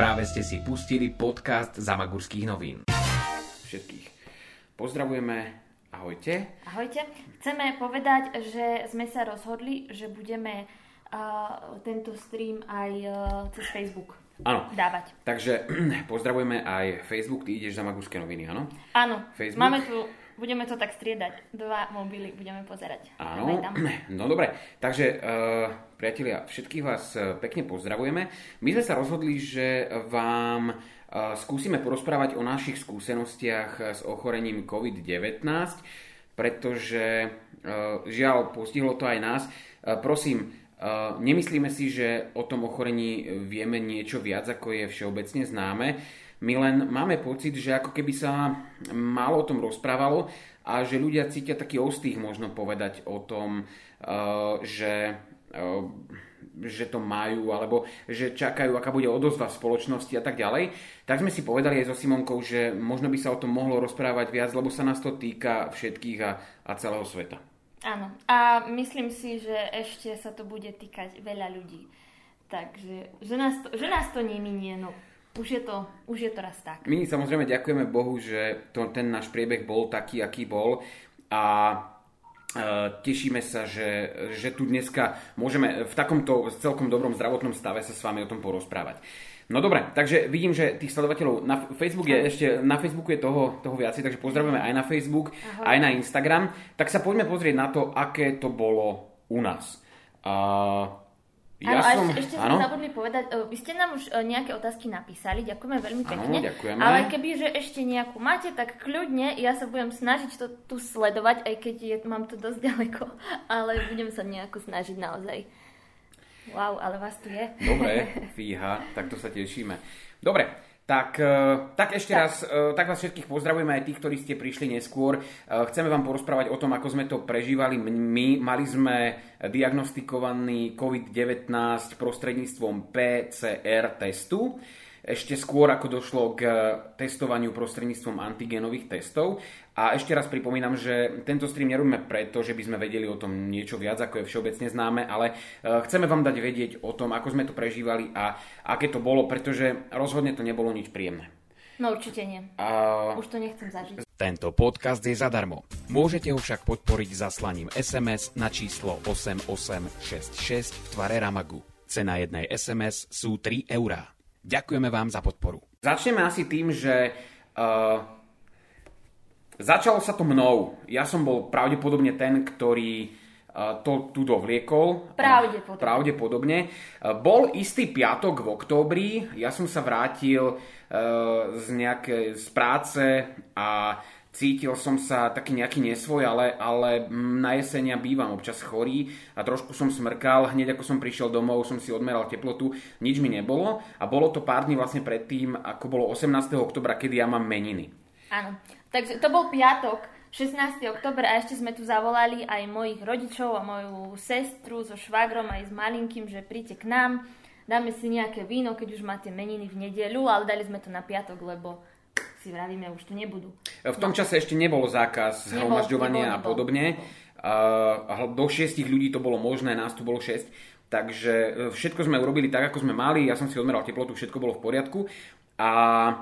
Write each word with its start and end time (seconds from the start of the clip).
Práve 0.00 0.24
ste 0.24 0.40
si 0.40 0.64
pustili 0.64 1.12
podcast 1.12 1.76
Zamagurských 1.76 2.48
novín. 2.48 2.88
Všetkých 3.68 4.08
pozdravujeme, 4.72 5.52
ahojte. 5.92 6.56
Ahojte. 6.64 7.04
Chceme 7.36 7.76
povedať, 7.76 8.32
že 8.48 8.88
sme 8.88 9.04
sa 9.04 9.28
rozhodli, 9.28 9.92
že 9.92 10.08
budeme 10.08 10.64
uh, 11.12 11.76
tento 11.84 12.16
stream 12.16 12.64
aj 12.64 12.92
uh, 12.96 13.14
cez 13.52 13.68
Facebook 13.68 14.16
Áno. 14.40 14.72
dávať. 14.72 15.12
Takže 15.28 15.68
pozdravujeme 16.12 16.64
aj 16.64 17.04
Facebook, 17.04 17.44
ty 17.44 17.60
ideš 17.60 17.76
za 17.76 17.84
Magurské 17.84 18.16
noviny, 18.16 18.48
áno? 18.48 18.72
Áno, 18.96 19.28
Facebook? 19.36 19.60
máme 19.60 19.84
tu, 19.84 20.08
budeme 20.40 20.64
to 20.64 20.80
tak 20.80 20.96
striedať. 20.96 21.52
Dva 21.52 21.92
mobily 21.92 22.32
budeme 22.32 22.64
pozerať. 22.64 23.12
Áno, 23.20 23.60
no 24.16 24.24
dobre. 24.32 24.48
Takže, 24.80 25.20
uh, 25.20 25.89
priatelia, 26.00 26.48
všetkých 26.48 26.80
vás 26.80 27.12
uh, 27.12 27.36
pekne 27.36 27.68
pozdravujeme. 27.68 28.32
My 28.64 28.70
sme 28.72 28.80
sa 28.80 28.96
rozhodli, 28.96 29.36
že 29.36 29.84
vám 30.08 30.72
uh, 30.72 31.36
skúsime 31.36 31.76
porozprávať 31.76 32.40
o 32.40 32.42
našich 32.42 32.80
skúsenostiach 32.80 33.70
uh, 33.76 33.84
s 33.92 34.00
ochorením 34.00 34.64
COVID-19, 34.64 35.44
pretože 36.32 37.28
žiaľ, 38.08 38.56
postihlo 38.56 38.96
to 38.96 39.04
aj 39.04 39.18
nás. 39.20 39.42
Prosím, 40.00 40.48
nemyslíme 41.20 41.68
si, 41.68 41.92
že 41.92 42.32
o 42.32 42.48
tom 42.48 42.64
ochorení 42.64 43.44
vieme 43.44 43.76
niečo 43.76 44.24
viac, 44.24 44.48
ako 44.48 44.72
je 44.72 44.84
všeobecne 44.88 45.44
známe. 45.44 46.00
My 46.40 46.56
len 46.56 46.88
máme 46.88 47.20
pocit, 47.20 47.52
že 47.60 47.76
ako 47.76 47.92
keby 47.92 48.16
sa 48.16 48.56
málo 48.96 49.44
o 49.44 49.48
tom 49.52 49.60
rozprávalo 49.60 50.32
a 50.64 50.80
že 50.88 50.96
ľudia 50.96 51.28
cítia 51.28 51.52
taký 51.52 51.76
ostých 51.76 52.16
možno 52.16 52.48
povedať 52.48 53.04
o 53.04 53.20
tom, 53.20 53.68
že, 54.64 55.20
že 56.60 56.86
to 56.92 57.00
majú, 57.00 57.56
alebo 57.56 57.88
že 58.04 58.36
čakajú, 58.36 58.76
aká 58.76 58.92
bude 58.92 59.08
odozva 59.08 59.48
v 59.48 59.56
spoločnosti 59.56 60.12
a 60.18 60.22
tak 60.22 60.36
ďalej. 60.36 60.76
Tak 61.08 61.24
sme 61.24 61.32
si 61.32 61.40
povedali 61.40 61.80
aj 61.80 61.88
so 61.88 61.96
Simonkou, 61.96 62.38
že 62.44 62.74
možno 62.74 63.08
by 63.08 63.18
sa 63.18 63.32
o 63.32 63.40
tom 63.40 63.54
mohlo 63.54 63.80
rozprávať 63.80 64.28
viac, 64.28 64.50
lebo 64.52 64.68
sa 64.68 64.84
nás 64.84 65.00
to 65.00 65.16
týka 65.16 65.72
všetkých 65.72 66.18
a, 66.20 66.30
a 66.68 66.72
celého 66.76 67.06
sveta. 67.06 67.40
Áno. 67.80 68.12
A 68.28 68.68
myslím 68.68 69.08
si, 69.08 69.40
že 69.40 69.56
ešte 69.72 70.12
sa 70.20 70.36
to 70.36 70.44
bude 70.44 70.68
týkať 70.76 71.24
veľa 71.24 71.48
ľudí. 71.48 71.88
Takže, 72.50 73.22
že 73.24 73.34
nás 73.38 73.54
to, 73.62 73.72
že 73.72 73.86
nás 73.86 74.10
to 74.12 74.20
neminie, 74.20 74.76
no 74.76 74.92
už 75.38 75.48
je 75.48 75.62
to, 75.62 75.86
už 76.10 76.18
je 76.18 76.32
to 76.34 76.40
raz 76.42 76.58
tak. 76.66 76.82
My 76.90 77.06
samozrejme 77.06 77.46
ďakujeme 77.46 77.86
Bohu, 77.86 78.18
že 78.18 78.68
to, 78.74 78.90
ten 78.90 79.08
náš 79.08 79.30
priebeh 79.30 79.62
bol 79.62 79.86
taký, 79.86 80.20
aký 80.20 80.44
bol 80.44 80.82
a 81.30 81.42
tešíme 83.06 83.38
sa, 83.42 83.62
že, 83.62 84.10
že 84.34 84.50
tu 84.50 84.66
dneska 84.66 85.18
môžeme 85.38 85.86
v 85.86 85.94
takomto 85.94 86.50
celkom 86.58 86.90
dobrom 86.90 87.14
zdravotnom 87.14 87.54
stave 87.54 87.82
sa 87.86 87.94
s 87.94 88.02
vami 88.02 88.26
o 88.26 88.30
tom 88.30 88.42
porozprávať. 88.42 88.98
No 89.50 89.58
dobre, 89.58 89.82
takže 89.98 90.30
vidím, 90.30 90.54
že 90.54 90.78
tých 90.78 90.94
sledovateľov 90.94 91.42
na 91.42 91.66
Facebook 91.74 92.06
je 92.06 92.18
ešte, 92.22 92.46
na 92.62 92.78
Facebooku 92.78 93.10
je 93.10 93.18
toho, 93.18 93.58
toho 93.58 93.74
viacej, 93.74 94.06
takže 94.06 94.22
pozdravujeme 94.22 94.62
aj 94.62 94.72
na 94.78 94.86
Facebook, 94.86 95.34
Ahoj. 95.34 95.66
aj 95.66 95.78
na 95.82 95.90
Instagram. 95.90 96.54
Tak 96.78 96.86
sa 96.86 97.02
poďme 97.02 97.26
pozrieť 97.26 97.54
na 97.58 97.66
to, 97.74 97.90
aké 97.90 98.38
to 98.38 98.46
bolo 98.46 99.18
u 99.26 99.42
nás. 99.42 99.82
Uh, 100.22 100.99
Áno, 101.60 101.76
ja 101.76 101.84
a 101.84 101.92
som, 101.92 102.08
ešte, 102.08 102.20
ešte 102.24 102.36
sme 102.40 102.56
áno? 102.56 102.64
zabudli 102.64 102.88
povedať, 102.88 103.24
e, 103.28 103.44
vy 103.52 103.56
ste 103.60 103.76
nám 103.76 103.92
už 103.92 104.08
e, 104.08 104.24
nejaké 104.24 104.56
otázky 104.56 104.88
napísali, 104.88 105.44
ďakujeme 105.44 105.76
veľmi 105.84 106.04
Áno, 106.08 106.12
pekne. 106.16 106.38
ďakujeme. 106.40 106.80
Ale 106.80 106.98
keby, 107.12 107.28
že 107.36 107.48
ešte 107.52 107.84
nejakú 107.84 108.16
máte, 108.16 108.48
tak 108.56 108.80
kľudne, 108.80 109.36
ja 109.36 109.52
sa 109.52 109.68
budem 109.68 109.92
snažiť 109.92 110.40
to 110.40 110.46
tu 110.64 110.80
sledovať, 110.80 111.44
aj 111.44 111.54
keď 111.60 111.76
je, 111.84 111.96
mám 112.08 112.24
to 112.24 112.40
dosť 112.40 112.64
ďaleko, 112.64 113.04
ale 113.60 113.76
budem 113.92 114.08
sa 114.08 114.24
nejako 114.24 114.64
snažiť 114.64 114.96
naozaj. 114.96 115.44
Wow, 116.56 116.80
ale 116.80 116.96
vás 116.96 117.20
tu 117.20 117.28
je. 117.28 117.44
Dobre, 117.60 118.08
fíha, 118.40 118.80
tak 118.96 119.12
to 119.12 119.20
sa 119.20 119.28
tešíme. 119.28 119.76
Dobre, 120.24 120.48
tak, 120.90 121.22
e, 121.22 121.34
tak 121.78 121.94
ešte 121.94 122.18
Tak. 122.18 122.18
raz, 122.18 122.34
e, 122.42 122.74
tak 122.74 122.90
vás 122.90 122.98
všetkých 122.98 123.30
pozdravujeme 123.30 123.78
aj 123.78 123.86
tých, 123.86 123.98
ktorí 124.02 124.16
ste 124.18 124.34
prišli 124.34 124.74
neskôr. 124.74 125.22
E, 125.22 125.54
Chceme 125.70 125.86
vám 125.86 126.02
porozprávať 126.02 126.50
o 126.50 126.58
tom, 126.58 126.74
ako 126.74 126.90
sme 126.90 127.06
to 127.06 127.22
prežívali 127.22 127.78
my. 127.78 128.42
Mali 128.42 128.66
sme 128.66 128.96
diagnostikovaný 129.38 130.74
COVID-19 130.74 131.94
prostredníctvom 131.94 132.90
PCR 132.90 133.94
testu. 134.02 134.58
Ešte 135.00 135.32
skôr, 135.38 135.70
ako 135.70 135.86
došlo 136.02 136.36
k 136.36 136.42
testovaniu 136.98 137.54
prostredníctvom 137.54 138.20
antigenových 138.20 138.98
testov. 138.98 139.40
A 139.80 139.96
ešte 139.96 140.12
raz 140.12 140.28
pripomínam, 140.28 140.76
že 140.76 141.24
tento 141.24 141.48
stream 141.48 141.72
nerobíme 141.72 142.04
preto, 142.04 142.44
že 142.44 142.52
by 142.52 142.68
sme 142.68 142.76
vedeli 142.76 143.08
o 143.08 143.16
tom 143.16 143.48
niečo 143.48 143.80
viac, 143.80 143.96
ako 144.04 144.20
je 144.20 144.28
všeobecne 144.28 144.68
známe, 144.68 145.08
ale 145.08 145.32
e, 145.32 145.34
chceme 145.88 146.04
vám 146.04 146.20
dať 146.20 146.36
vedieť 146.36 146.72
o 146.84 146.92
tom, 146.92 147.16
ako 147.16 147.32
sme 147.32 147.48
to 147.48 147.56
prežívali 147.56 148.12
a 148.12 148.36
aké 148.68 148.92
to 148.92 149.00
bolo, 149.00 149.24
pretože 149.24 149.88
rozhodne 149.88 150.36
to 150.36 150.44
nebolo 150.44 150.68
nič 150.68 150.92
príjemné. 150.92 151.32
No 151.80 151.96
určite 151.96 152.28
nie. 152.28 152.44
A 152.60 153.16
Už 153.16 153.32
to 153.32 153.40
nechcem 153.40 153.72
zažiť. 153.72 154.04
Tento 154.04 154.52
podcast 154.52 155.00
je 155.00 155.16
zadarmo. 155.16 155.64
Môžete 155.88 156.28
ho 156.28 156.36
však 156.36 156.68
podporiť 156.68 157.16
zaslaním 157.16 157.72
SMS 157.72 158.36
na 158.36 158.52
číslo 158.52 159.00
8866 159.08 160.76
v 160.76 160.86
tvare 160.92 161.16
Ramagu. 161.16 161.64
Cena 161.88 162.20
jednej 162.20 162.44
SMS 162.52 163.08
sú 163.08 163.40
3 163.40 163.64
eurá. 163.72 164.12
Ďakujeme 164.44 164.92
vám 164.92 165.08
za 165.08 165.24
podporu. 165.24 165.64
Začneme 165.80 166.20
asi 166.20 166.44
tým, 166.44 166.68
že 166.68 167.16
uh, 167.56 168.19
začalo 169.60 170.00
sa 170.00 170.16
to 170.16 170.24
mnou. 170.24 170.80
Ja 170.88 171.04
som 171.04 171.22
bol 171.22 171.52
pravdepodobne 171.52 172.16
ten, 172.16 172.42
ktorý 172.42 173.12
uh, 173.52 173.84
to 173.84 174.10
tu 174.10 174.24
dovliekol. 174.24 175.14
Pravdepodobne. 175.14 175.80
Pravdepodobne. 175.80 176.58
Uh, 176.66 177.14
bol 177.14 177.52
istý 177.54 177.92
piatok 177.92 178.42
v 178.42 178.48
októbri, 178.48 179.08
ja 179.36 179.52
som 179.52 179.68
sa 179.68 179.84
vrátil 179.84 180.56
uh, 180.56 180.58
z, 181.54 181.66
nejaké, 181.76 182.34
z 182.34 182.46
práce 182.50 183.04
a 183.54 184.00
cítil 184.30 184.78
som 184.78 184.94
sa 184.94 185.34
taký 185.34 185.58
nejaký 185.58 185.82
nesvoj, 185.82 186.22
ale, 186.22 186.46
ale 186.54 187.10
na 187.10 187.58
jesenia 187.58 187.98
bývam 187.98 188.30
občas 188.30 188.62
chorý 188.62 189.10
a 189.34 189.42
trošku 189.42 189.74
som 189.74 189.90
smrkal. 189.90 190.54
Hneď 190.54 190.78
ako 190.78 190.86
som 190.86 191.02
prišiel 191.02 191.28
domov, 191.34 191.66
som 191.66 191.82
si 191.82 191.90
odmeral 191.90 192.30
teplotu, 192.30 192.70
nič 193.02 193.18
mi 193.18 193.28
nebolo 193.28 193.82
a 193.98 194.04
bolo 194.06 194.30
to 194.30 194.46
pár 194.46 194.70
dní 194.70 194.78
vlastne 194.78 195.02
predtým, 195.02 195.58
ako 195.58 195.84
bolo 195.90 196.04
18. 196.14 196.54
oktobra, 196.56 196.94
kedy 196.94 197.18
ja 197.18 197.26
mám 197.26 197.42
meniny. 197.42 197.90
Áno. 198.30 198.56
Takže 198.90 199.18
to 199.18 199.28
bol 199.30 199.50
piatok, 199.50 200.06
16. 200.30 200.78
október 200.94 201.26
a 201.26 201.42
ešte 201.42 201.58
sme 201.58 201.74
tu 201.74 201.82
zavolali 201.82 202.46
aj 202.46 202.70
mojich 202.70 203.02
rodičov 203.02 203.58
a 203.58 203.66
moju 203.66 204.14
sestru 204.14 204.86
so 204.86 204.94
švagrom 204.94 205.50
aj 205.50 205.66
s 205.66 205.72
malinkým, 205.74 206.30
že 206.30 206.38
príďte 206.46 206.78
k 206.78 206.86
nám, 206.86 207.26
dáme 207.66 207.90
si 207.90 208.06
nejaké 208.06 208.46
víno, 208.46 208.78
keď 208.78 208.94
už 208.94 209.02
máte 209.02 209.34
meniny 209.34 209.66
v 209.66 209.90
nedeľu, 209.90 210.30
ale 210.30 210.46
dali 210.46 210.62
sme 210.62 210.78
to 210.78 210.86
na 210.86 211.02
piatok, 211.02 211.38
lebo 211.42 211.82
si 212.42 212.54
vravíme, 212.54 212.88
už 212.94 213.10
tu 213.10 213.12
nebudú. 213.12 213.50
V 213.82 213.98
tom 214.00 214.14
čase 214.14 214.38
ešte 214.38 214.54
nebol 214.54 214.86
zákaz 214.86 215.50
zhromažďovania 215.50 216.34
a 216.34 216.38
podobne. 216.38 216.96
A 217.40 218.28
do 218.28 218.46
šiestich 218.46 218.88
ľudí 218.88 219.10
to 219.10 219.18
bolo 219.18 219.40
možné, 219.40 219.74
nás 219.74 219.92
tu 219.96 220.06
bolo 220.06 220.22
6. 220.22 220.46
Takže 220.90 221.34
e, 221.34 221.50
všetko 221.70 222.02
sme 222.02 222.18
urobili 222.18 222.50
tak, 222.50 222.74
ako 222.74 222.82
sme 222.82 222.90
mali. 222.90 223.30
Ja 223.30 223.38
som 223.38 223.46
si 223.46 223.54
odmeral 223.62 223.86
teplotu, 223.86 224.10
všetko 224.10 224.42
bolo 224.42 224.58
v 224.58 224.64
poriadku. 224.66 225.06
A 225.60 225.70
e, 226.08 226.14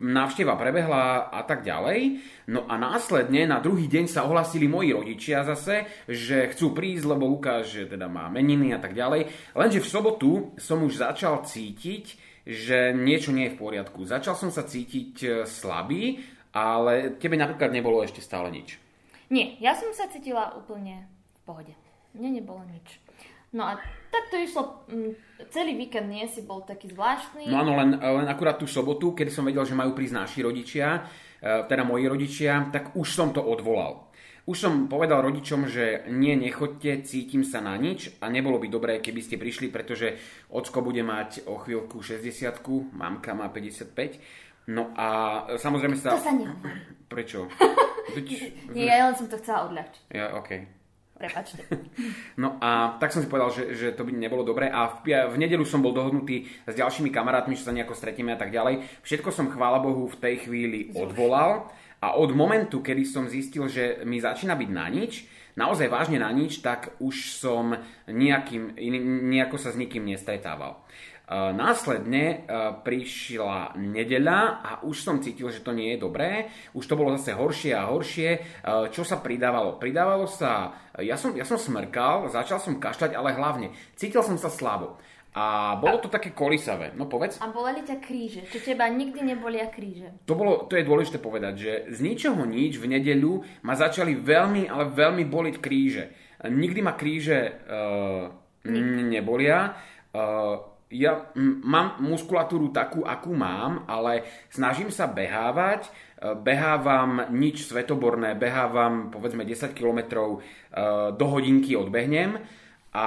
návšteva 0.00 0.56
prebehla 0.56 1.28
a 1.28 1.44
tak 1.44 1.60
ďalej. 1.60 2.24
No 2.48 2.64
a 2.64 2.80
následne 2.80 3.44
na 3.44 3.60
druhý 3.60 3.84
deň 3.84 4.08
sa 4.08 4.24
ohlasili 4.24 4.64
moji 4.64 4.96
rodičia 4.96 5.44
zase, 5.44 5.84
že 6.08 6.48
chcú 6.56 6.72
prísť, 6.72 7.04
lebo 7.04 7.28
Lukáš 7.28 7.76
že 7.76 7.84
teda 7.84 8.08
má 8.08 8.32
meniny 8.32 8.72
a 8.72 8.80
tak 8.80 8.96
ďalej. 8.96 9.52
Lenže 9.52 9.84
v 9.84 9.90
sobotu 9.92 10.30
som 10.56 10.80
už 10.80 11.04
začal 11.04 11.44
cítiť, 11.44 12.04
že 12.48 12.96
niečo 12.96 13.36
nie 13.36 13.52
je 13.52 13.54
v 13.54 13.60
poriadku. 13.60 14.08
Začal 14.08 14.32
som 14.40 14.48
sa 14.48 14.64
cítiť 14.64 15.12
e, 15.20 15.28
slabý, 15.44 16.16
ale 16.56 17.20
tebe 17.20 17.36
napríklad 17.36 17.70
nebolo 17.70 18.00
ešte 18.00 18.24
stále 18.24 18.48
nič. 18.48 18.80
Nie, 19.30 19.54
ja 19.62 19.76
som 19.76 19.92
sa 19.92 20.08
cítila 20.08 20.56
úplne 20.56 21.06
v 21.06 21.40
pohode. 21.44 21.74
Mne 22.16 22.42
nebolo 22.42 22.64
nič. 22.66 22.98
No 23.54 23.68
a 23.68 23.78
tak 24.10 24.28
to 24.28 24.36
išlo, 24.36 24.62
mm, 24.90 25.12
celý 25.54 25.78
víkend 25.78 26.10
nie 26.10 26.26
si 26.26 26.42
bol 26.42 26.66
taký 26.66 26.90
zvláštny. 26.90 27.46
No 27.46 27.62
áno, 27.62 27.78
len, 27.78 27.94
len 27.96 28.26
akurát 28.26 28.58
tú 28.58 28.66
sobotu, 28.66 29.14
kedy 29.14 29.30
som 29.30 29.46
vedel, 29.46 29.62
že 29.62 29.78
majú 29.78 29.94
prísť 29.94 30.14
naši 30.18 30.38
rodičia, 30.42 31.06
e, 31.38 31.64
teda 31.70 31.86
moji 31.86 32.04
rodičia, 32.10 32.68
tak 32.74 32.98
už 32.98 33.08
som 33.08 33.30
to 33.30 33.40
odvolal. 33.40 34.10
Už 34.50 34.56
som 34.56 34.90
povedal 34.90 35.22
rodičom, 35.22 35.70
že 35.70 36.10
nie, 36.10 36.34
nechoďte, 36.34 37.06
cítim 37.06 37.46
sa 37.46 37.62
na 37.62 37.78
nič 37.78 38.18
a 38.18 38.26
nebolo 38.26 38.58
by 38.58 38.66
dobré, 38.66 38.92
keby 38.98 39.22
ste 39.22 39.38
prišli, 39.38 39.70
pretože 39.70 40.18
ocko 40.50 40.82
bude 40.82 41.06
mať 41.06 41.46
o 41.46 41.60
chvíľku 41.60 42.02
60 42.02 42.58
mamka 42.90 43.30
má 43.30 43.46
55. 43.52 44.74
No 44.74 44.90
a 44.98 45.06
samozrejme 45.54 45.94
sa... 45.94 46.18
To 46.18 46.24
sa 46.24 46.34
nehovorí. 46.34 46.82
Prečo? 47.06 47.46
Veď... 48.16 48.26
Nie, 48.74 48.98
ja 48.98 49.06
len 49.06 49.14
som 49.14 49.30
to 49.30 49.38
chcela 49.38 49.70
odľahčiť. 49.70 50.02
Ja, 50.10 50.34
okay. 50.34 50.79
Prepačte. 51.20 51.68
No 52.40 52.56
a 52.64 52.96
tak 52.96 53.12
som 53.12 53.20
si 53.20 53.28
povedal, 53.28 53.52
že, 53.52 53.76
že 53.76 53.92
to 53.92 54.08
by 54.08 54.16
nebolo 54.16 54.40
dobré 54.40 54.72
a 54.72 55.04
v, 55.04 55.12
v 55.12 55.36
nedelu 55.36 55.60
som 55.68 55.84
bol 55.84 55.92
dohodnutý 55.92 56.48
s 56.64 56.72
ďalšími 56.72 57.12
kamarátmi, 57.12 57.52
že 57.52 57.68
sa 57.68 57.76
nejako 57.76 57.92
stretieme 57.92 58.32
a 58.32 58.40
tak 58.40 58.48
ďalej. 58.48 59.04
Všetko 59.04 59.28
som, 59.28 59.52
chvála 59.52 59.84
Bohu, 59.84 60.08
v 60.08 60.16
tej 60.16 60.48
chvíli 60.48 60.88
odvolal 60.96 61.68
a 62.00 62.16
od 62.16 62.32
momentu, 62.32 62.80
kedy 62.80 63.04
som 63.04 63.28
zistil, 63.28 63.68
že 63.68 64.00
mi 64.08 64.16
začína 64.16 64.56
byť 64.56 64.70
na 64.72 64.88
nič, 64.88 65.28
naozaj 65.60 65.92
vážne 65.92 66.16
na 66.16 66.32
nič, 66.32 66.64
tak 66.64 66.96
už 66.96 67.36
som 67.36 67.76
nejakým, 68.08 68.80
nejako 69.28 69.60
sa 69.60 69.76
s 69.76 69.76
nikým 69.76 70.08
nestretával. 70.08 70.80
Následne 71.30 72.42
prišla 72.82 73.78
nedeľa 73.78 74.40
a 74.66 74.70
už 74.82 74.98
som 74.98 75.22
cítil, 75.22 75.46
že 75.54 75.62
to 75.62 75.70
nie 75.70 75.94
je 75.94 76.02
dobré. 76.02 76.50
Už 76.74 76.82
to 76.90 76.98
bolo 76.98 77.14
zase 77.14 77.38
horšie 77.38 77.70
a 77.70 77.86
horšie. 77.86 78.30
Čo 78.90 79.06
sa 79.06 79.22
pridávalo? 79.22 79.78
Pridávalo 79.78 80.26
sa... 80.26 80.74
Ja 80.98 81.14
som, 81.14 81.30
ja 81.38 81.46
som 81.46 81.54
smrkal, 81.54 82.34
začal 82.34 82.58
som 82.58 82.82
kašľať, 82.82 83.14
ale 83.14 83.38
hlavne 83.38 83.70
cítil 83.94 84.26
som 84.26 84.34
sa 84.42 84.50
slabo. 84.50 84.98
A 85.30 85.78
bolo 85.78 86.02
to 86.02 86.10
také 86.10 86.34
kolisavé. 86.34 86.90
No 86.98 87.06
povedz. 87.06 87.38
A 87.38 87.46
boleli 87.54 87.86
ťa 87.86 88.02
kríže? 88.02 88.42
Či 88.50 88.74
teba 88.74 88.90
nikdy 88.90 89.22
nebolia 89.22 89.70
kríže? 89.70 90.26
To, 90.26 90.34
bolo, 90.34 90.66
to 90.66 90.74
je 90.74 90.82
dôležité 90.82 91.22
povedať, 91.22 91.54
že 91.54 91.72
z 91.94 91.98
ničoho 92.02 92.42
nič 92.42 92.82
v 92.82 92.98
nedeľu 92.98 93.62
ma 93.62 93.78
začali 93.78 94.18
veľmi, 94.18 94.66
ale 94.66 94.90
veľmi 94.90 95.22
boliť 95.30 95.56
kríže. 95.62 96.04
Nikdy 96.50 96.80
ma 96.82 96.98
kríže 96.98 97.38
uh, 97.46 98.26
nebolia. 99.14 99.78
Uh, 100.10 100.69
ja 100.90 101.30
mám 101.62 102.02
muskulatúru 102.02 102.74
takú, 102.74 103.06
akú 103.06 103.30
mám, 103.32 103.86
ale 103.86 104.26
snažím 104.50 104.90
sa 104.90 105.06
behávať, 105.06 105.86
uh, 105.86 106.34
behávam 106.34 107.30
nič 107.30 107.66
svetoborné, 107.70 108.34
behávam 108.34 109.14
povedzme 109.14 109.46
10 109.46 109.72
km 109.72 110.00
uh, 110.18 111.14
do 111.14 111.26
hodinky 111.30 111.78
odbehnem 111.78 112.42
a 112.90 113.06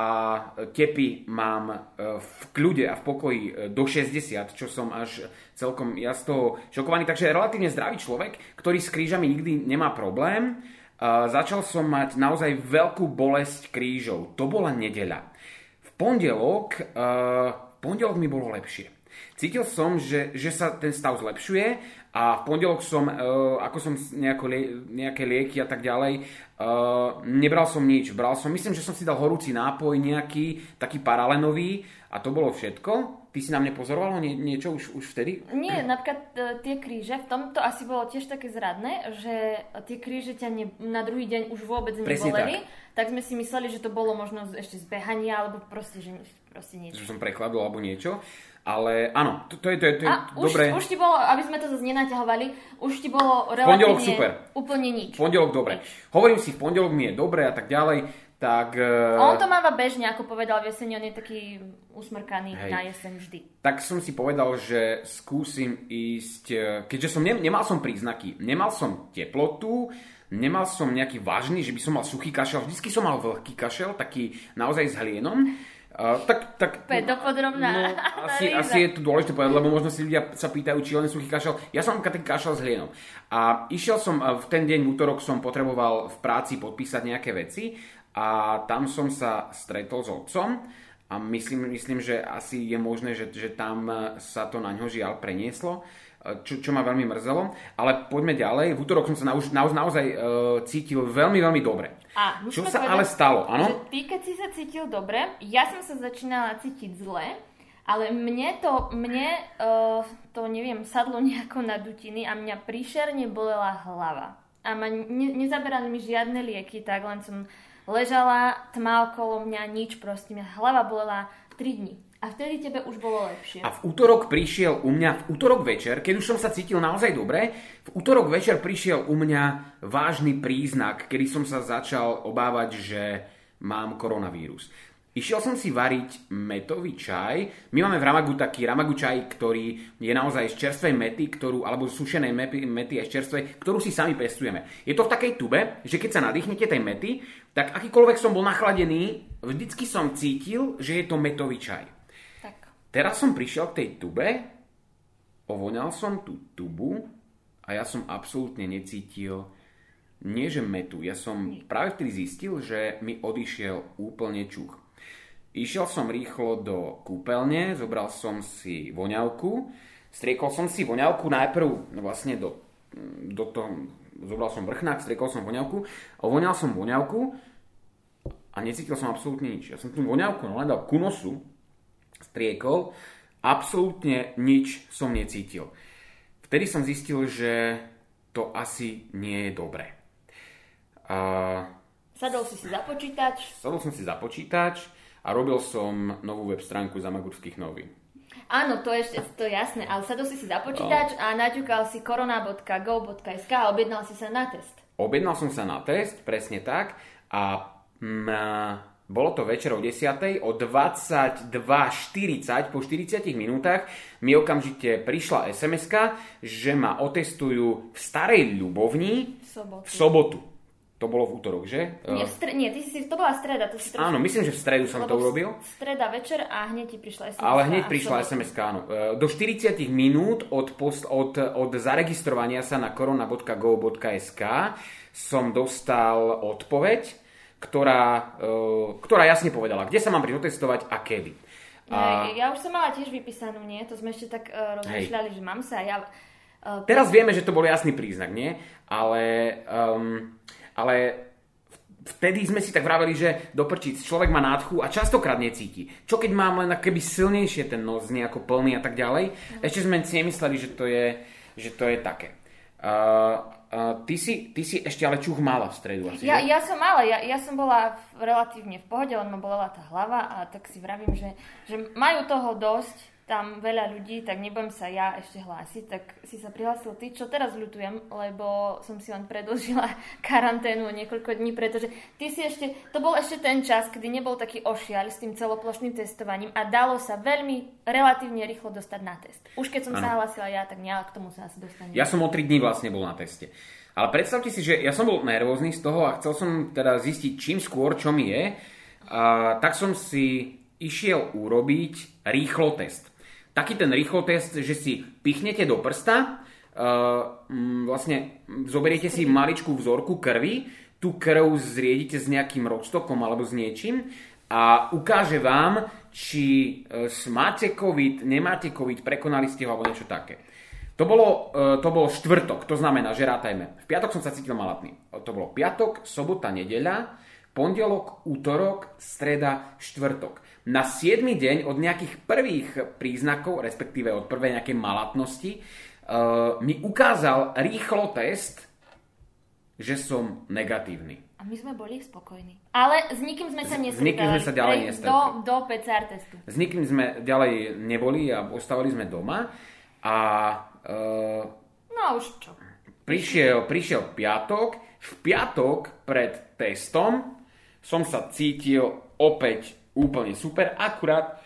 tepy 0.71 1.27
mám 1.27 1.67
e, 1.67 1.77
v 2.15 2.41
kľude 2.55 2.87
a 2.87 2.95
v 2.95 3.03
pokoji 3.03 3.43
e, 3.51 3.53
do 3.67 3.83
60, 3.83 4.55
čo 4.55 4.71
som 4.71 4.95
až 4.95 5.27
celkom 5.59 5.99
ja 5.99 6.15
z 6.15 6.31
toho 6.31 6.63
šokovaný. 6.71 7.03
Takže 7.03 7.35
relatívne 7.35 7.67
zdravý 7.67 7.99
človek, 7.99 8.55
ktorý 8.55 8.79
s 8.79 8.87
krížami 8.87 9.27
nikdy 9.27 9.67
nemá 9.67 9.91
problém. 9.91 10.63
Začal 11.03 11.67
som 11.67 11.83
mať 11.83 12.15
naozaj 12.15 12.63
veľkú 12.63 13.11
bolesť 13.11 13.75
krížov. 13.75 14.39
To 14.39 14.47
bola 14.47 14.71
nedeľa. 14.71 15.35
V 15.83 15.89
pondelok, 15.99 16.79
e, 16.79 16.83
pondelok 17.83 18.15
mi 18.15 18.31
bolo 18.31 18.55
lepšie. 18.55 18.87
Cítil 19.37 19.61
som, 19.67 20.01
že, 20.01 20.33
že 20.33 20.49
sa 20.49 20.73
ten 20.73 20.89
stav 20.89 21.19
zlepšuje 21.21 21.65
a 22.17 22.41
v 22.41 22.45
pondelok 22.49 22.81
som, 22.81 23.05
ako 23.61 23.77
som 23.77 23.93
nejako, 23.93 24.49
nejaké 24.89 25.27
lieky 25.27 25.61
a 25.61 25.69
tak 25.69 25.85
ďalej, 25.85 26.25
Uh, 26.53 27.19
nebral 27.25 27.65
som 27.65 27.81
nič, 27.81 28.13
bral 28.13 28.37
som, 28.37 28.47
myslím, 28.53 28.77
že 28.77 28.85
som 28.85 28.93
si 28.93 29.01
dal 29.03 29.17
horúci 29.19 29.51
nápoj 29.51 29.97
nejaký, 29.99 30.77
taký 30.79 31.01
paralenový 31.01 31.83
a 32.13 32.21
to 32.23 32.31
bolo 32.31 32.53
všetko. 32.53 33.25
Ty 33.33 33.39
si 33.41 33.49
na 33.49 33.57
mne 33.57 33.73
pozoroval 33.73 34.21
nie, 34.21 34.37
niečo 34.37 34.69
už, 34.69 34.93
už 34.93 35.03
vtedy? 35.11 35.43
Nie, 35.49 35.81
napríklad 35.81 36.21
uh, 36.37 36.61
tie 36.61 36.77
kríže, 36.77 37.19
v 37.19 37.27
tomto 37.27 37.57
asi 37.57 37.89
bolo 37.89 38.05
tiež 38.05 38.29
také 38.29 38.53
zradné, 38.53 39.11
že 39.17 39.65
tie 39.89 39.97
kríže 39.97 40.37
ťa 40.39 40.49
ne, 40.53 40.69
na 40.77 41.01
druhý 41.01 41.25
deň 41.25 41.49
už 41.49 41.65
vôbec 41.65 41.97
neboleli, 41.97 42.63
tak. 42.95 43.09
tak 43.09 43.11
sme 43.11 43.25
si 43.25 43.33
mysleli, 43.33 43.67
že 43.73 43.81
to 43.81 43.89
bolo 43.89 44.13
možno 44.13 44.45
ešte 44.53 44.77
z 44.77 44.85
behania, 44.85 45.41
alebo 45.43 45.57
proste, 45.67 45.99
že 46.05 46.13
proste 46.53 46.77
niečo. 46.77 47.01
Že 47.01 47.09
som 47.09 47.17
prekladol 47.17 47.65
alebo 47.65 47.81
niečo. 47.81 48.21
Ale 48.63 49.11
áno, 49.11 49.43
to, 49.51 49.59
to 49.59 49.75
je, 49.75 49.77
to 49.81 49.85
je, 49.91 49.93
to 49.99 50.03
je 50.07 50.13
a 50.13 50.31
dobré. 50.39 50.71
Už, 50.71 50.79
už 50.79 50.85
ti 50.87 50.95
bolo, 50.95 51.19
aby 51.19 51.43
sme 51.43 51.59
to 51.59 51.67
zase 51.67 51.83
nenaťahovali, 51.83 52.45
už 52.79 52.93
ti 53.03 53.11
bolo 53.11 53.51
relatívne 53.51 53.99
super. 53.99 54.31
úplne 54.55 54.89
nič. 54.95 55.19
Pondelok 55.19 55.51
dobre. 55.51 55.83
Hovorím 56.15 56.39
si, 56.39 56.55
v 56.55 56.63
pondelok 56.63 56.95
mi 56.95 57.11
je 57.11 57.13
dobre 57.17 57.43
a 57.43 57.51
tak 57.51 57.67
ďalej, 57.67 58.07
tak... 58.39 58.79
Uh... 58.79 59.19
On 59.19 59.35
to 59.35 59.51
máva 59.51 59.75
bežne, 59.75 60.07
ako 60.07 60.23
povedal 60.27 60.63
v 60.63 60.71
jeseni, 60.71 60.95
on 60.95 61.03
je 61.03 61.11
taký 61.11 61.39
usmrkaný 61.91 62.55
Hej. 62.55 62.71
na 62.71 62.79
jeseň 62.87 63.13
vždy. 63.19 63.39
Tak 63.59 63.83
som 63.83 63.99
si 63.99 64.15
povedal, 64.15 64.55
že 64.55 65.03
skúsim 65.07 65.83
ísť, 65.91 66.45
e, 66.51 66.63
keďže 66.87 67.19
som 67.19 67.23
ne, 67.23 67.35
nemal 67.39 67.67
som 67.67 67.83
príznaky, 67.83 68.39
nemal 68.39 68.71
som 68.71 69.11
teplotu, 69.11 69.91
nemal 70.31 70.67
som 70.67 70.91
nejaký 70.91 71.19
vážny, 71.19 71.63
že 71.63 71.75
by 71.75 71.81
som 71.83 71.93
mal 71.99 72.03
suchý 72.07 72.31
kašel, 72.31 72.63
vždycky 72.63 72.91
som 72.91 73.07
mal 73.07 73.19
vlhký 73.19 73.59
kašel, 73.59 73.95
taký 73.95 74.35
naozaj 74.55 74.91
s 74.91 74.95
hlienom. 74.99 75.51
Uh, 75.93 76.17
tak, 76.25 76.57
tak, 76.57 76.89
dopodrobná 77.05 77.69
no, 77.69 77.81
asi, 78.25 78.49
asi 78.49 78.89
je 78.89 78.97
to 78.97 79.05
dôležité 79.05 79.37
povedať, 79.37 79.53
lebo 79.53 79.69
možno 79.69 79.93
si 79.93 80.01
ľudia 80.01 80.33
sa 80.33 80.49
pýtajú, 80.49 80.81
či 80.81 80.97
len 80.97 81.05
suchý 81.05 81.29
kašel. 81.29 81.53
Ja 81.69 81.85
som 81.85 82.01
taký 82.01 82.25
kašel 82.25 82.57
s 82.57 82.65
hlienou. 82.65 82.89
A 83.29 83.69
išiel 83.69 84.01
som, 84.01 84.17
v 84.17 84.45
ten 84.49 84.65
deň, 84.65 84.81
v 84.81 84.89
útorok 84.97 85.21
som 85.21 85.37
potreboval 85.37 86.09
v 86.09 86.17
práci 86.17 86.57
podpísať 86.57 87.01
nejaké 87.05 87.29
veci 87.37 87.77
a 88.17 88.61
tam 88.65 88.89
som 88.89 89.13
sa 89.13 89.53
stretol 89.53 90.01
s 90.01 90.09
otcom 90.09 90.65
a 91.13 91.21
myslím, 91.29 91.69
myslím 91.69 92.01
že 92.01 92.25
asi 92.25 92.73
je 92.73 92.77
možné, 92.81 93.13
že, 93.13 93.29
že 93.29 93.53
tam 93.53 93.85
sa 94.17 94.49
to 94.49 94.57
na 94.57 94.73
ňo 94.73 94.89
žiaľ 94.89 95.21
prenieslo 95.21 95.85
čo, 96.43 96.63
čo 96.63 96.71
ma 96.71 96.81
veľmi 96.81 97.03
mrzelo. 97.03 97.51
Ale 97.75 98.07
poďme 98.07 98.33
ďalej. 98.39 98.79
V 98.79 98.79
útorok 98.79 99.11
som 99.11 99.17
sa 99.19 99.27
naoz, 99.27 99.51
naoz, 99.51 99.75
naozaj 99.75 100.05
uh, 100.15 100.15
cítil 100.63 101.03
veľmi, 101.03 101.43
veľmi 101.43 101.59
dobre. 101.59 101.99
A 102.15 102.45
čo 102.47 102.63
sa 102.63 102.79
povedať, 102.79 102.93
ale 102.93 103.03
stalo, 103.03 103.39
áno? 103.49 103.89
Ty, 103.89 103.99
keď 104.05 104.21
si 104.21 104.33
sa 104.37 104.47
cítil 104.53 104.85
dobre, 104.87 105.33
ja 105.43 105.67
som 105.67 105.81
sa 105.83 105.97
začínala 105.97 106.61
cítiť 106.61 107.01
zle, 107.01 107.35
ale 107.83 108.15
mne 108.15 108.63
to, 108.63 108.93
mne 108.95 109.27
uh, 109.59 110.05
to, 110.31 110.47
neviem, 110.47 110.87
sadlo 110.87 111.19
nejako 111.19 111.65
na 111.65 111.81
dutiny 111.81 112.23
a 112.23 112.37
mňa 112.37 112.63
príšerne 112.63 113.27
bolela 113.27 113.83
hlava. 113.83 114.39
A 114.63 114.77
ma 114.79 114.87
ne, 114.87 115.27
nezaberali 115.35 115.91
mi 115.91 115.99
žiadne 115.99 116.39
lieky, 116.39 116.85
tak 116.87 117.03
len 117.03 117.19
som 117.19 117.43
ležala, 117.83 118.55
tma 118.71 119.11
okolo 119.11 119.43
mňa, 119.43 119.67
nič 119.75 119.99
proste. 119.99 120.31
Mňa 120.31 120.55
hlava 120.55 120.87
bolela 120.87 121.27
3 121.59 121.79
dní. 121.83 121.99
A 122.23 122.31
vtedy 122.31 122.63
tebe 122.63 122.79
už 122.87 123.03
bolo 123.03 123.27
lepšie. 123.27 123.67
A 123.67 123.75
v 123.75 123.83
útorok 123.83 124.31
prišiel 124.31 124.79
u 124.87 124.95
mňa, 124.95 125.27
v 125.27 125.35
útorok 125.35 125.67
večer, 125.67 125.99
keď 125.99 126.23
už 126.23 126.25
som 126.31 126.37
sa 126.39 126.55
cítil 126.55 126.79
naozaj 126.79 127.11
dobre, 127.11 127.51
v 127.83 127.89
útorok 127.99 128.31
večer 128.31 128.63
prišiel 128.63 129.11
u 129.11 129.15
mňa 129.19 129.43
vážny 129.83 130.39
príznak, 130.39 131.11
kedy 131.11 131.27
som 131.27 131.43
sa 131.43 131.59
začal 131.59 132.23
obávať, 132.23 132.69
že 132.79 133.03
mám 133.67 133.99
koronavírus. 133.99 134.71
Išiel 135.13 135.43
som 135.43 135.59
si 135.59 135.67
variť 135.69 136.31
metový 136.31 136.95
čaj. 136.95 137.69
My 137.75 137.85
máme 137.85 137.99
v 137.99 138.07
Ramagu 138.07 138.33
taký 138.39 138.63
Ramagu 138.63 138.95
čaj, 138.95 139.27
ktorý 139.27 139.99
je 139.99 140.13
naozaj 140.15 140.55
z 140.55 140.55
čerstvej 140.63 140.95
mety, 140.95 141.27
ktorú, 141.27 141.67
alebo 141.67 141.91
sušenej 141.91 142.31
mety, 142.31 142.63
mety 142.63 143.03
aj 143.03 143.07
z 143.11 143.13
čerstvej, 143.19 143.43
ktorú 143.59 143.83
si 143.83 143.91
sami 143.91 144.15
pestujeme. 144.15 144.81
Je 144.87 144.95
to 144.95 145.05
v 145.05 145.11
takej 145.11 145.31
tube, 145.35 145.59
že 145.83 145.99
keď 145.99 146.09
sa 146.17 146.25
nadýchnete 146.31 146.65
tej 146.71 146.81
mety, 146.81 147.19
tak 147.51 147.75
akýkoľvek 147.77 148.17
som 148.17 148.31
bol 148.31 148.47
nachladený, 148.47 149.27
vždycky 149.43 149.83
som 149.83 150.15
cítil, 150.15 150.79
že 150.79 151.03
je 151.03 151.05
to 151.05 151.19
metový 151.19 151.59
čaj. 151.59 152.02
Teraz 152.93 153.17
som 153.17 153.33
prišiel 153.33 153.73
k 153.73 153.77
tej 153.81 153.89
tube, 153.97 154.29
ovoňal 155.49 155.89
som 155.89 156.21
tú 156.21 156.53
tubu 156.53 157.01
a 157.65 157.73
ja 157.73 157.81
som 157.81 158.05
absolútne 158.05 158.69
necítil 158.69 159.49
nie 160.23 160.47
že 160.47 160.63
metu, 160.63 161.03
ja 161.03 161.17
som 161.17 161.51
práve 161.67 161.97
vtedy 161.97 162.23
zistil, 162.23 162.61
že 162.63 163.01
mi 163.03 163.19
odišiel 163.19 163.99
úplne 163.99 164.47
čuch. 164.47 164.79
Išiel 165.51 165.89
som 165.89 166.07
rýchlo 166.07 166.63
do 166.63 166.77
kúpeľne, 167.03 167.75
zobral 167.75 168.07
som 168.07 168.39
si 168.39 168.89
voňavku, 168.95 169.73
striekol 170.13 170.49
som 170.53 170.71
si 170.71 170.87
voňavku 170.87 171.27
najprv 171.27 171.97
vlastne 171.99 172.39
do, 172.39 172.61
do 173.29 173.45
toho, 173.51 173.89
zobral 174.23 174.49
som 174.49 174.63
vrchnák, 174.63 175.03
striekol 175.03 175.27
som 175.27 175.43
voňavku, 175.43 175.83
ovoňal 176.23 176.55
som 176.55 176.71
voňavku 176.71 177.35
a 178.53 178.57
necítil 178.63 178.95
som 178.95 179.11
absolútne 179.11 179.49
nič. 179.49 179.75
Ja 179.75 179.77
som 179.77 179.91
tú 179.91 180.01
voňavku 180.05 180.47
nahľadal 180.47 180.87
ku 180.87 180.97
nosu, 180.97 181.52
striekol, 182.33 182.97
absolútne 183.45 184.33
nič 184.41 184.89
som 184.89 185.13
necítil. 185.13 185.69
Vtedy 186.49 186.65
som 186.65 186.81
zistil, 186.81 187.29
že 187.29 187.77
to 188.33 188.49
asi 188.57 189.05
nie 189.13 189.47
je 189.47 189.51
dobré. 189.53 189.93
Uh, 191.05 191.69
sadol 192.17 192.41
si 192.49 192.57
si 192.57 192.73
za 192.73 192.81
počítač? 192.81 193.53
Sadol 193.61 193.77
som 193.77 193.93
si 193.93 194.01
za 194.01 194.17
počítač 194.17 194.81
a 195.21 195.29
robil 195.29 195.61
som 195.61 196.17
novú 196.25 196.49
web 196.49 196.65
stránku 196.65 196.97
Zamagurských 196.97 197.61
novín. 197.61 197.93
Áno, 198.49 198.81
to 198.81 198.89
je 198.89 199.05
ešte 199.05 199.21
to 199.37 199.45
je 199.45 199.53
jasné, 199.53 199.85
ale 199.85 200.01
sadol 200.05 200.25
si 200.25 200.37
si 200.37 200.49
za 200.49 200.57
počítač 200.65 201.13
no. 201.13 201.21
a 201.21 201.37
naťukal 201.37 201.85
si 201.85 202.01
korona.go.sk 202.01 203.51
a 203.53 203.69
objednal 203.69 204.01
si 204.09 204.17
sa 204.17 204.33
na 204.33 204.49
test. 204.49 204.73
Objednal 204.97 205.37
som 205.37 205.53
sa 205.53 205.65
na 205.65 205.81
test, 205.85 206.21
presne 206.25 206.61
tak. 206.61 206.97
A 207.33 207.73
bolo 209.13 209.37
to 209.37 209.45
večer 209.45 209.71
o 209.71 209.79
10. 209.79 210.41
o 210.41 210.57
22.40 210.57 212.73
po 212.73 212.81
40 212.81 213.21
minútach 213.37 213.85
mi 214.25 214.33
okamžite 214.33 215.05
prišla 215.05 215.53
sms 215.53 215.85
že 216.41 216.73
ma 216.73 216.97
otestujú 216.97 217.93
v 217.93 217.97
Starej 217.97 218.57
Ľubovni 218.57 219.37
sobotu. 219.45 219.85
v 219.85 219.91
sobotu. 219.93 220.37
To 221.03 221.11
bolo 221.11 221.27
v 221.27 221.35
útorok, 221.35 221.67
že? 221.67 221.99
Nie, 222.07 222.23
v 222.23 222.31
stre- 222.31 222.55
nie 222.55 222.71
ty 222.71 222.79
si, 222.79 223.11
to 223.11 223.19
bola 223.19 223.35
streda. 223.35 223.67
To 223.67 223.75
si 223.75 223.91
áno, 223.99 224.23
myslím, 224.23 224.47
že 224.47 224.55
v 224.55 224.59
stredu 224.63 224.85
som 224.87 225.03
to 225.03 225.19
urobil. 225.19 225.59
Streda 225.75 226.07
večer 226.07 226.47
a 226.47 226.71
hneď 226.71 226.95
ti 226.95 226.97
prišla 226.97 227.35
sms 227.35 227.43
Ale 227.43 227.61
hneď 227.67 227.83
prišla 227.91 228.23
sms 228.23 228.49
áno. 228.55 228.79
E, 228.87 229.19
do 229.19 229.27
40 229.27 229.83
minút 229.91 230.47
od, 230.47 230.79
post, 230.79 231.03
od, 231.03 231.35
od 231.35 231.75
zaregistrovania 231.75 232.63
sa 232.63 232.79
na 232.79 232.95
korona.go.sk 232.95 234.41
som 235.11 235.51
dostal 235.51 236.39
odpoveď, 236.39 237.01
ktorá, 237.63 238.35
uh, 238.43 238.99
ktorá 238.99 239.23
jasne 239.23 239.47
povedala, 239.47 239.87
kde 239.87 240.03
sa 240.03 240.11
mám 240.11 240.19
prihotestovať 240.27 240.91
a 240.91 240.99
kedy. 240.99 241.31
A... 241.91 242.31
Ja 242.35 242.51
už 242.51 242.63
som 242.63 242.75
mala 242.75 242.91
tiež 242.91 243.07
vypísanú, 243.11 243.63
nie? 243.63 243.83
To 243.87 243.95
sme 243.95 244.11
ešte 244.11 244.27
tak 244.27 244.51
uh, 244.51 244.83
rozmýšľali, 244.83 245.29
že 245.31 245.41
mám 245.43 245.63
sa 245.63 245.79
ja... 245.79 246.03
Uh, 246.63 246.83
Teraz 246.83 247.11
vieme, 247.11 247.31
že 247.31 247.43
to 247.43 247.55
bol 247.55 247.63
jasný 247.63 247.95
príznak, 247.95 248.31
nie? 248.31 248.55
Ale, 248.87 249.23
um, 249.67 250.35
ale 250.75 250.95
vtedy 252.03 252.43
sme 252.43 252.59
si 252.59 252.75
tak 252.75 252.83
vraveli, 252.83 253.15
že 253.15 253.51
doprčiť, 253.55 254.03
človek 254.03 254.31
má 254.31 254.43
nádchu 254.43 254.83
a 254.83 254.91
častokrát 254.91 255.39
necíti. 255.39 255.87
Čo 256.03 256.19
keď 256.19 256.31
mám 256.35 256.59
len 256.63 256.71
keby 256.71 256.99
silnejšie 256.99 257.71
ten 257.71 257.83
nos 257.83 258.11
nejako 258.11 258.43
plný 258.43 258.79
a 258.79 258.81
tak 258.83 258.95
ďalej. 258.95 259.31
Ešte 259.63 259.87
sme 259.87 260.03
si 260.03 260.19
nemysleli, 260.19 260.55
že 260.59 260.69
to 260.75 260.83
je, 260.87 261.19
že 261.55 261.69
to 261.75 261.87
je 261.87 261.97
také. 262.03 262.35
Uh, 262.83 263.62
uh, 263.73 264.05
ty, 264.05 264.15
si, 264.15 264.53
ty 264.53 264.61
si 264.61 264.77
ešte 264.85 265.03
ale 265.09 265.17
čuch 265.17 265.41
mala 265.41 265.67
v 265.67 265.75
stredu 265.75 266.13
asi, 266.13 266.23
Ja, 266.29 266.37
že? 266.37 266.45
ja 266.45 266.59
som 266.61 266.77
mala, 266.77 267.01
ja, 267.01 267.17
ja 267.25 267.41
som 267.41 267.57
bola 267.57 267.97
v, 268.13 268.21
relatívne 268.21 268.77
v 268.77 268.85
pohode, 268.85 269.13
len 269.17 269.29
ma 269.33 269.41
bolela 269.41 269.73
tá 269.73 269.81
hlava 269.89 270.29
a 270.29 270.37
tak 270.45 270.69
si 270.69 270.77
vravím, 270.77 271.17
že, 271.17 271.33
že 271.65 271.89
majú 271.97 272.29
toho 272.29 272.53
dosť, 272.53 272.97
tam 273.33 273.57
veľa 273.65 273.97
ľudí, 273.97 274.21
tak 274.21 274.37
nebudem 274.37 274.69
sa 274.69 274.85
ja 274.85 275.17
ešte 275.17 275.41
hlásiť, 275.41 275.83
tak 275.89 276.03
si 276.21 276.37
sa 276.37 276.53
prihlásil 276.53 276.93
ty, 277.01 277.09
čo 277.09 277.25
teraz 277.25 277.57
ľutujem, 277.57 278.13
lebo 278.13 278.77
som 278.85 279.01
si 279.01 279.09
len 279.09 279.25
predlžila 279.25 279.89
karanténu 280.29 280.85
o 280.85 280.93
niekoľko 280.93 281.41
dní, 281.41 281.57
pretože 281.57 281.89
ty 282.21 282.29
si 282.29 282.45
ešte, 282.45 282.77
to 282.93 283.01
bol 283.01 283.17
ešte 283.17 283.41
ten 283.41 283.65
čas, 283.65 283.89
kedy 283.89 284.05
nebol 284.05 284.37
taký 284.37 284.61
ošiaľ 284.61 285.09
s 285.09 285.17
tým 285.17 285.33
celoplošným 285.33 285.97
testovaním 285.97 286.53
a 286.53 286.69
dalo 286.69 287.01
sa 287.01 287.17
veľmi 287.17 287.81
relatívne 287.89 288.45
rýchlo 288.45 288.69
dostať 288.69 289.01
na 289.01 289.17
test. 289.17 289.41
Už 289.57 289.73
keď 289.73 289.81
som 289.89 289.97
Áno. 289.97 290.05
sa 290.05 290.13
hlásila 290.13 290.47
ja, 290.53 290.69
tak 290.69 290.77
nejak 290.77 291.09
k 291.09 291.15
tomu 291.17 291.33
sa 291.33 291.49
asi 291.49 291.57
dostanem. 291.57 291.97
Ja 291.97 292.05
som 292.05 292.21
o 292.21 292.29
3 292.29 292.37
dní 292.45 292.61
vlastne 292.61 292.93
bol 292.93 293.01
na 293.01 293.17
teste. 293.17 293.49
Ale 293.93 294.09
predstavte 294.09 294.49
si, 294.49 294.61
že 294.65 294.77
ja 294.77 294.93
som 294.93 295.09
bol 295.09 295.21
nervózny 295.25 295.73
z 295.73 295.81
toho 295.81 296.05
a 296.05 296.17
chcel 296.21 296.33
som 296.37 296.49
teda 296.73 297.01
zistiť 297.01 297.33
čím 297.37 297.57
skôr, 297.57 297.97
čo 297.97 298.09
mi 298.09 298.29
je. 298.29 298.57
A, 299.09 299.57
tak 299.61 299.77
som 299.77 299.93
si 299.93 300.57
išiel 300.81 301.31
urobiť 301.37 302.25
rýchlo 302.27 302.73
test. 302.75 303.12
Taký 303.53 303.77
ten 303.77 303.89
rýchlo 303.93 304.25
test, 304.25 304.57
že 304.57 304.73
si 304.73 305.05
pichnete 305.21 305.65
do 305.69 305.77
prsta, 305.77 306.41
uh, 306.73 307.45
vlastne 307.85 308.41
zoberiete 308.65 309.13
si 309.13 309.29
maličkú 309.29 309.77
vzorku 309.77 310.17
krvi, 310.17 310.69
tú 310.97 311.21
krv 311.21 311.53
zriedite 311.61 312.17
s 312.17 312.25
nejakým 312.25 312.65
roztokom 312.65 313.21
alebo 313.21 313.45
s 313.45 313.53
niečím 313.53 314.09
a 314.49 314.89
ukáže 314.89 315.37
vám, 315.37 315.85
či 316.09 316.81
uh, 316.89 317.09
máte 317.29 317.77
COVID, 317.77 318.25
nemáte 318.25 318.73
COVID, 318.73 319.05
prekonali 319.05 319.45
ste 319.49 319.69
ho 319.69 319.77
alebo 319.77 319.85
niečo 319.85 320.09
také. 320.09 320.41
To 320.93 321.09
bolo, 321.09 321.49
e, 321.49 321.81
to 321.81 321.89
bolo 321.89 322.05
štvrtok, 322.05 322.69
to 322.69 322.77
znamená, 322.77 323.17
že 323.17 323.25
rátajme. 323.25 323.81
V 323.81 323.89
piatok 323.89 324.13
som 324.13 324.21
sa 324.21 324.29
cítil 324.29 324.53
malatný. 324.53 324.93
To 325.09 325.31
bolo 325.33 325.49
piatok, 325.49 326.05
sobota, 326.05 326.53
nedeľa, 326.53 327.17
pondelok, 327.49 328.21
útorok, 328.29 328.93
streda, 329.01 329.73
štvrtok. 329.81 330.42
Na 330.63 330.81
7. 330.81 331.19
deň 331.27 331.67
od 331.67 331.75
nejakých 331.75 332.23
prvých 332.23 332.67
príznakov, 332.95 333.59
respektíve 333.59 334.07
od 334.09 334.25
prvej 334.25 334.55
nejakej 334.55 334.73
malatnosti, 334.73 335.51
e, 335.51 335.59
mi 336.59 336.79
ukázal 336.79 337.51
rýchlo 337.59 338.11
test, 338.11 338.63
že 339.75 339.99
som 339.99 340.47
negatívny. 340.47 341.19
A 341.35 341.43
my 341.43 341.59
sme 341.59 341.75
boli 341.75 341.99
spokojní. 341.99 342.55
Ale 342.71 343.11
s 343.11 343.19
nikým 343.19 343.51
sme 343.51 343.67
sa 343.67 343.75
S- 343.75 343.99
s 343.99 343.99
nikým 343.99 344.23
sme 344.23 344.39
sa 344.39 344.55
ďalej 344.55 344.77
nestretli. 344.87 345.11
Do, 345.11 345.19
do 345.43 345.55
PCR 345.67 346.03
testu. 346.07 346.35
S 346.39 346.55
nikým 346.55 346.83
sme 346.87 347.19
ďalej 347.19 347.53
neboli 347.75 348.31
a 348.31 348.47
ostávali 348.47 348.87
sme 348.87 349.03
doma. 349.03 349.51
A 349.99 350.15
e, 350.79 350.95
No 351.91 352.15
už 352.15 352.39
čo. 352.39 352.55
prišiel, 353.03 353.67
prišiel 353.67 354.15
piatok. 354.15 354.79
V 355.03 355.11
piatok 355.19 356.07
pred 356.07 356.55
testom 356.55 357.35
som 357.83 358.07
sa 358.07 358.31
cítil 358.31 358.87
opäť 359.17 359.75
úplne 359.93 360.33
super. 360.33 360.73
Akurát, 360.73 361.39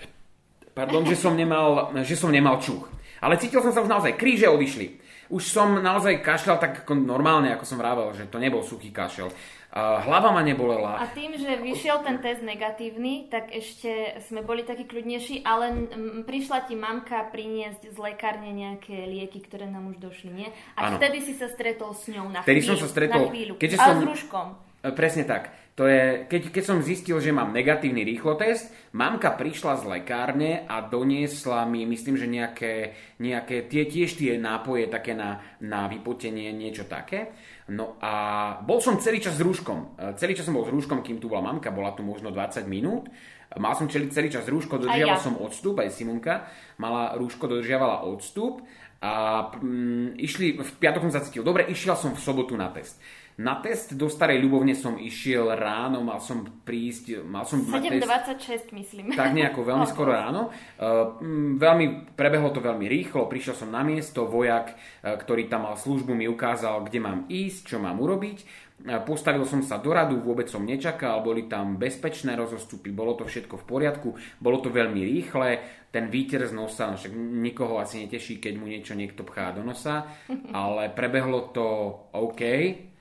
pardon, 0.71 1.03
že 1.03 1.15
som 1.15 1.31
nemal, 1.31 1.91
že 2.01 2.15
som 2.15 2.29
nemal 2.29 2.57
čuch. 2.57 2.87
Ale 3.17 3.35
cítil 3.35 3.59
som 3.59 3.71
sa 3.71 3.81
už 3.81 3.89
naozaj, 3.89 4.13
kríže 4.13 4.45
odišli. 4.45 4.87
Už 5.27 5.43
som 5.43 5.75
naozaj 5.75 6.21
kašľal 6.21 6.57
tak 6.57 6.73
ako 6.81 6.95
normálne, 6.95 7.51
ako 7.51 7.65
som 7.65 7.75
vravel, 7.75 8.13
že 8.13 8.25
to 8.25 8.37
nebol 8.37 8.61
suchý 8.61 8.89
kašel. 8.89 9.27
Hlava 9.69 10.31
ma 10.31 10.39
nebolela. 10.39 10.95
A 10.95 11.11
tým, 11.11 11.35
že 11.35 11.59
vyšiel 11.59 11.99
ten 11.99 12.17
test 12.17 12.39
negatívny, 12.39 13.27
tak 13.27 13.51
ešte 13.51 13.91
sme 14.23 14.39
boli 14.39 14.63
takí 14.63 14.87
kľudnejší, 14.87 15.43
ale 15.43 15.91
prišla 16.23 16.63
ti 16.63 16.73
mamka 16.73 17.27
priniesť 17.27 17.91
z 17.91 17.97
lekárne 17.99 18.47
nejaké 18.49 18.95
lieky, 19.03 19.43
ktoré 19.43 19.67
nám 19.67 19.91
už 19.91 19.99
došli, 19.99 20.31
nie? 20.31 20.47
A 20.73 20.87
Áno. 20.87 20.95
vtedy 20.95 21.19
si 21.19 21.35
sa 21.35 21.51
stretol 21.51 21.91
s 21.91 22.07
ňou 22.07 22.31
na 22.31 22.41
Vtedy 22.41 22.63
chvíľu. 22.63 22.71
som 22.71 22.77
sa 22.79 22.87
stretol, 22.87 23.21
Na 23.21 23.29
chvíľu. 23.29 23.53
keďže 23.59 23.77
ale 23.77 23.83
som- 23.83 23.99
s 23.99 24.05
rúškom. 24.07 24.47
E, 24.79 24.89
Presne 24.89 25.23
tak. 25.25 25.43
To 25.77 25.85
je, 25.85 26.25
keď, 26.25 26.49
keď 26.49 26.63
som 26.65 26.81
zistil, 26.81 27.21
že 27.21 27.29
mám 27.29 27.53
negatívny 27.53 28.01
rýchlotest, 28.01 28.73
mamka 28.97 29.29
prišla 29.37 29.77
z 29.77 29.83
lekárne 29.85 30.65
a 30.65 30.81
doniesla 30.81 31.69
mi, 31.69 31.85
myslím, 31.85 32.17
že 32.17 32.25
nejaké, 32.25 32.97
nejaké 33.21 33.69
tie, 33.69 33.85
tiež 33.85 34.17
tie 34.17 34.41
nápoje 34.41 34.89
také 34.89 35.13
na, 35.13 35.37
na 35.61 35.85
vypotenie, 35.85 36.49
niečo 36.49 36.89
také. 36.89 37.29
No 37.69 37.93
a 38.01 38.57
bol 38.65 38.81
som 38.81 38.97
celý 38.97 39.21
čas 39.21 39.37
s 39.37 39.45
rúškom. 39.45 40.01
E, 40.01 40.17
Celý 40.17 40.33
čas 40.33 40.49
som 40.49 40.57
bol 40.57 40.65
s 40.65 40.73
rúškom, 40.73 41.05
kým 41.05 41.21
tu 41.21 41.29
bola 41.29 41.45
mamka, 41.45 41.69
bola 41.69 41.93
tu 41.93 42.01
možno 42.01 42.33
20 42.33 42.65
minút. 42.65 43.05
Mal 43.53 43.77
som 43.77 43.85
celý, 43.85 44.09
celý 44.09 44.33
čas 44.33 44.49
rúško, 44.49 44.81
dodržiaval 44.81 45.21
ja. 45.21 45.21
som 45.21 45.37
odstup, 45.37 45.77
aj 45.77 45.93
Simonka 45.93 46.49
mala 46.81 47.13
rúško, 47.13 47.45
dodržiavala 47.45 48.01
odstup 48.01 48.65
a 48.97 49.45
mm, 49.53 50.17
išli, 50.17 50.57
v 50.57 50.71
piatok 50.81 51.05
som 51.05 51.13
sa 51.13 51.21
cítil 51.21 51.45
dobre, 51.45 51.69
išiel 51.69 51.93
som 51.93 52.17
v 52.17 52.19
sobotu 52.19 52.57
na 52.57 52.73
test. 52.73 52.97
Na 53.37 53.61
test 53.61 53.93
do 53.93 54.09
Starej 54.09 54.41
Ľubovne 54.41 54.73
som 54.73 54.97
išiel 54.97 55.53
ráno, 55.53 56.01
mal 56.01 56.17
som 56.17 56.41
prísť, 56.41 57.21
mal 57.21 57.45
som 57.45 57.61
mať 57.61 58.01
test 58.01 58.73
7.26 58.73 58.73
myslím. 58.73 59.03
tak 59.13 59.29
nejako 59.37 59.61
veľmi 59.61 59.85
No, 59.85 59.89
skoro 59.93 60.09
ráno. 60.09 60.49
Uh, 60.81 61.21
mm, 61.21 61.61
veľmi, 61.61 61.85
prebehlo 62.17 62.49
to 62.49 62.65
veľmi 62.65 62.89
rýchlo, 62.89 63.29
prišiel 63.29 63.53
som 63.53 63.69
na 63.69 63.85
miesto, 63.85 64.25
vojak, 64.25 64.73
uh, 64.73 65.13
ktorý 65.21 65.45
tam 65.53 65.69
mal 65.69 65.77
službu, 65.77 66.17
mi 66.17 66.25
ukázal, 66.25 66.81
kde 66.89 66.97
mám 66.97 67.19
ísť, 67.29 67.73
čo 67.73 67.77
mám 67.77 68.01
urobiť. 68.01 68.66
Postavil 68.77 69.41
som 69.49 69.65
sa 69.65 69.81
do 69.81 69.89
radu, 69.89 70.21
vôbec 70.21 70.45
som 70.53 70.61
nečakal, 70.61 71.25
boli 71.25 71.49
tam 71.49 71.81
bezpečné 71.81 72.37
rozostupy, 72.37 72.93
bolo 72.93 73.17
to 73.17 73.25
všetko 73.25 73.57
v 73.57 73.65
poriadku, 73.65 74.09
bolo 74.37 74.61
to 74.61 74.69
veľmi 74.69 75.01
rýchle, 75.01 75.49
ten 75.89 76.13
výter 76.13 76.45
z 76.45 76.53
nosa, 76.53 76.93
no 76.93 76.95
však 76.95 77.09
nikoho 77.17 77.81
asi 77.81 78.05
neteší, 78.05 78.37
keď 78.37 78.53
mu 78.53 78.69
niečo 78.69 78.93
niekto 78.93 79.25
pchá 79.25 79.57
do 79.57 79.65
nosa, 79.65 80.05
ale 80.53 80.93
prebehlo 80.93 81.49
to 81.49 81.65
OK. 82.13 82.41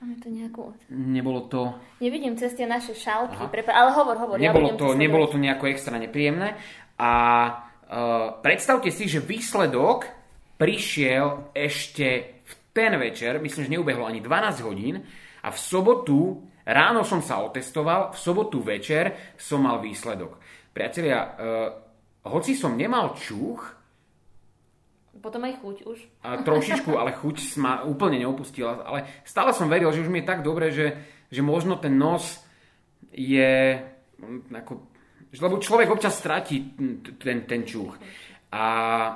Máme 0.01 0.17
tu 0.17 0.33
nejakú... 0.33 0.73
Nebolo 0.89 1.45
to 1.45 1.77
Nevidím 2.01 2.33
cez 2.41 2.57
tie 2.57 2.65
naše 2.65 2.97
šálky, 2.97 3.37
prepa- 3.53 3.77
ale 3.77 3.93
hovor, 3.93 4.17
hovor. 4.17 4.37
ja 4.41 4.49
nebolo, 4.49 4.73
budem 4.73 4.81
to, 4.81 4.87
nebolo 4.97 5.25
to 5.29 5.37
nejako 5.37 5.69
extra 5.69 6.01
nepríjemné. 6.01 6.57
A 6.97 7.13
uh, 7.53 8.41
predstavte 8.41 8.89
si, 8.89 9.05
že 9.05 9.21
výsledok 9.21 10.09
prišiel 10.57 11.53
ešte 11.53 12.41
v 12.41 12.53
ten 12.73 12.97
večer, 12.97 13.37
myslím, 13.37 13.61
že 13.65 13.73
neubehlo 13.77 14.09
ani 14.09 14.21
12 14.25 14.65
hodín 14.65 15.05
a 15.43 15.51
v 15.51 15.57
sobotu 15.57 16.41
ráno 16.63 17.03
som 17.03 17.19
sa 17.19 17.41
otestoval, 17.41 18.11
v 18.13 18.17
sobotu 18.17 18.59
večer 18.61 19.35
som 19.37 19.63
mal 19.63 19.79
výsledok. 19.79 20.37
Priatelia, 20.71 21.19
uh, 21.19 21.29
hoci 22.27 22.53
som 22.53 22.73
nemal 22.73 23.15
čuch, 23.15 23.77
Potom 25.17 25.41
aj 25.49 25.57
chuť 25.59 25.77
už. 25.89 25.99
a 26.21 26.45
trošičku, 26.45 26.93
ale 26.93 27.09
chuť 27.09 27.57
ma 27.57 27.81
úplne 27.81 28.21
neopustila. 28.21 28.85
Ale 28.85 28.99
stále 29.25 29.49
som 29.49 29.65
veril, 29.65 29.89
že 29.89 30.05
už 30.05 30.13
mi 30.13 30.21
je 30.21 30.29
tak 30.29 30.45
dobre, 30.45 30.69
že, 30.69 30.93
že 31.33 31.41
možno 31.41 31.81
ten 31.81 31.97
nos 31.97 32.37
je 33.09 33.81
ako... 34.53 34.77
že- 35.33 35.41
Lebo 35.41 35.57
človek 35.57 35.89
občas 35.89 36.21
stratí 36.21 36.77
ten, 37.17 37.49
ten 37.49 37.65
čuch. 37.65 37.97
A 38.47 38.63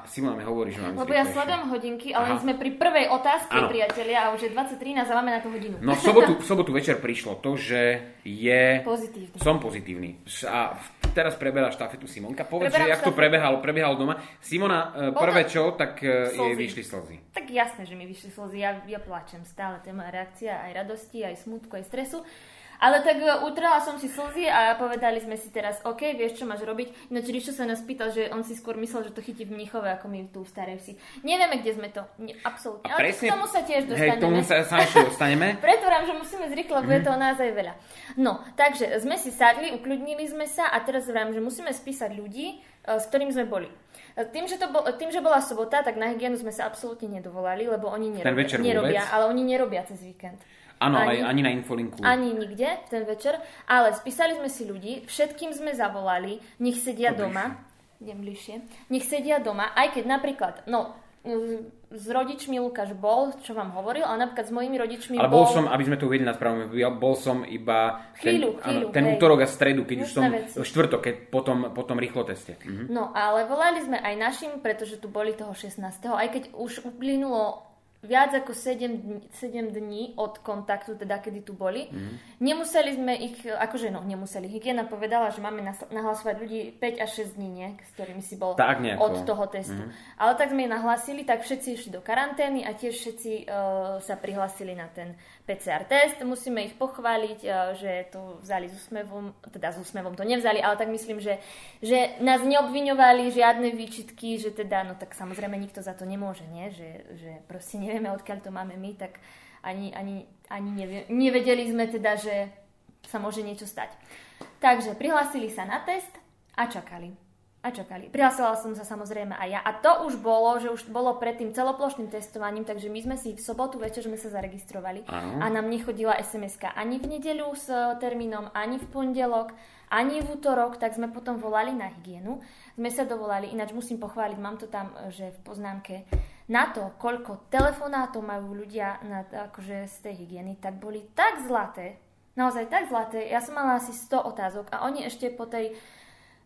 Simona 0.06 0.36
mi 0.36 0.44
hovorí, 0.44 0.76
že 0.76 0.84
mám 0.84 0.92
Lebo 0.92 1.08
ja 1.08 1.24
sledujem 1.24 1.72
hodinky, 1.72 2.12
ale 2.12 2.36
Aha. 2.36 2.44
sme 2.44 2.52
pri 2.52 2.76
prvej 2.76 3.08
otázke, 3.08 3.56
Áno. 3.56 3.72
priatelia, 3.72 4.28
a 4.28 4.36
už 4.36 4.44
je 4.44 4.52
20.13 4.52 5.08
a 5.08 5.16
máme 5.16 5.32
na 5.32 5.40
to 5.40 5.48
hodinu. 5.48 5.80
No 5.80 5.96
v 5.96 6.04
sobotu, 6.04 6.36
v 6.36 6.44
sobotu 6.44 6.70
večer 6.70 7.00
prišlo 7.00 7.40
to, 7.40 7.56
že 7.56 7.80
je... 8.22 8.84
Pozitívne. 8.84 9.32
Som 9.40 9.56
pozitívny. 9.58 10.20
A 10.44 10.76
teraz 11.10 11.40
preberá 11.40 11.72
štafetu 11.72 12.12
Simonka. 12.12 12.44
Povedz, 12.44 12.76
Preberám 12.76 12.84
že 12.84 12.92
jak 12.92 13.00
to 13.00 13.08
štafetu. 13.08 13.20
prebehalo, 13.24 13.58
prebehalo 13.60 13.96
doma. 13.96 14.20
Simona, 14.38 14.92
e, 14.92 15.16
Bolo 15.16 15.24
prvé 15.24 15.48
to- 15.48 15.50
čo, 15.50 15.64
tak 15.74 16.04
e, 16.04 16.08
jej 16.28 16.52
Slzy. 16.52 16.60
vyšli 16.60 16.84
slzy. 16.84 17.16
Tak 17.32 17.46
jasné, 17.48 17.82
že 17.84 17.96
mi 17.96 18.04
vyšli 18.04 18.36
slzy, 18.36 18.58
ja, 18.60 18.84
ja 18.84 19.00
plačem 19.00 19.48
stále, 19.48 19.80
to 19.80 19.88
je 19.88 19.96
moja 19.96 20.12
reakcia 20.12 20.60
aj 20.60 20.72
radosti, 20.76 21.24
aj 21.24 21.40
smutku, 21.40 21.72
aj 21.72 21.88
stresu. 21.88 22.20
Ale 22.82 23.00
tak 23.00 23.16
e, 23.16 23.30
utrela 23.46 23.78
som 23.78 23.96
si 23.96 24.10
slzy 24.10 24.50
a 24.50 24.74
povedali 24.74 25.22
sme 25.22 25.38
si 25.38 25.48
teraz, 25.48 25.78
OK, 25.86 26.18
vieš, 26.18 26.36
čo 26.36 26.50
máš 26.50 26.66
robiť. 26.66 27.14
Ináč 27.14 27.30
Ríšo 27.30 27.54
sa 27.54 27.64
nás 27.64 27.78
pýtal, 27.80 28.10
že 28.10 28.26
on 28.28 28.42
si 28.42 28.52
skôr 28.52 28.74
myslel, 28.76 29.06
že 29.06 29.14
to 29.14 29.22
chytí 29.22 29.46
v 29.46 29.54
Mnichove, 29.54 29.86
ako 29.88 30.10
my 30.10 30.26
tu 30.28 30.42
v 30.42 30.50
Starej 30.50 30.82
Vsi. 30.82 30.94
Nevieme, 31.22 31.62
kde 31.62 31.72
sme 31.72 31.94
to. 31.94 32.02
Nie, 32.18 32.34
absolútne. 32.42 32.90
A 32.90 32.98
Ale 32.98 33.06
presne... 33.06 33.30
k 33.30 33.32
tomu 33.32 33.46
sa 33.46 33.62
tiež 33.62 33.82
Hej, 33.84 33.90
dostaneme. 33.94 34.18
k 34.18 34.24
tomu 34.24 34.40
sa, 34.42 34.56
sa 34.66 34.78
dostaneme. 35.00 35.48
Preto 35.62 35.86
vám, 35.86 36.04
že 36.04 36.14
musíme 36.16 36.46
zrýchlo, 36.48 36.74
lebo 36.78 36.90
Mhm. 36.90 36.98
je 36.98 37.06
toho 37.06 37.18
naozaj 37.22 37.50
veľa. 37.54 37.74
No, 38.18 38.32
takže 38.54 38.86
sme 38.98 39.16
si 39.16 39.30
sadli, 39.30 39.70
ukľudnili 39.72 40.26
sme 40.26 40.44
sa 40.44 40.68
a 40.68 40.82
teraz 40.82 41.06
vám, 41.06 41.30
že 41.32 41.40
musíme 41.40 41.70
spísať 41.70 42.12
ľudí, 42.12 42.58
e, 42.58 42.90
s 42.90 43.06
ktorým 43.08 43.30
sme 43.30 43.46
boli. 43.46 43.70
E, 44.18 44.26
Tým 44.26 44.50
že, 44.50 44.58
to 44.58 44.68
bol, 44.68 44.82
tým, 44.92 45.08
že 45.08 45.22
bola 45.22 45.38
sobota, 45.38 45.80
tak 45.80 45.96
na 45.96 46.10
hygienu 46.10 46.34
sme 46.34 46.50
sa 46.50 46.66
absolútne 46.66 47.08
nedovolali, 47.08 47.64
lebo 47.64 47.88
oni 47.88 48.18
nerobia, 48.18 48.58
nerobia 48.58 49.06
ale 49.08 49.30
oni 49.30 49.46
nerobia 49.46 49.86
cez 49.86 50.02
víkend. 50.02 50.42
Áno, 50.82 50.98
Ani- 50.98 51.22
ani 51.22 51.42
na 51.46 51.52
infolinku. 51.54 52.02
Ani 52.02 52.34
nikde 52.34 52.82
ten 52.90 53.06
večer, 53.06 53.38
ale 53.70 53.94
spísali 53.94 54.34
sme 54.34 54.50
si 54.50 54.66
ľudí, 54.66 55.06
všetkým 55.06 55.54
sme 55.54 55.78
zavolali, 55.78 56.42
nech 56.58 56.82
sedia 56.82 57.14
To 57.14 57.30
doma, 57.30 57.62
idem 58.02 58.18
bližšie, 58.26 58.90
nech 58.90 59.06
sedia 59.06 59.38
doma, 59.38 59.78
aj 59.78 59.94
keď 59.94 60.04
napríklad, 60.10 60.54
no, 60.66 60.98
s 61.92 62.06
rodičmi 62.10 62.58
Lukáš 62.58 62.98
bol, 62.98 63.30
čo 63.46 63.54
vám 63.54 63.78
hovoril, 63.78 64.02
ale 64.02 64.26
napríklad 64.26 64.48
s 64.50 64.54
mojimi 64.56 64.74
rodičmi 64.82 65.22
ale 65.22 65.30
bol... 65.30 65.46
som, 65.46 65.70
aby 65.70 65.84
sme 65.86 66.02
to 66.02 66.10
uvedli 66.10 66.26
na 66.26 66.34
správu, 66.34 66.74
bol 66.98 67.14
som 67.14 67.46
iba 67.46 68.10
chvíľu, 68.18 68.58
ten, 68.58 68.66
chvíľu, 68.66 68.86
áno, 68.90 68.96
ten 68.96 69.04
útorok 69.06 69.46
a 69.46 69.48
stredu, 69.48 69.86
keď 69.86 69.98
už 70.02 70.10
som, 70.10 70.26
veci. 70.34 70.58
štvrtok, 70.58 71.00
keď 71.06 71.16
potom, 71.30 71.70
potom 71.78 72.02
rýchlo 72.02 72.26
teste. 72.26 72.58
Mhm. 72.66 72.90
No, 72.90 73.14
ale 73.14 73.46
volali 73.46 73.86
sme 73.86 74.02
aj 74.02 74.16
našim, 74.18 74.52
pretože 74.66 74.98
tu 74.98 75.14
boli 75.14 75.38
toho 75.38 75.54
16. 75.54 75.78
Aj 76.10 76.26
keď 76.26 76.58
už 76.58 76.90
uplynulo 76.90 77.70
viac 78.02 78.34
ako 78.34 78.54
7 78.54 78.98
dní, 78.98 79.18
7 79.30 79.70
dní 79.70 80.14
od 80.18 80.42
kontaktu, 80.42 80.98
teda 80.98 81.22
kedy 81.22 81.46
tu 81.46 81.54
boli. 81.54 81.86
Mm. 81.86 82.18
Nemuseli 82.42 82.98
sme 82.98 83.14
ich, 83.14 83.46
akože 83.46 83.94
no, 83.94 84.02
nemuseli. 84.02 84.50
Hygiena 84.50 84.90
povedala, 84.90 85.30
že 85.30 85.42
máme 85.42 85.62
nahlasovať 85.94 86.36
ľudí 86.42 86.62
5 86.82 86.98
až 86.98 87.12
6 87.30 87.38
dní, 87.38 87.50
nie? 87.50 87.70
s 87.78 87.92
ktorými 87.94 88.26
si 88.26 88.42
bol 88.42 88.58
tak 88.58 88.82
od 88.98 89.22
toho 89.22 89.46
testu. 89.46 89.86
Mm. 89.86 89.94
Ale 90.18 90.32
tak 90.34 90.50
sme 90.50 90.66
ich 90.66 90.74
nahlasili, 90.74 91.22
tak 91.22 91.46
všetci 91.46 91.68
išli 91.78 91.90
do 91.94 92.02
karantény 92.02 92.66
a 92.66 92.74
tiež 92.74 92.98
všetci 92.98 93.32
uh, 93.46 94.02
sa 94.02 94.18
prihlasili 94.18 94.74
na 94.74 94.90
ten 94.90 95.14
PCR 95.46 95.84
test. 95.84 96.22
Musíme 96.22 96.64
ich 96.66 96.78
pochváliť, 96.78 97.40
uh, 97.46 97.74
že 97.76 98.08
to 98.14 98.40
vzali 98.42 98.70
s 98.70 98.78
úsmevom, 98.86 99.34
teda 99.50 99.74
s 99.74 99.78
úsmevom 99.82 100.14
to 100.14 100.24
nevzali, 100.24 100.62
ale 100.62 100.78
tak 100.78 100.90
myslím, 100.94 101.20
že, 101.20 101.42
že 101.82 102.18
nás 102.22 102.46
neobviňovali 102.46 103.34
žiadne 103.34 103.74
výčitky, 103.74 104.38
že 104.38 104.54
teda, 104.54 104.86
no 104.86 104.94
tak 104.96 105.18
samozrejme 105.18 105.58
nikto 105.58 105.82
za 105.82 105.98
to 105.98 106.06
nemôže, 106.06 106.46
nie? 106.50 106.70
Že, 106.70 106.90
že 107.18 107.32
proste 107.50 107.82
nevieme, 107.82 108.14
odkiaľ 108.14 108.38
to 108.46 108.52
máme 108.54 108.78
my, 108.78 108.94
tak 108.96 109.18
ani, 109.66 109.94
ani, 109.94 110.26
ani 110.50 110.70
nevie, 110.74 111.00
nevedeli 111.10 111.70
sme 111.70 111.90
teda, 111.90 112.18
že 112.18 112.36
sa 113.06 113.18
môže 113.18 113.42
niečo 113.42 113.66
stať. 113.66 113.94
Takže 114.62 114.98
prihlásili 114.98 115.50
sa 115.50 115.66
na 115.66 115.82
test 115.82 116.10
a 116.58 116.70
čakali. 116.70 117.31
A 117.62 117.70
čakali. 117.70 118.10
Prihlásila 118.10 118.58
som 118.58 118.74
sa 118.74 118.82
samozrejme 118.82 119.38
aj 119.38 119.50
ja. 119.54 119.62
A 119.62 119.78
to 119.78 120.10
už 120.10 120.18
bolo, 120.18 120.58
že 120.58 120.74
už 120.74 120.90
bolo 120.90 121.14
pred 121.22 121.38
tým 121.38 121.54
celoplošným 121.54 122.10
testovaním, 122.10 122.66
takže 122.66 122.90
my 122.90 123.00
sme 123.06 123.16
si 123.22 123.38
v 123.38 123.42
sobotu 123.42 123.78
večer 123.78 124.02
sme 124.02 124.18
sa 124.18 124.34
zaregistrovali 124.34 125.06
Aha. 125.06 125.46
a 125.46 125.46
nám 125.46 125.70
nechodila 125.70 126.18
sms 126.18 126.58
ani 126.74 126.98
v 126.98 127.06
nedeľu 127.18 127.54
s 127.54 127.70
termínom, 128.02 128.50
ani 128.58 128.82
v 128.82 128.86
pondelok, 128.90 129.54
ani 129.94 130.26
v 130.26 130.42
útorok, 130.42 130.82
tak 130.82 130.98
sme 130.98 131.14
potom 131.14 131.38
volali 131.38 131.70
na 131.70 131.94
hygienu. 131.94 132.42
Sme 132.74 132.90
sa 132.90 133.06
dovolali, 133.06 133.54
ináč 133.54 133.78
musím 133.78 134.02
pochváliť, 134.02 134.38
mám 134.42 134.58
to 134.58 134.66
tam, 134.66 134.98
že 135.14 135.30
v 135.30 135.40
poznámke, 135.46 135.96
na 136.50 136.74
to, 136.74 136.98
koľko 136.98 137.46
telefonátov 137.54 138.26
majú 138.26 138.58
ľudia 138.58 139.06
na, 139.06 139.22
akože 139.22 139.86
z 139.86 139.96
tej 140.02 140.26
hygieny, 140.26 140.58
tak 140.58 140.82
boli 140.82 141.06
tak 141.14 141.46
zlaté, 141.46 142.02
naozaj 142.34 142.74
tak 142.74 142.90
zlaté. 142.90 143.30
Ja 143.30 143.38
som 143.38 143.54
mala 143.54 143.78
asi 143.78 143.94
100 143.94 144.18
otázok 144.34 144.66
a 144.74 144.82
oni 144.90 145.06
ešte 145.06 145.30
po 145.30 145.46
tej 145.46 145.78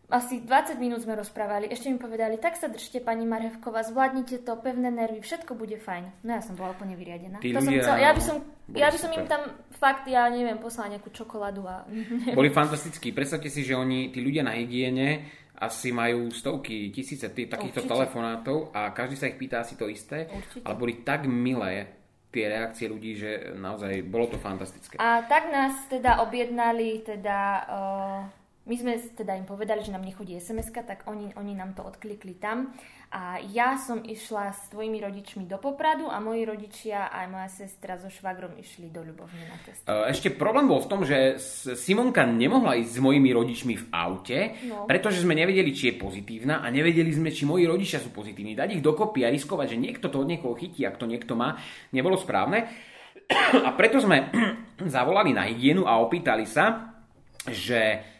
asi 0.06 0.38
20 0.38 0.78
minút 0.78 1.02
sme 1.02 1.18
rozprávali, 1.18 1.66
ešte 1.66 1.90
mi 1.90 1.98
povedali, 1.98 2.38
tak 2.38 2.54
sa 2.54 2.70
držte 2.70 3.02
pani 3.02 3.26
Marhevková, 3.26 3.82
zvládnite 3.82 4.38
to, 4.46 4.54
pevné 4.62 4.94
nervy, 4.94 5.18
všetko 5.18 5.58
bude 5.58 5.82
fajn. 5.82 6.22
No 6.22 6.38
ja 6.38 6.42
som 6.46 6.54
bola 6.54 6.78
úplne 6.78 6.94
vyriadená. 6.94 7.42
Tí 7.42 7.50
to 7.50 7.58
som 7.58 7.74
chcel, 7.74 7.98
ja 7.98 8.14
by 8.14 8.22
som, 8.22 8.36
ja 8.70 8.88
by 8.94 8.98
som 9.02 9.10
im 9.10 9.26
tam 9.26 9.42
fakt, 9.82 10.06
ja 10.06 10.30
neviem, 10.30 10.62
poslala 10.62 10.94
nejakú 10.94 11.10
čokoládu 11.10 11.66
a... 11.66 11.82
Boli 12.38 12.54
fantastickí. 12.54 13.10
Predstavte 13.10 13.50
si, 13.50 13.66
že 13.66 13.74
oni, 13.74 14.14
tí 14.14 14.22
ľudia 14.22 14.46
na 14.46 14.54
hygiene, 14.54 15.26
asi 15.58 15.90
majú 15.90 16.30
stovky, 16.30 16.94
tisíce 16.94 17.26
tý, 17.34 17.50
takýchto 17.50 17.82
Určite. 17.82 17.94
telefonátov 17.96 18.76
a 18.76 18.94
každý 18.94 19.16
sa 19.18 19.26
ich 19.26 19.40
pýta 19.40 19.66
asi 19.66 19.74
to 19.74 19.90
isté, 19.90 20.30
Určite. 20.30 20.62
ale 20.62 20.74
boli 20.78 21.02
tak 21.02 21.26
milé 21.26 21.98
tie 22.30 22.46
reakcie 22.46 22.86
ľudí, 22.86 23.16
že 23.16 23.30
naozaj 23.56 24.06
bolo 24.06 24.30
to 24.30 24.38
fantastické. 24.38 25.00
A 25.00 25.24
tak 25.24 25.48
nás 25.48 25.72
teda 25.88 26.20
objednali 26.22 27.02
teda 27.02 27.38
uh 27.66 28.45
my 28.66 28.74
sme 28.74 28.98
teda 28.98 29.38
im 29.38 29.46
povedali, 29.46 29.86
že 29.86 29.94
nám 29.94 30.02
nechodí 30.02 30.34
sms 30.42 30.74
tak 30.74 31.06
oni, 31.06 31.30
oni 31.38 31.54
nám 31.54 31.78
to 31.78 31.86
odklikli 31.86 32.34
tam. 32.34 32.74
A 33.14 33.38
ja 33.38 33.78
som 33.78 34.02
išla 34.02 34.50
s 34.50 34.66
tvojimi 34.74 34.98
rodičmi 34.98 35.46
do 35.46 35.62
Popradu 35.62 36.10
a 36.10 36.18
moji 36.18 36.42
rodičia 36.42 37.06
aj 37.06 37.26
moja 37.30 37.46
sestra 37.46 37.94
so 38.02 38.10
švagrom 38.10 38.58
išli 38.58 38.90
do 38.90 39.06
Ľubovne 39.06 39.46
na 39.46 39.56
test. 39.62 39.86
E, 39.86 40.10
ešte 40.10 40.34
problém 40.34 40.66
bol 40.66 40.82
v 40.82 40.90
tom, 40.90 41.06
že 41.06 41.38
Simonka 41.78 42.26
nemohla 42.26 42.74
ísť 42.74 42.98
s 42.98 43.00
mojimi 43.00 43.30
rodičmi 43.30 43.74
v 43.78 43.84
aute, 43.94 44.38
no. 44.66 44.90
pretože 44.90 45.22
sme 45.22 45.38
nevedeli, 45.38 45.70
či 45.70 45.94
je 45.94 46.02
pozitívna 46.02 46.58
a 46.58 46.66
nevedeli 46.66 47.14
sme, 47.14 47.30
či 47.30 47.46
moji 47.46 47.70
rodičia 47.70 48.02
sú 48.02 48.10
pozitívni. 48.10 48.58
Dať 48.58 48.82
ich 48.82 48.82
dokopy 48.82 49.22
a 49.22 49.30
riskovať, 49.30 49.78
že 49.78 49.82
niekto 49.86 50.10
to 50.10 50.26
od 50.26 50.28
niekoho 50.28 50.58
chytí, 50.58 50.82
ak 50.82 50.98
to 50.98 51.06
niekto 51.06 51.38
má, 51.38 51.54
nebolo 51.94 52.18
správne. 52.18 52.66
A 53.66 53.70
preto 53.78 54.02
sme 54.02 54.34
zavolali 54.98 55.30
na 55.30 55.46
hygienu 55.46 55.86
a 55.86 55.98
opýtali 56.02 56.46
sa, 56.46 56.94
že 57.46 58.14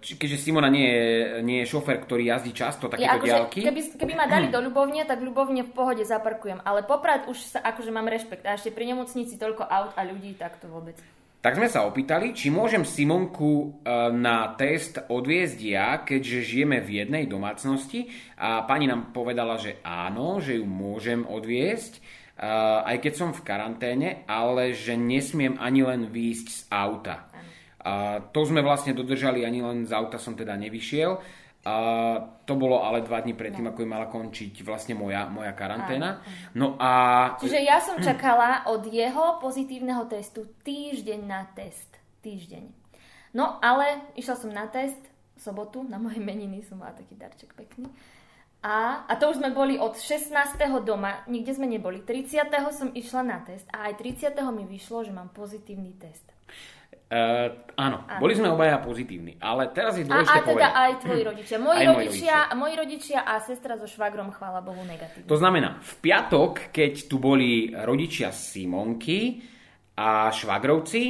keďže 0.00 0.38
Simona 0.38 0.68
nie 0.68 0.84
je, 0.84 1.08
nie 1.40 1.58
je 1.64 1.70
šofer, 1.72 1.96
ktorý 2.04 2.28
jazdí 2.28 2.52
často 2.52 2.92
takéto 2.92 3.08
ja, 3.08 3.16
akože, 3.16 3.32
diálky. 3.32 3.60
Keby, 3.64 3.80
keby 3.96 4.12
ma 4.12 4.28
dali 4.28 4.48
do 4.54 4.60
Ľubovne, 4.60 5.08
tak 5.08 5.24
Ľubovne 5.24 5.64
v 5.64 5.72
pohode 5.72 6.04
zaparkujem. 6.04 6.60
Ale 6.60 6.84
poprad 6.84 7.24
už 7.30 7.56
sa 7.56 7.64
akože 7.64 7.88
mám 7.88 8.10
rešpekt. 8.10 8.44
A 8.44 8.60
ešte 8.60 8.74
pri 8.74 8.92
nemocnici 8.92 9.40
toľko 9.40 9.64
aut 9.64 9.92
a 9.96 10.02
ľudí, 10.04 10.36
tak 10.36 10.60
to 10.60 10.68
vôbec. 10.68 11.00
Tak 11.46 11.62
sme 11.62 11.70
sa 11.70 11.86
opýtali, 11.86 12.34
či 12.34 12.50
môžem 12.50 12.82
Simonku 12.82 13.78
eh, 13.86 14.10
na 14.10 14.50
test 14.58 14.98
odviezť 14.98 15.58
ja, 15.62 16.02
keďže 16.02 16.42
žijeme 16.42 16.82
v 16.82 17.06
jednej 17.06 17.30
domácnosti. 17.30 18.10
A 18.34 18.66
pani 18.66 18.90
nám 18.90 19.14
povedala, 19.14 19.54
že 19.54 19.78
áno, 19.86 20.42
že 20.42 20.58
ju 20.58 20.66
môžem 20.66 21.22
odviezť, 21.22 21.92
eh, 21.96 22.90
aj 22.90 22.96
keď 22.98 23.12
som 23.14 23.30
v 23.30 23.46
karanténe, 23.46 24.08
ale 24.26 24.74
že 24.74 24.98
nesmiem 24.98 25.54
ani 25.62 25.86
len 25.86 26.10
výjsť 26.10 26.48
z 26.50 26.60
auta. 26.66 27.30
A 27.86 28.18
to 28.34 28.42
sme 28.42 28.66
vlastne 28.66 28.90
dodržali, 28.98 29.46
ani 29.46 29.62
len 29.62 29.86
z 29.86 29.94
auta 29.94 30.18
som 30.18 30.34
teda 30.34 30.58
nevyšiel. 30.58 31.22
A 31.66 31.74
to 32.46 32.54
bolo 32.54 32.82
ale 32.82 33.02
dva 33.02 33.22
dní 33.22 33.34
predtým, 33.34 33.66
no. 33.66 33.74
ako 33.74 33.86
mala 33.86 34.06
končiť 34.06 34.62
vlastne 34.62 34.94
moja, 34.94 35.26
moja 35.26 35.50
karanténa. 35.50 36.22
No 36.54 36.78
a... 36.78 37.34
Čiže 37.42 37.58
ja 37.62 37.82
som 37.82 37.98
čakala 37.98 38.66
od 38.70 38.86
jeho 38.86 39.42
pozitívneho 39.42 40.06
testu 40.06 40.46
týždeň 40.62 41.20
na 41.26 41.46
test. 41.54 41.90
Týždeň. 42.22 42.70
No 43.34 43.58
ale 43.58 44.14
išla 44.14 44.34
som 44.38 44.50
na 44.54 44.70
test 44.70 44.98
v 45.34 45.40
sobotu, 45.42 45.82
na 45.82 45.98
moje 45.98 46.22
meniny 46.22 46.62
som 46.62 46.78
mala 46.78 46.94
taký 46.94 47.18
darček 47.18 47.50
pekný. 47.58 47.90
A, 48.62 49.06
a 49.06 49.12
to 49.18 49.30
už 49.30 49.42
sme 49.42 49.50
boli 49.50 49.78
od 49.78 49.98
16. 49.98 50.34
doma, 50.86 51.26
nikde 51.26 51.54
sme 51.54 51.66
neboli. 51.70 52.02
30. 52.02 52.46
som 52.74 52.94
išla 52.94 53.22
na 53.26 53.38
test 53.42 53.66
a 53.74 53.90
aj 53.90 53.98
30. 53.98 54.38
mi 54.54 54.70
vyšlo, 54.70 55.02
že 55.02 55.10
mám 55.10 55.34
pozitívny 55.34 55.98
test. 55.98 56.35
Uh, 57.06 57.70
áno, 57.78 58.02
áno, 58.02 58.18
boli 58.18 58.34
sme 58.34 58.50
obaja 58.50 58.82
pozitívni, 58.82 59.38
ale 59.38 59.70
teraz 59.70 59.94
je 59.94 60.02
dôležité 60.02 60.26
a, 60.26 60.42
a 60.42 60.48
teda 60.50 60.50
povedať. 60.50 60.72
aj 60.74 60.92
tvoji 60.98 61.22
rodičia. 61.22 61.56
Moji, 61.62 61.78
aj 61.78 61.86
rodičia, 61.86 62.02
rodičia. 62.02 62.58
moji 62.58 62.74
rodičia 62.74 63.18
a 63.22 63.34
sestra 63.38 63.72
so 63.78 63.86
švagrom, 63.86 64.34
chvála 64.34 64.58
Bohu, 64.58 64.82
negatívne. 64.82 65.30
To 65.30 65.38
znamená, 65.38 65.78
v 65.78 65.92
piatok, 66.02 66.74
keď 66.74 67.06
tu 67.06 67.22
boli 67.22 67.70
rodičia 67.70 68.34
Simonky 68.34 69.38
a 69.94 70.34
švagrovci, 70.34 71.02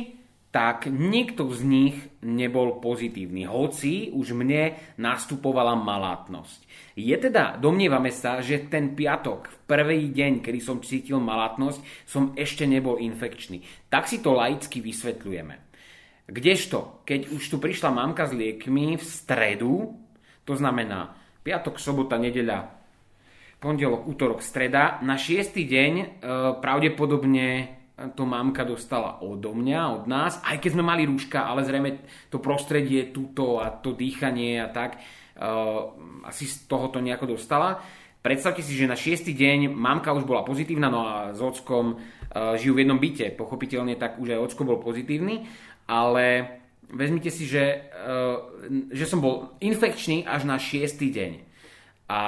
tak 0.57 0.89
nikto 0.89 1.53
z 1.53 1.61
nich 1.69 1.97
nebol 2.25 2.81
pozitívny, 2.81 3.45
hoci 3.45 4.09
už 4.09 4.33
mne 4.33 4.73
nastupovala 4.97 5.77
malátnosť. 5.77 6.65
Je 6.97 7.13
teda, 7.13 7.61
domnievame 7.61 8.09
sa, 8.09 8.41
že 8.41 8.65
ten 8.65 8.97
piatok, 8.97 9.53
v 9.53 9.57
prvý 9.69 10.09
deň, 10.17 10.41
kedy 10.41 10.61
som 10.65 10.81
cítil 10.81 11.21
malátnosť, 11.21 12.09
som 12.09 12.33
ešte 12.33 12.65
nebol 12.65 12.97
infekčný. 12.97 13.61
Tak 13.93 14.09
si 14.09 14.25
to 14.25 14.33
laicky 14.33 14.81
vysvetľujeme. 14.81 15.61
Kdežto, 16.33 17.05
keď 17.05 17.37
už 17.37 17.43
tu 17.53 17.61
prišla 17.61 17.93
mamka 17.93 18.25
s 18.25 18.33
liekmi 18.33 18.97
v 18.97 19.05
stredu, 19.05 19.93
to 20.49 20.57
znamená 20.57 21.21
piatok, 21.45 21.77
sobota, 21.77 22.17
nedeľa, 22.17 22.65
pondelok, 23.61 24.09
útorok, 24.09 24.41
streda, 24.41 25.05
na 25.05 25.21
šiestý 25.21 25.69
deň 25.69 25.93
e, 26.01 26.07
pravdepodobne 26.65 27.76
to 27.97 28.23
mamka 28.29 28.65
dostala 28.69 29.25
odo 29.25 29.57
mňa, 29.57 29.81
od 29.89 30.05
nás, 30.05 30.37
aj 30.45 30.61
keď 30.61 30.71
sme 30.77 30.85
mali 30.85 31.09
rúška, 31.09 31.49
ale 31.49 31.65
zrejme 31.65 32.05
to 32.29 32.37
prostredie, 32.45 33.09
túto 33.09 33.57
a 33.57 33.73
to 33.73 33.97
dýchanie 33.97 34.61
a 34.61 34.69
tak, 34.69 34.97
e, 34.97 35.01
asi 36.29 36.45
z 36.45 36.69
toho 36.69 36.93
to 36.93 37.01
nejako 37.01 37.33
dostala. 37.33 37.81
Predstavte 38.21 38.61
si, 38.61 38.77
že 38.77 38.91
na 38.91 38.99
šiestý 38.99 39.33
deň 39.33 39.73
mamka 39.73 40.13
už 40.13 40.29
bola 40.29 40.45
pozitívna, 40.45 40.93
no 40.93 41.09
a 41.09 41.33
s 41.33 41.41
ockom 41.41 41.97
e, 41.97 41.97
žijú 42.61 42.77
v 42.77 42.81
jednom 42.85 43.01
byte. 43.01 43.33
Pochopiteľne 43.33 43.97
tak 43.97 44.21
už 44.21 44.37
aj 44.37 44.45
ocko 44.45 44.69
bol 44.69 44.79
pozitívny 44.83 45.49
ale 45.87 46.59
vezmite 46.91 47.31
si, 47.31 47.47
že, 47.47 47.91
uh, 47.95 48.43
že 48.91 49.07
som 49.07 49.23
bol 49.23 49.57
infekčný 49.63 50.27
až 50.27 50.47
na 50.47 50.59
šiestý 50.59 51.15
deň. 51.15 51.33
A 52.07 52.21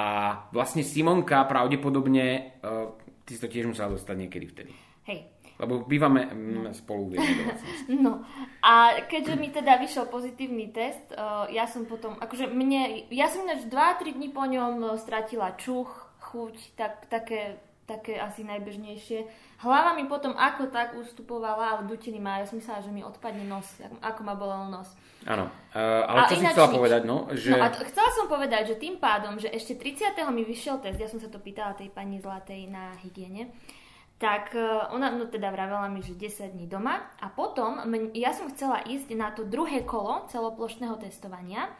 vlastne 0.51 0.83
Simonka 0.83 1.43
pravdepodobne, 1.47 2.59
uh, 2.59 2.91
ty 3.23 3.35
si 3.35 3.43
to 3.43 3.51
tiež 3.51 3.67
musela 3.67 3.95
dostať 3.95 4.15
niekedy 4.15 4.45
vtedy. 4.47 4.71
Hej. 5.07 5.19
Lebo 5.59 5.83
bývame 5.83 6.31
no. 6.31 6.71
spolu 6.71 7.11
v 7.11 7.19
jednej 7.19 7.51
No 7.99 8.23
a 8.63 9.03
keďže 9.11 9.35
mi 9.35 9.51
teda 9.51 9.75
vyšiel 9.75 10.07
pozitívny 10.07 10.71
test, 10.71 11.03
uh, 11.11 11.51
ja 11.51 11.67
som 11.67 11.83
potom, 11.83 12.15
akože 12.15 12.47
mne, 12.47 13.11
ja 13.11 13.27
som 13.27 13.43
ináč 13.43 13.67
2-3 13.67 14.15
dní 14.15 14.31
po 14.31 14.47
ňom 14.47 14.95
stratila 14.95 15.59
čuch, 15.59 15.91
chuť, 16.19 16.79
tak, 16.79 17.11
také 17.11 17.59
také 17.89 18.21
asi 18.21 18.45
najbežnejšie. 18.45 19.25
Hlava 19.65 19.97
mi 19.97 20.05
potom 20.05 20.37
ako 20.37 20.69
tak 20.69 20.93
ustupovala, 20.93 21.81
ale 21.81 21.89
dutiny 21.89 22.21
má, 22.21 22.37
ja 22.37 22.45
som 22.45 22.61
myslela, 22.61 22.85
že 22.85 22.93
mi 22.93 23.01
odpadne 23.01 23.49
nos, 23.49 23.65
ako 24.05 24.21
ma 24.21 24.37
bolel 24.37 24.69
nos. 24.69 24.93
Áno, 25.25 25.49
uh, 25.49 26.05
ale 26.05 26.29
čo 26.29 26.37
si 26.39 26.45
chcela 26.47 26.69
nič. 26.69 26.77
povedať, 26.77 27.01
no? 27.03 27.27
Že... 27.33 27.49
No 27.51 27.65
a 27.65 27.67
t- 27.73 27.83
chcela 27.89 28.09
som 28.13 28.29
povedať, 28.29 28.71
že 28.71 28.75
tým 28.77 29.01
pádom, 29.01 29.41
že 29.41 29.49
ešte 29.49 29.75
30. 29.75 30.15
mi 30.29 30.45
vyšiel 30.45 30.79
test, 30.79 31.01
ja 31.01 31.09
som 31.09 31.17
sa 31.17 31.27
to 31.27 31.41
pýtala 31.41 31.73
tej 31.73 31.89
pani 31.89 32.21
Zlatej 32.21 32.69
na 32.69 32.93
hygiene, 33.01 33.51
tak 34.19 34.51
e, 34.51 34.61
ona 34.91 35.15
no 35.15 35.25
teda 35.31 35.47
vravela 35.49 35.87
mi, 35.87 36.03
že 36.03 36.13
10 36.13 36.51
dní 36.51 36.67
doma 36.67 37.07
a 37.23 37.31
potom 37.31 37.79
ja 38.11 38.35
som 38.35 38.51
chcela 38.51 38.83
ísť 38.83 39.15
na 39.15 39.31
to 39.31 39.47
druhé 39.47 39.87
kolo 39.87 40.27
celoplošného 40.27 40.99
testovania, 40.99 41.71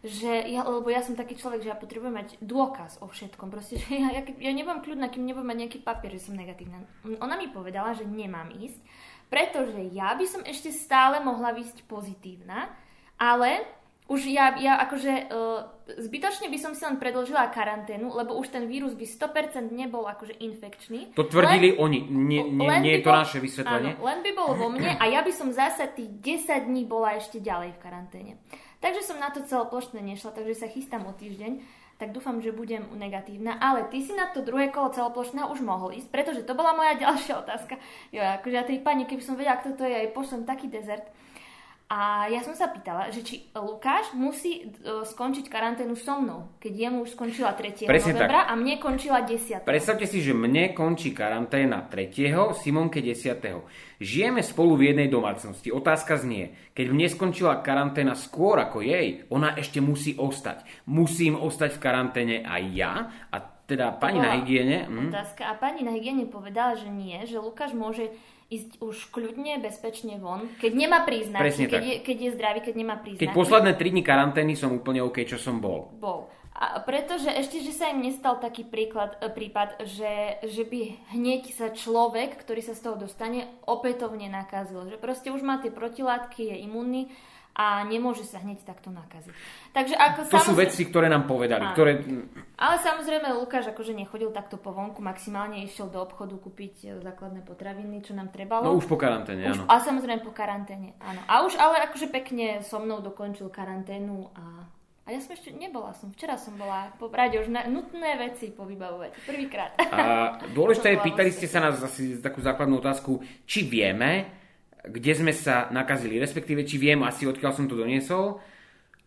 že 0.00 0.48
ja, 0.48 0.64
lebo 0.64 0.88
ja 0.88 1.04
som 1.04 1.12
taký 1.12 1.36
človek, 1.36 1.60
že 1.60 1.70
ja 1.74 1.76
potrebujem 1.76 2.14
mať 2.14 2.28
dôkaz 2.40 3.04
o 3.04 3.10
všetkom. 3.10 3.52
Proste, 3.52 3.76
že 3.76 4.00
ja, 4.00 4.08
ja, 4.16 4.22
ja 4.24 4.52
nebudem 4.54 4.80
kľudná, 4.80 5.12
kým 5.12 5.28
nebudem 5.28 5.52
mať 5.52 5.58
nejaký 5.66 5.78
papier, 5.84 6.16
že 6.16 6.30
som 6.30 6.38
negatívna. 6.38 6.80
Ona 7.20 7.36
mi 7.36 7.52
povedala, 7.52 7.92
že 7.92 8.08
nemám 8.08 8.48
ísť, 8.54 8.80
pretože 9.28 9.82
ja 9.92 10.16
by 10.16 10.24
som 10.24 10.40
ešte 10.46 10.72
stále 10.72 11.20
mohla 11.20 11.52
ísť 11.52 11.84
pozitívna, 11.84 12.72
ale 13.20 13.79
už 14.10 14.26
ja, 14.26 14.58
ja 14.58 14.74
akože 14.82 15.30
uh, 15.30 15.62
zbytočne 16.02 16.50
by 16.50 16.58
som 16.58 16.74
si 16.74 16.82
len 16.82 16.98
predlžila 16.98 17.46
karanténu, 17.54 18.10
lebo 18.10 18.34
už 18.42 18.50
ten 18.50 18.66
vírus 18.66 18.98
by 18.98 19.06
100% 19.06 19.70
nebol 19.70 20.02
akože 20.02 20.34
infekčný. 20.42 21.14
To 21.14 21.22
tvrdili 21.22 21.78
len, 21.78 21.78
oni, 21.78 21.98
nie, 22.10 22.42
nie, 22.42 22.66
nie 22.82 22.92
je 22.98 23.02
to 23.06 23.14
bol, 23.14 23.22
naše 23.22 23.38
vysvetlenie. 23.38 23.94
Áno, 23.94 24.02
len 24.02 24.18
by 24.26 24.30
bol 24.34 24.50
vo 24.58 24.66
mne 24.74 24.98
a 24.98 25.04
ja 25.06 25.22
by 25.22 25.30
som 25.30 25.54
zase 25.54 25.86
tých 25.94 26.10
10 26.42 26.66
dní 26.66 26.90
bola 26.90 27.14
ešte 27.22 27.38
ďalej 27.38 27.78
v 27.78 27.82
karanténe. 27.86 28.32
Takže 28.82 29.06
som 29.06 29.22
na 29.22 29.30
to 29.30 29.46
celoplošné 29.46 30.02
nešla, 30.02 30.34
takže 30.34 30.58
sa 30.58 30.66
chystám 30.66 31.06
o 31.06 31.14
týždeň 31.14 31.80
tak 32.00 32.16
dúfam, 32.16 32.40
že 32.40 32.56
budem 32.56 32.88
negatívna. 32.96 33.60
Ale 33.60 33.84
ty 33.92 34.00
si 34.00 34.16
na 34.16 34.32
to 34.32 34.40
druhé 34.40 34.72
kolo 34.72 34.88
celoplošného 34.88 35.52
už 35.52 35.60
mohol 35.60 35.92
ísť, 35.92 36.08
pretože 36.08 36.48
to 36.48 36.56
bola 36.56 36.72
moja 36.72 36.96
ďalšia 37.04 37.44
otázka. 37.44 37.76
Jo, 38.08 38.24
akože 38.40 38.56
ja 38.56 38.64
tej 38.64 38.80
pani, 38.80 39.04
keby 39.04 39.20
som 39.20 39.36
vedela, 39.36 39.60
kto 39.60 39.76
to 39.76 39.84
je, 39.84 39.92
aj 39.92 40.16
pošlem 40.16 40.48
taký 40.48 40.72
dezert. 40.72 41.04
A 41.90 42.30
ja 42.30 42.38
som 42.46 42.54
sa 42.54 42.70
pýtala, 42.70 43.10
že 43.10 43.26
či 43.26 43.50
Lukáš 43.50 44.14
musí 44.14 44.62
uh, 44.62 45.02
skončiť 45.02 45.50
karanténu 45.50 45.98
so 45.98 46.22
mnou, 46.22 46.54
keď 46.62 46.86
jemu 46.86 47.02
už 47.02 47.18
skončila 47.18 47.50
3. 47.58 47.90
Presne 47.90 48.14
novembra 48.14 48.46
tak. 48.46 48.50
a 48.50 48.52
mne 48.54 48.74
končila 48.78 49.26
10. 49.26 49.66
Predstavte 49.66 50.06
si, 50.06 50.22
že 50.22 50.30
mne 50.30 50.70
končí 50.70 51.10
karanténa 51.10 51.90
3. 51.90 52.54
Simonke 52.54 53.02
10. 53.02 53.42
Žijeme 53.98 54.38
spolu 54.46 54.78
v 54.78 54.94
jednej 54.94 55.10
domácnosti. 55.10 55.74
Otázka 55.74 56.14
znie, 56.14 56.54
keď 56.78 56.86
mne 56.94 57.10
skončila 57.10 57.58
karanténa 57.58 58.14
skôr 58.14 58.62
ako 58.62 58.86
jej, 58.86 59.26
ona 59.26 59.58
ešte 59.58 59.82
musí 59.82 60.14
ostať. 60.14 60.62
Musím 60.86 61.34
ostať 61.42 61.74
v 61.74 61.82
karanténe 61.82 62.36
aj 62.46 62.62
ja 62.70 62.92
a 63.34 63.36
teda 63.66 63.98
pani 63.98 64.22
na 64.22 64.38
hygiene... 64.38 64.86
Hm? 64.86 65.10
Otázka. 65.10 65.42
A 65.42 65.58
pani 65.58 65.82
na 65.82 65.90
hygiene 65.90 66.26
povedala, 66.30 66.78
že 66.78 66.86
nie, 66.86 67.18
že 67.26 67.42
Lukáš 67.42 67.74
môže 67.74 68.14
ísť 68.50 68.82
už 68.82 69.14
kľudne, 69.14 69.62
bezpečne 69.62 70.18
von, 70.18 70.50
keď 70.58 70.72
nemá 70.74 71.06
príznaky, 71.06 71.70
keď 71.70 71.82
je, 71.86 71.94
keď 72.02 72.16
je 72.18 72.30
zdravý, 72.34 72.58
keď 72.66 72.74
nemá 72.74 72.98
príznaky. 72.98 73.22
Keď 73.22 73.30
posledné 73.30 73.72
3 73.78 73.94
dní 73.94 74.02
karantény 74.02 74.58
som 74.58 74.74
úplne 74.74 75.00
OK, 75.06 75.22
čo 75.22 75.38
som 75.38 75.62
bol. 75.62 75.94
Bol. 76.02 76.26
A 76.60 76.76
pretože 76.84 77.32
ešte, 77.32 77.62
že 77.64 77.72
sa 77.72 77.88
im 77.88 78.04
nestal 78.04 78.36
taký 78.36 78.68
príklad, 78.68 79.16
e, 79.24 79.32
prípad, 79.32 79.80
že, 79.86 80.44
že 80.44 80.66
by 80.68 81.08
hneď 81.16 81.56
sa 81.56 81.72
človek, 81.72 82.36
ktorý 82.36 82.60
sa 82.60 82.76
z 82.76 82.84
toho 82.84 83.00
dostane, 83.00 83.48
opätovne 83.64 84.28
nakazil. 84.28 84.84
Že 84.92 85.00
proste 85.00 85.32
už 85.32 85.40
má 85.40 85.56
tie 85.62 85.72
protilátky, 85.72 86.52
je 86.52 86.56
imunný 86.68 87.08
a 87.60 87.84
nemôže 87.84 88.24
sa 88.24 88.40
hneď 88.40 88.64
takto 88.64 88.88
nakaziť. 88.88 89.36
Takže 89.76 89.92
ako 89.92 90.20
to 90.24 90.40
samozrejme... 90.40 90.48
sú 90.48 90.52
veci, 90.56 90.82
ktoré 90.88 91.12
nám 91.12 91.28
povedali. 91.28 91.68
Ktoré... 91.76 92.00
Ale 92.56 92.80
samozrejme 92.80 93.36
Lukáš 93.36 93.68
akože 93.76 93.92
nechodil 93.92 94.32
takto 94.32 94.56
po 94.56 94.72
vonku, 94.72 95.04
maximálne 95.04 95.60
išiel 95.68 95.92
do 95.92 96.00
obchodu 96.00 96.40
kúpiť 96.40 96.74
e, 96.80 96.86
základné 97.04 97.44
potraviny, 97.44 98.00
čo 98.00 98.16
nám 98.16 98.32
trebalo. 98.32 98.64
No 98.64 98.80
už 98.80 98.88
po 98.88 98.96
karanténe, 98.96 99.52
už, 99.52 99.60
áno. 99.60 99.64
A 99.68 99.76
samozrejme 99.76 100.24
po 100.24 100.32
karanténe, 100.32 100.96
áno. 101.04 101.20
A 101.28 101.44
už 101.44 101.60
ale 101.60 101.84
akože 101.84 102.08
pekne 102.08 102.64
so 102.64 102.80
mnou 102.80 103.04
dokončil 103.04 103.52
karanténu 103.52 104.32
a 104.32 104.64
a 105.10 105.18
ja 105.18 105.18
som 105.18 105.34
ešte 105.34 105.50
nebola 105.50 105.90
som. 105.90 106.14
Včera 106.14 106.38
som 106.38 106.54
bola 106.54 106.94
po 106.94 107.10
už 107.10 107.50
na, 107.50 107.66
nutné 107.66 108.14
veci 108.14 108.54
povybavovať. 108.54 109.10
Prvýkrát. 109.26 109.74
A 109.90 109.98
dôležité 110.56 110.94
je, 110.94 111.02
pýtali 111.02 111.34
ste 111.34 111.50
sa 111.50 111.58
nás 111.58 111.82
asi 111.82 112.22
takú 112.22 112.38
základnú 112.38 112.78
otázku, 112.78 113.18
či 113.42 113.66
vieme, 113.66 114.39
kde 114.84 115.12
sme 115.12 115.32
sa 115.36 115.68
nakazili, 115.68 116.16
respektíve 116.16 116.64
či 116.64 116.80
viem 116.80 117.00
asi, 117.04 117.28
odkiaľ 117.28 117.52
som 117.52 117.66
to 117.68 117.76
doniesol. 117.76 118.40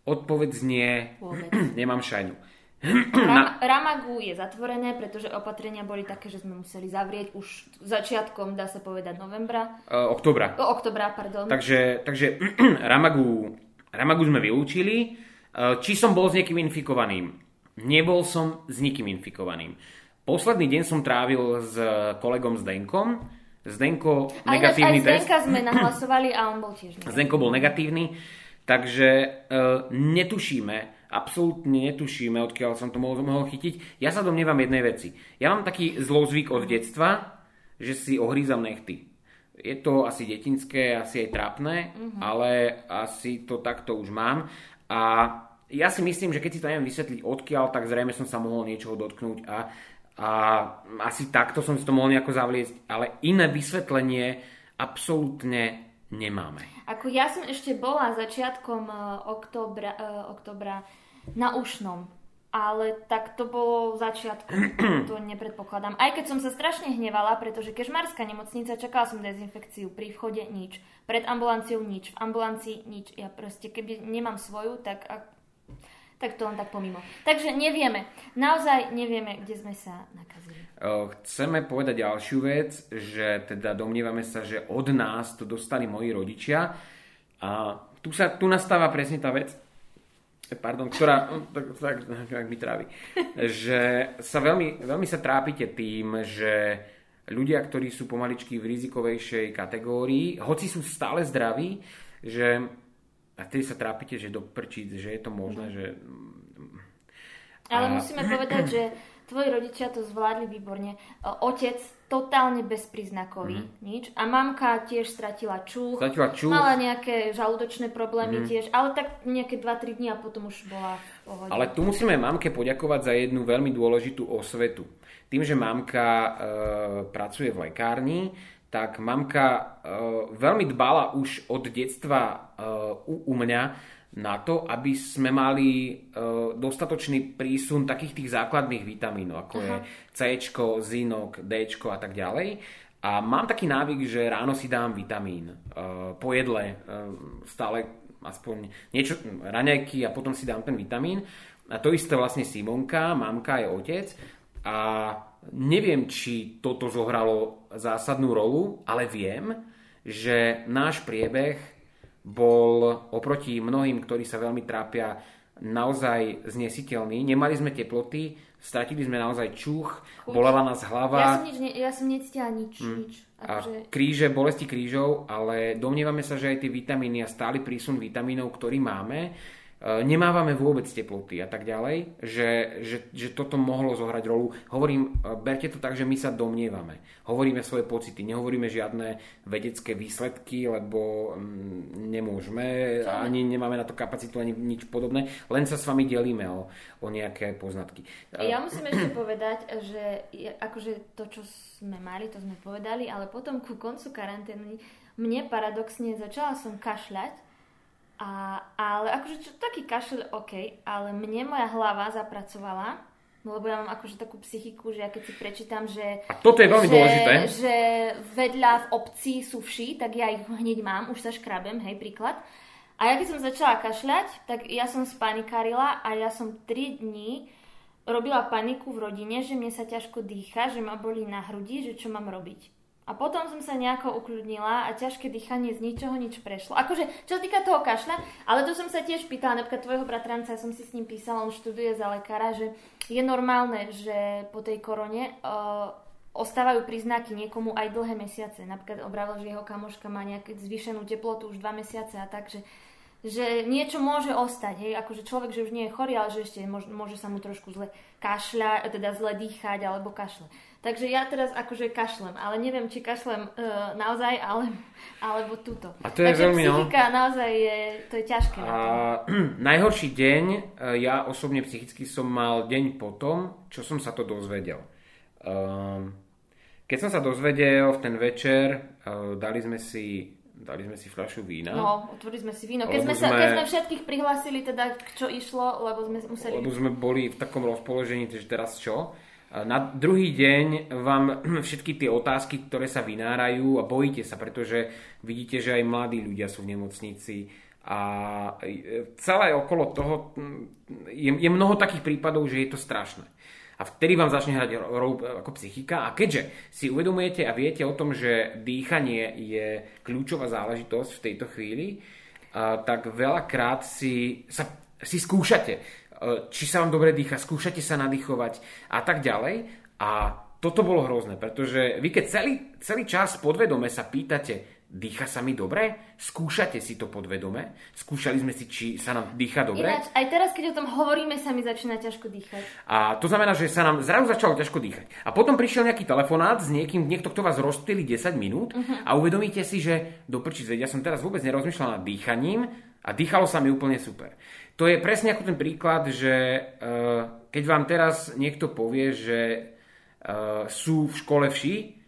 Odpoveď 0.03 0.49
znie, 0.53 0.87
nemám 1.79 2.03
šajnu. 2.03 2.35
Ram, 3.15 3.63
Ramagu 3.63 4.19
je 4.19 4.35
zatvorené, 4.35 4.91
pretože 4.99 5.31
opatrenia 5.31 5.87
boli 5.87 6.03
také, 6.03 6.27
že 6.27 6.43
sme 6.43 6.59
museli 6.59 6.91
zavrieť 6.91 7.31
už 7.31 7.79
začiatkom, 7.79 8.59
dá 8.59 8.67
sa 8.67 8.83
povedať, 8.83 9.15
novembra. 9.15 9.79
Uh, 9.87 10.11
oktobra. 10.11 10.59
O, 10.59 10.67
oktobra, 10.67 11.15
pardon. 11.15 11.47
Takže, 11.47 12.03
takže 12.03 12.43
Ramagu, 12.91 13.55
Ramagu 13.87 14.27
sme 14.27 14.43
vylúčili. 14.43 15.15
Uh, 15.55 15.79
či 15.79 15.95
som 15.95 16.11
bol 16.11 16.27
s 16.27 16.35
niekým 16.35 16.59
infikovaným? 16.59 17.39
Nebol 17.87 18.21
som 18.27 18.67
s 18.67 18.83
nikým 18.83 19.07
infikovaným. 19.07 19.79
Posledný 20.27 20.67
deň 20.67 20.83
som 20.83 21.03
trávil 21.03 21.63
s 21.63 21.75
kolegom 22.19 22.55
Zdenkom, 22.59 23.27
Zdenko 23.63 24.27
negatívny 24.43 24.99
aj, 24.99 25.07
aj 25.07 25.07
Zdenka 25.07 25.37
test. 25.39 25.45
sme 25.47 25.59
nahlasovali 25.63 26.29
a 26.35 26.51
on 26.51 26.59
bol 26.59 26.75
tiež 26.75 26.99
negatívny. 26.99 27.15
Zdenko 27.15 27.35
bol 27.39 27.51
negatívny, 27.55 28.03
takže 28.67 29.09
uh, 29.47 29.87
netušíme, 29.91 30.77
absolútne 31.07 31.79
netušíme, 31.93 32.43
odkiaľ 32.43 32.75
som 32.75 32.91
to 32.91 32.99
mohol, 32.99 33.23
mohol 33.23 33.47
chytiť. 33.47 34.03
Ja 34.03 34.11
sa 34.11 34.19
domnievam 34.19 34.59
jednej 34.59 34.83
veci. 34.83 35.15
Ja 35.39 35.55
mám 35.55 35.63
taký 35.63 35.95
zlozvyk 35.95 36.51
od 36.51 36.67
detstva, 36.67 37.39
že 37.79 37.95
si 37.95 38.13
ohrízam 38.19 38.59
nechty. 38.59 39.07
Je 39.53 39.79
to 39.79 40.09
asi 40.09 40.25
detinské, 40.25 40.97
asi 40.97 41.23
aj 41.23 41.29
trápne, 41.29 41.93
uh-huh. 41.93 42.19
ale 42.19 42.83
asi 42.89 43.45
to 43.45 43.61
takto 43.61 43.95
už 43.95 44.09
mám. 44.09 44.49
A 44.89 44.99
ja 45.73 45.89
si 45.89 46.01
myslím, 46.05 46.33
že 46.33 46.41
keď 46.41 46.51
si 46.51 46.61
to 46.61 46.69
neviem 46.69 46.89
vysvetliť 46.89 47.21
odkiaľ, 47.25 47.73
tak 47.73 47.89
zrejme 47.89 48.13
som 48.13 48.29
sa 48.29 48.41
mohol 48.41 48.65
niečoho 48.69 48.97
dotknúť 48.97 49.45
a 49.49 49.69
a 50.13 50.29
asi 51.01 51.33
takto 51.33 51.65
som 51.65 51.73
si 51.73 51.85
to 51.85 51.95
mohol 51.95 52.13
nejako 52.13 52.37
zavliecť, 52.37 52.73
ale 52.85 53.17
iné 53.25 53.49
vysvetlenie 53.49 54.45
absolútne 54.77 55.89
nemáme. 56.13 56.61
Ako 56.85 57.09
ja 57.09 57.31
som 57.33 57.41
ešte 57.47 57.73
bola 57.73 58.13
začiatkom 58.13 58.83
uh, 58.85 59.25
oktobra, 59.25 59.97
uh, 59.97 60.29
oktobra 60.29 60.85
na 61.33 61.57
Ušnom, 61.57 62.05
ale 62.53 63.01
tak 63.09 63.33
to 63.33 63.49
bolo 63.49 63.97
začiatkom, 63.97 64.77
to 65.09 65.17
nepredpokladám. 65.17 65.97
Aj 65.97 66.13
keď 66.13 66.25
som 66.29 66.37
sa 66.37 66.53
strašne 66.53 66.93
hnevala, 66.93 67.41
pretože 67.41 67.73
kežmarská 67.73 68.21
nemocnica, 68.21 68.77
čakala 68.77 69.09
som 69.09 69.25
dezinfekciu, 69.25 69.89
pri 69.89 70.13
vchode 70.13 70.45
nič, 70.45 70.77
pred 71.09 71.25
ambulanciou 71.25 71.81
nič, 71.81 72.13
v 72.13 72.19
ambulancii 72.21 72.85
nič. 72.85 73.17
Ja 73.17 73.33
proste, 73.33 73.73
keby 73.73 74.05
nemám 74.05 74.37
svoju, 74.37 74.77
tak 74.85 75.09
tak 76.23 76.39
to 76.39 76.47
len 76.47 76.55
tak 76.55 76.71
pomimo. 76.71 77.03
Takže 77.27 77.51
nevieme, 77.51 78.07
naozaj 78.39 78.95
nevieme, 78.95 79.43
kde 79.43 79.59
sme 79.59 79.75
sa 79.75 80.07
nakazili. 80.15 80.55
Chceme 81.19 81.67
povedať 81.67 81.99
ďalšiu 81.99 82.39
vec, 82.39 82.87
že 82.87 83.43
teda 83.43 83.75
domnievame 83.75 84.23
sa, 84.23 84.47
že 84.47 84.63
od 84.71 84.87
nás 84.95 85.35
to 85.35 85.43
dostali 85.43 85.83
moji 85.83 86.15
rodičia 86.15 86.71
a 87.43 87.75
tu, 87.99 88.15
sa, 88.15 88.31
tu 88.39 88.47
nastáva 88.47 88.87
presne 88.87 89.19
tá 89.19 89.35
vec, 89.35 89.51
pardon, 90.63 90.87
ktorá, 90.87 91.27
no, 91.27 91.51
tak, 91.51 91.75
tak, 91.75 91.95
tak 92.07 92.45
mi 92.47 92.55
trávi, 92.55 92.85
že 93.63 94.11
sa 94.23 94.39
veľmi, 94.39 94.79
veľmi 94.79 95.07
sa 95.07 95.19
trápite 95.19 95.75
tým, 95.75 96.23
že 96.23 96.79
ľudia, 97.31 97.59
ktorí 97.63 97.91
sú 97.91 98.07
pomaličky 98.07 98.59
v 98.59 98.67
rizikovejšej 98.75 99.55
kategórii, 99.55 100.39
hoci 100.39 100.67
sú 100.71 100.83
stále 100.83 101.23
zdraví, 101.23 101.79
že 102.23 102.63
a 103.33 103.41
vtedy 103.49 103.63
sa 103.65 103.73
trápite, 103.73 104.21
že 104.21 104.29
doprčiť, 104.29 104.87
že 104.93 105.09
je 105.13 105.21
to 105.21 105.31
možné, 105.33 105.65
že... 105.73 105.85
Ale 107.73 107.89
a... 107.89 107.93
musíme 107.97 108.21
povedať, 108.29 108.63
že 108.69 108.81
tvoji 109.25 109.49
rodičia 109.49 109.89
to 109.89 110.05
zvládli 110.05 110.45
výborne. 110.45 110.99
Otec 111.23 111.81
totálne 112.11 112.61
bezpríznakový, 112.61 113.65
mm. 113.65 113.69
nič. 113.81 114.03
A 114.13 114.29
mamka 114.29 114.85
tiež 114.85 115.09
stratila 115.09 115.65
čuch. 115.65 115.97
Stratila 115.97 116.29
čuch. 116.29 116.53
Mala 116.53 116.77
nejaké 116.77 117.33
žalúdočné 117.33 117.89
problémy 117.89 118.43
mm. 118.43 118.45
tiež, 118.45 118.65
ale 118.69 118.93
tak 118.93 119.25
nejaké 119.25 119.57
2-3 119.57 119.97
dní 119.97 120.13
a 120.13 120.17
potom 120.21 120.53
už 120.53 120.69
bola 120.69 121.01
v 121.01 121.17
pohode. 121.25 121.49
Ale 121.49 121.65
tu 121.73 121.81
musíme 121.81 122.13
mamke 122.13 122.53
poďakovať 122.53 123.01
za 123.01 123.13
jednu 123.17 123.41
veľmi 123.41 123.73
dôležitú 123.73 124.29
osvetu. 124.29 124.85
Tým, 125.33 125.41
že 125.41 125.57
mamka 125.57 126.05
e, 126.05 126.31
pracuje 127.09 127.49
v 127.49 127.65
lekárni, 127.65 128.29
tak 128.73 128.97
mamka 128.97 129.45
uh, 129.85 130.33
veľmi 130.33 130.65
dbala 130.73 131.13
už 131.13 131.45
od 131.53 131.69
detstva 131.69 132.49
uh, 132.57 133.05
u, 133.05 133.29
u 133.29 133.33
mňa 133.37 133.61
na 134.17 134.41
to, 134.41 134.65
aby 134.65 134.97
sme 134.97 135.29
mali 135.29 135.93
uh, 135.93 136.57
dostatočný 136.57 137.37
prísun 137.37 137.85
takých 137.85 138.17
tých 138.17 138.29
základných 138.33 138.81
vitamínov, 138.81 139.45
ako 139.45 139.57
Aha. 139.61 139.77
je 140.17 140.41
C, 140.41 140.41
zinok, 140.81 141.45
D 141.45 141.69
a 141.69 141.97
tak 142.01 142.17
ďalej. 142.17 142.57
A 143.05 143.21
mám 143.21 143.45
taký 143.45 143.69
návyk, 143.69 144.09
že 144.09 144.25
ráno 144.25 144.57
si 144.57 144.65
dám 144.65 144.97
vitamín 144.97 145.53
uh, 145.53 146.17
po 146.17 146.33
jedle, 146.33 146.81
uh, 146.89 147.13
stále 147.45 147.85
aspoň 148.25 148.73
niečo, 148.89 149.21
raňajky 149.43 150.01
a 150.07 150.15
potom 150.15 150.33
si 150.33 150.49
dám 150.49 150.65
ten 150.65 150.73
vitamín. 150.73 151.21
A 151.69 151.77
to 151.77 151.93
isté 151.93 152.17
vlastne 152.17 152.41
Simonka, 152.41 153.13
mamka 153.13 153.61
je 153.61 153.67
otec. 153.69 154.07
A 154.63 154.75
neviem, 155.51 156.07
či 156.07 156.63
toto 156.63 156.87
zohralo 156.87 157.67
zásadnú 157.75 158.31
rolu, 158.31 158.63
ale 158.87 159.09
viem, 159.09 159.51
že 160.07 160.63
náš 160.71 161.03
priebeh 161.03 161.59
bol 162.23 162.87
oproti 163.11 163.59
mnohým, 163.59 163.99
ktorí 163.99 164.23
sa 164.23 164.39
veľmi 164.39 164.63
trápia, 164.63 165.19
naozaj 165.63 166.49
znesiteľný. 166.49 167.23
Nemali 167.23 167.53
sme 167.55 167.71
teploty, 167.71 168.35
stratili 168.57 169.03
sme 169.05 169.21
naozaj 169.21 169.53
čuch, 169.53 170.01
Chuť. 170.25 170.33
bolela 170.33 170.63
nás 170.65 170.81
hlava. 170.87 171.19
Ja 171.19 171.33
som, 171.39 171.45
nič, 171.45 171.57
ne, 171.59 171.71
ja 171.71 171.91
som 171.91 172.05
necítila 172.09 172.49
nič. 172.49 172.79
Mm. 172.79 172.95
nič. 173.05 173.13
Akože... 173.43 173.91
Kríže, 173.91 174.27
bolesti 174.31 174.63
krížov, 174.63 175.27
ale 175.27 175.75
domnievame 175.75 176.23
sa, 176.23 176.39
že 176.39 176.55
aj 176.55 176.63
tie 176.63 176.71
vitamíny 176.71 177.23
a 177.23 177.27
stály 177.27 177.59
prísun 177.59 177.99
vitamínov, 177.99 178.55
ktorý 178.55 178.79
máme, 178.79 179.35
nemávame 179.83 180.55
vôbec 180.55 180.87
teploty 180.87 181.43
a 181.43 181.47
tak 181.51 181.67
ďalej, 181.67 182.15
že, 182.23 182.49
že, 182.87 182.97
že 183.11 183.35
toto 183.35 183.59
mohlo 183.59 183.91
zohrať 183.99 184.23
rolu. 184.31 184.55
Hovorím, 184.71 185.19
e, 185.19 185.35
berte 185.35 185.67
to 185.67 185.83
tak, 185.83 185.99
že 185.99 186.07
my 186.07 186.15
sa 186.15 186.31
domnievame. 186.31 187.03
Hovoríme 187.27 187.59
svoje 187.59 187.83
pocity, 187.83 188.23
nehovoríme 188.23 188.71
žiadne 188.71 189.19
vedecké 189.43 189.91
výsledky, 189.91 190.71
lebo 190.71 191.35
mm, 191.35 191.99
nemôžeme, 192.15 192.65
ani 193.03 193.43
nemáme 193.43 193.75
na 193.75 193.83
to 193.83 193.91
kapacitu, 193.91 194.39
ani 194.39 194.55
nič 194.55 194.87
podobné, 194.87 195.27
len 195.51 195.67
sa 195.67 195.75
s 195.75 195.83
vami 195.83 196.07
delíme 196.07 196.47
o, 196.47 196.71
o 197.03 197.07
nejaké 197.11 197.51
poznatky. 197.59 198.07
E, 198.31 198.47
ja 198.47 198.63
musím 198.63 198.87
ešte 198.87 199.11
povedať, 199.11 199.67
že 199.83 200.31
akože 200.63 201.19
to, 201.19 201.27
čo 201.27 201.41
sme 201.83 201.99
mali, 201.99 202.31
to 202.31 202.39
sme 202.39 202.55
povedali, 202.63 203.11
ale 203.11 203.27
potom 203.27 203.59
ku 203.59 203.75
koncu 203.75 204.15
karantény 204.15 204.79
mne 205.19 205.45
paradoxne 205.45 206.17
začala 206.17 206.57
som 206.57 206.79
kašľať 206.79 207.52
a, 208.19 208.61
ale 208.77 209.09
akože 209.21 209.37
čo, 209.41 209.51
taký 209.57 209.83
kašel, 209.89 210.29
OK, 210.31 210.83
ale 210.85 211.09
mne 211.13 211.49
moja 211.49 211.67
hlava 211.69 212.13
zapracovala, 212.13 213.01
lebo 213.43 213.65
ja 213.67 213.83
mám 213.83 213.91
akože 213.91 214.15
takú 214.15 214.39
psychiku, 214.39 214.95
že 214.95 215.03
ja 215.03 215.09
keď 215.11 215.21
si 215.27 215.33
prečítam, 215.35 215.83
že... 215.83 216.23
A 216.31 216.39
toto 216.39 216.63
je 216.63 216.71
veľmi 216.71 216.87
že, 216.87 216.93
dôležité. 216.95 217.33
Že 217.59 217.75
vedľa 218.39 218.71
v 218.71 218.89
obci 218.95 219.33
sú 219.43 219.59
vši, 219.59 219.99
tak 219.99 220.15
ja 220.15 220.31
ich 220.31 220.47
hneď 220.47 220.79
mám, 220.79 221.11
už 221.11 221.19
sa 221.19 221.31
škrabem, 221.35 221.83
hej, 221.83 221.99
príklad. 221.99 222.39
A 222.95 223.11
ja 223.11 223.13
keď 223.19 223.27
som 223.35 223.39
začala 223.43 223.83
kašľať, 223.83 224.47
tak 224.47 224.69
ja 224.71 224.87
som 224.87 225.03
spanikarila 225.03 225.99
a 226.05 226.09
ja 226.15 226.31
som 226.31 226.55
3 226.63 227.03
dní 227.03 227.51
robila 228.07 228.47
paniku 228.47 228.95
v 228.95 229.11
rodine, 229.11 229.43
že 229.43 229.59
mne 229.59 229.71
sa 229.71 229.83
ťažko 229.83 230.23
dýcha, 230.23 230.71
že 230.71 230.79
ma 230.79 230.95
bolí 230.95 231.27
na 231.27 231.43
hrudi, 231.43 231.83
že 231.83 231.99
čo 231.99 232.07
mám 232.07 232.31
robiť. 232.31 232.72
A 233.03 233.11
potom 233.11 233.43
som 233.51 233.59
sa 233.59 233.75
nejako 233.75 234.15
ukľudnila 234.23 234.87
a 234.87 234.95
ťažké 234.95 235.27
dýchanie 235.27 235.75
z 235.75 235.83
ničoho 235.83 236.15
nič 236.15 236.39
prešlo. 236.39 236.79
Akože, 236.79 237.03
čo 237.27 237.35
týka 237.43 237.59
toho 237.67 237.83
kašľa, 237.83 238.15
ale 238.47 238.63
to 238.63 238.71
som 238.71 238.87
sa 238.87 239.03
tiež 239.03 239.27
pýtala, 239.27 239.59
napríklad 239.59 239.83
tvojho 239.83 240.05
bratranca, 240.07 240.55
ja 240.55 240.59
som 240.59 240.71
si 240.71 240.87
s 240.87 240.95
ním 240.95 241.03
písala, 241.03 241.43
on 241.43 241.51
študuje 241.51 241.99
za 241.99 242.07
lekára, 242.07 242.55
že 242.55 242.71
je 243.11 243.19
normálne, 243.19 243.91
že 243.91 244.47
po 244.55 244.63
tej 244.63 244.79
korone 244.79 245.35
uh, 245.43 245.91
ostávajú 246.33 246.87
príznaky 246.87 247.37
niekomu 247.37 247.77
aj 247.77 247.93
dlhé 247.93 248.15
mesiace. 248.17 248.65
Napríklad 248.65 249.05
obravil, 249.05 249.43
že 249.43 249.51
jeho 249.53 249.67
kamoška 249.67 250.09
má 250.09 250.25
nejakú 250.25 250.57
zvýšenú 250.57 251.05
teplotu 251.05 251.51
už 251.51 251.61
dva 251.61 251.75
mesiace 251.75 252.17
a 252.17 252.25
tak, 252.25 252.49
že, 252.49 252.65
že 253.23 253.63
niečo 253.63 254.03
môže 254.03 254.35
ostať, 254.35 254.83
hej, 254.83 254.93
akože 254.99 255.23
človek, 255.23 255.55
že 255.55 255.63
už 255.63 255.71
nie 255.71 255.87
je 255.87 255.95
chorý, 255.95 256.19
ale 256.19 256.27
že 256.27 256.43
ešte 256.43 256.59
môže, 256.67 256.91
môže 256.91 257.15
sa 257.15 257.31
mu 257.31 257.39
trošku 257.39 257.71
zle 257.71 257.87
kašľať, 258.19 258.91
teda 258.91 259.15
zle 259.15 259.31
dýchať 259.39 259.79
alebo 259.87 260.11
kašle. 260.11 260.51
Takže 260.83 261.07
ja 261.07 261.23
teraz 261.31 261.55
akože 261.55 261.95
kašlem, 261.95 262.35
ale 262.35 262.59
neviem, 262.59 262.91
či 262.91 262.99
kašlem 262.99 263.47
uh, 263.47 263.95
naozaj, 263.95 264.35
ale, 264.43 264.67
alebo 265.23 265.55
túto. 265.63 265.95
A 266.03 266.11
to 266.11 266.19
je 266.19 266.35
Takže 266.35 266.43
veľmi, 266.43 266.63
no. 266.67 266.75
psychika 266.75 267.01
no. 267.07 267.11
naozaj 267.15 267.51
je, 267.55 267.77
to 268.11 268.13
je 268.19 268.25
ťažké. 268.27 268.59
A, 268.59 268.75
najhorší 269.71 270.11
deň, 270.11 270.43
e, 270.51 270.59
ja 270.99 271.23
osobne 271.23 271.63
psychicky 271.63 272.03
som 272.03 272.27
mal 272.27 272.67
deň 272.67 272.99
po 272.99 273.15
tom, 273.15 273.63
čo 273.71 273.87
som 273.87 274.03
sa 274.03 274.11
to 274.11 274.27
dozvedel. 274.27 274.83
Uh, 275.39 276.11
keď 276.83 277.07
som 277.07 277.09
sa 277.15 277.23
dozvedel 277.23 277.87
v 277.95 277.99
ten 278.03 278.19
večer, 278.19 278.99
uh, 279.07 279.39
dali 279.39 279.63
sme 279.63 279.79
si 279.79 280.35
dali 280.63 280.87
sme 280.87 280.97
si 280.97 281.11
fľašu 281.11 281.43
vína. 281.43 281.75
No, 281.75 282.09
otvorili 282.15 282.41
sme 282.41 282.53
si 282.55 282.65
víno. 282.65 282.87
Keď 282.87 283.01
sme, 283.03 283.15
sa, 283.15 283.27
sme, 283.29 283.37
keď 283.37 283.47
sme 283.53 283.63
všetkých 283.67 284.01
prihlásili, 284.07 284.59
teda 284.63 284.95
čo 285.19 285.27
išlo, 285.27 285.83
lebo 285.83 286.07
sme 286.07 286.19
museli... 286.25 286.57
Lebo 286.57 286.71
sme 286.71 286.91
boli 286.91 287.29
v 287.29 287.37
takom 287.37 287.67
rozpoložení, 287.67 288.31
že 288.31 288.47
teraz 288.47 288.79
čo? 288.79 289.13
Na 289.53 289.77
druhý 289.77 290.33
deň 290.33 290.89
vám 291.05 291.45
všetky 291.67 292.01
tie 292.01 292.09
otázky, 292.09 292.65
ktoré 292.65 292.89
sa 292.89 293.05
vynárajú 293.05 293.77
a 293.77 293.85
bojíte 293.85 294.25
sa, 294.25 294.39
pretože 294.41 294.89
vidíte, 295.21 295.61
že 295.61 295.77
aj 295.77 295.83
mladí 295.85 296.25
ľudia 296.25 296.49
sú 296.49 296.65
v 296.65 296.73
nemocnici 296.73 297.53
a 297.83 297.99
e, 298.63 299.11
celé 299.19 299.51
okolo 299.51 299.91
toho 299.91 300.31
je, 301.11 301.35
je 301.35 301.49
mnoho 301.51 301.75
takých 301.75 301.99
prípadov, 301.99 302.47
že 302.47 302.63
je 302.63 302.69
to 302.71 302.79
strašné. 302.79 303.27
A 303.83 303.87
vtedy 303.87 304.15
vám 304.15 304.31
začne 304.31 304.55
hrať 304.55 304.79
rolu 304.79 305.19
ako 305.43 305.59
psychika. 305.59 306.07
A 306.07 306.15
keďže 306.15 306.71
si 306.71 306.87
uvedomujete 306.87 307.43
a 307.43 307.51
viete 307.51 307.83
o 307.83 307.91
tom, 307.91 308.15
že 308.15 308.63
dýchanie 308.63 309.35
je 309.43 309.67
kľúčová 310.07 310.47
záležitosť 310.47 311.11
v 311.19 311.23
tejto 311.27 311.45
chvíli, 311.51 311.99
tak 312.55 313.11
veľakrát 313.11 313.83
si, 313.83 314.45
sa, 314.47 314.63
si 315.01 315.19
skúšate 315.19 316.03
E, 316.23 316.47
či 316.47 316.63
sa 316.63 316.79
vám 316.83 316.95
dobre 316.95 317.11
dýcha, 317.11 317.35
skúšate 317.35 317.83
sa 317.83 317.99
nadýchovať 317.99 318.63
a 318.95 319.03
tak 319.03 319.19
ďalej. 319.19 319.67
A 319.99 320.11
toto 320.63 320.79
bolo 320.79 321.03
hrozné, 321.03 321.35
pretože 321.35 321.99
vy 321.99 322.07
keď 322.07 322.25
celý, 322.31 322.53
celý 322.79 323.03
čas 323.03 323.35
podvedome 323.35 323.91
sa 323.91 324.07
pýtate, 324.07 324.72
dýcha 324.93 325.25
sa 325.25 325.41
mi 325.41 325.57
dobre? 325.57 326.13
Skúšate 326.21 326.77
si 326.77 326.93
to 326.93 327.09
podvedome? 327.09 327.73
Skúšali 327.97 328.37
sme 328.37 328.53
si, 328.53 328.69
či 328.69 328.85
sa 329.01 329.17
nám 329.17 329.33
dýcha 329.33 329.65
dobre? 329.65 329.89
Ináč, 329.89 330.13
aj 330.13 330.25
teraz, 330.29 330.49
keď 330.53 330.69
o 330.69 330.77
tom 330.77 330.85
hovoríme, 330.85 331.33
sa 331.41 331.49
mi 331.49 331.65
začína 331.65 331.97
ťažko 331.97 332.29
dýchať. 332.29 332.61
A 332.85 333.17
to 333.17 333.25
znamená, 333.25 333.57
že 333.57 333.65
sa 333.73 333.81
nám 333.81 334.05
zrazu 334.05 334.29
začalo 334.29 334.53
ťažko 334.53 334.77
dýchať. 334.77 335.09
A 335.25 335.33
potom 335.33 335.57
prišiel 335.57 335.89
nejaký 335.89 336.05
telefonát 336.05 336.61
s 336.61 336.69
niekým, 336.69 337.09
niekto, 337.09 337.33
kto 337.33 337.41
vás 337.41 337.57
rozptýli 337.57 338.05
10 338.05 338.37
minút 338.37 338.77
uh-huh. 338.77 339.01
a 339.01 339.17
uvedomíte 339.17 339.65
si, 339.65 339.81
že 339.81 340.21
do 340.29 340.45
ja 340.53 340.85
som 340.85 341.01
teraz 341.01 341.25
vôbec 341.25 341.41
nerozmýšľal 341.41 341.97
nad 341.97 342.05
dýchaním 342.05 342.69
a 343.01 343.09
dýchalo 343.09 343.49
sa 343.49 343.57
mi 343.57 343.73
úplne 343.73 343.97
super. 343.97 344.37
To 344.77 344.85
je 344.85 345.01
presne 345.01 345.33
ako 345.33 345.49
ten 345.49 345.57
príklad, 345.57 346.13
že 346.13 346.33
uh, 346.61 347.49
keď 347.49 347.63
vám 347.65 347.83
teraz 347.89 348.37
niekto 348.37 348.69
povie, 348.69 349.13
že 349.17 349.39
uh, 350.21 350.69
sú 350.69 351.09
v 351.09 351.17
škole 351.17 351.49
vši 351.49 352.02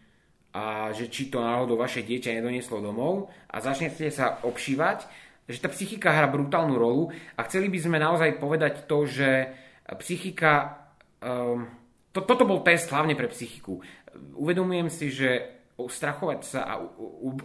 a 0.56 0.96
že 0.96 1.12
či 1.12 1.28
to 1.28 1.44
náhodou 1.44 1.76
vaše 1.76 2.00
dieťa 2.00 2.40
nedonieslo 2.40 2.80
domov 2.80 3.28
a 3.52 3.60
začnete 3.60 4.08
sa 4.08 4.40
obšívať, 4.40 5.04
že 5.52 5.60
tá 5.60 5.68
psychika 5.68 6.16
hrá 6.16 6.32
brutálnu 6.32 6.80
rolu 6.80 7.12
a 7.36 7.44
chceli 7.44 7.68
by 7.68 7.80
sme 7.84 7.98
naozaj 8.00 8.40
povedať 8.40 8.88
to, 8.88 9.04
že 9.04 9.52
psychika... 10.00 10.80
Um, 11.20 11.68
to, 12.16 12.24
toto 12.24 12.48
bol 12.48 12.64
test 12.64 12.88
hlavne 12.88 13.20
pre 13.20 13.28
psychiku. 13.28 13.84
Uvedomujem 14.40 14.88
si, 14.88 15.12
že 15.12 15.60
strachovať 15.76 16.40
sa 16.48 16.62
a 16.64 16.74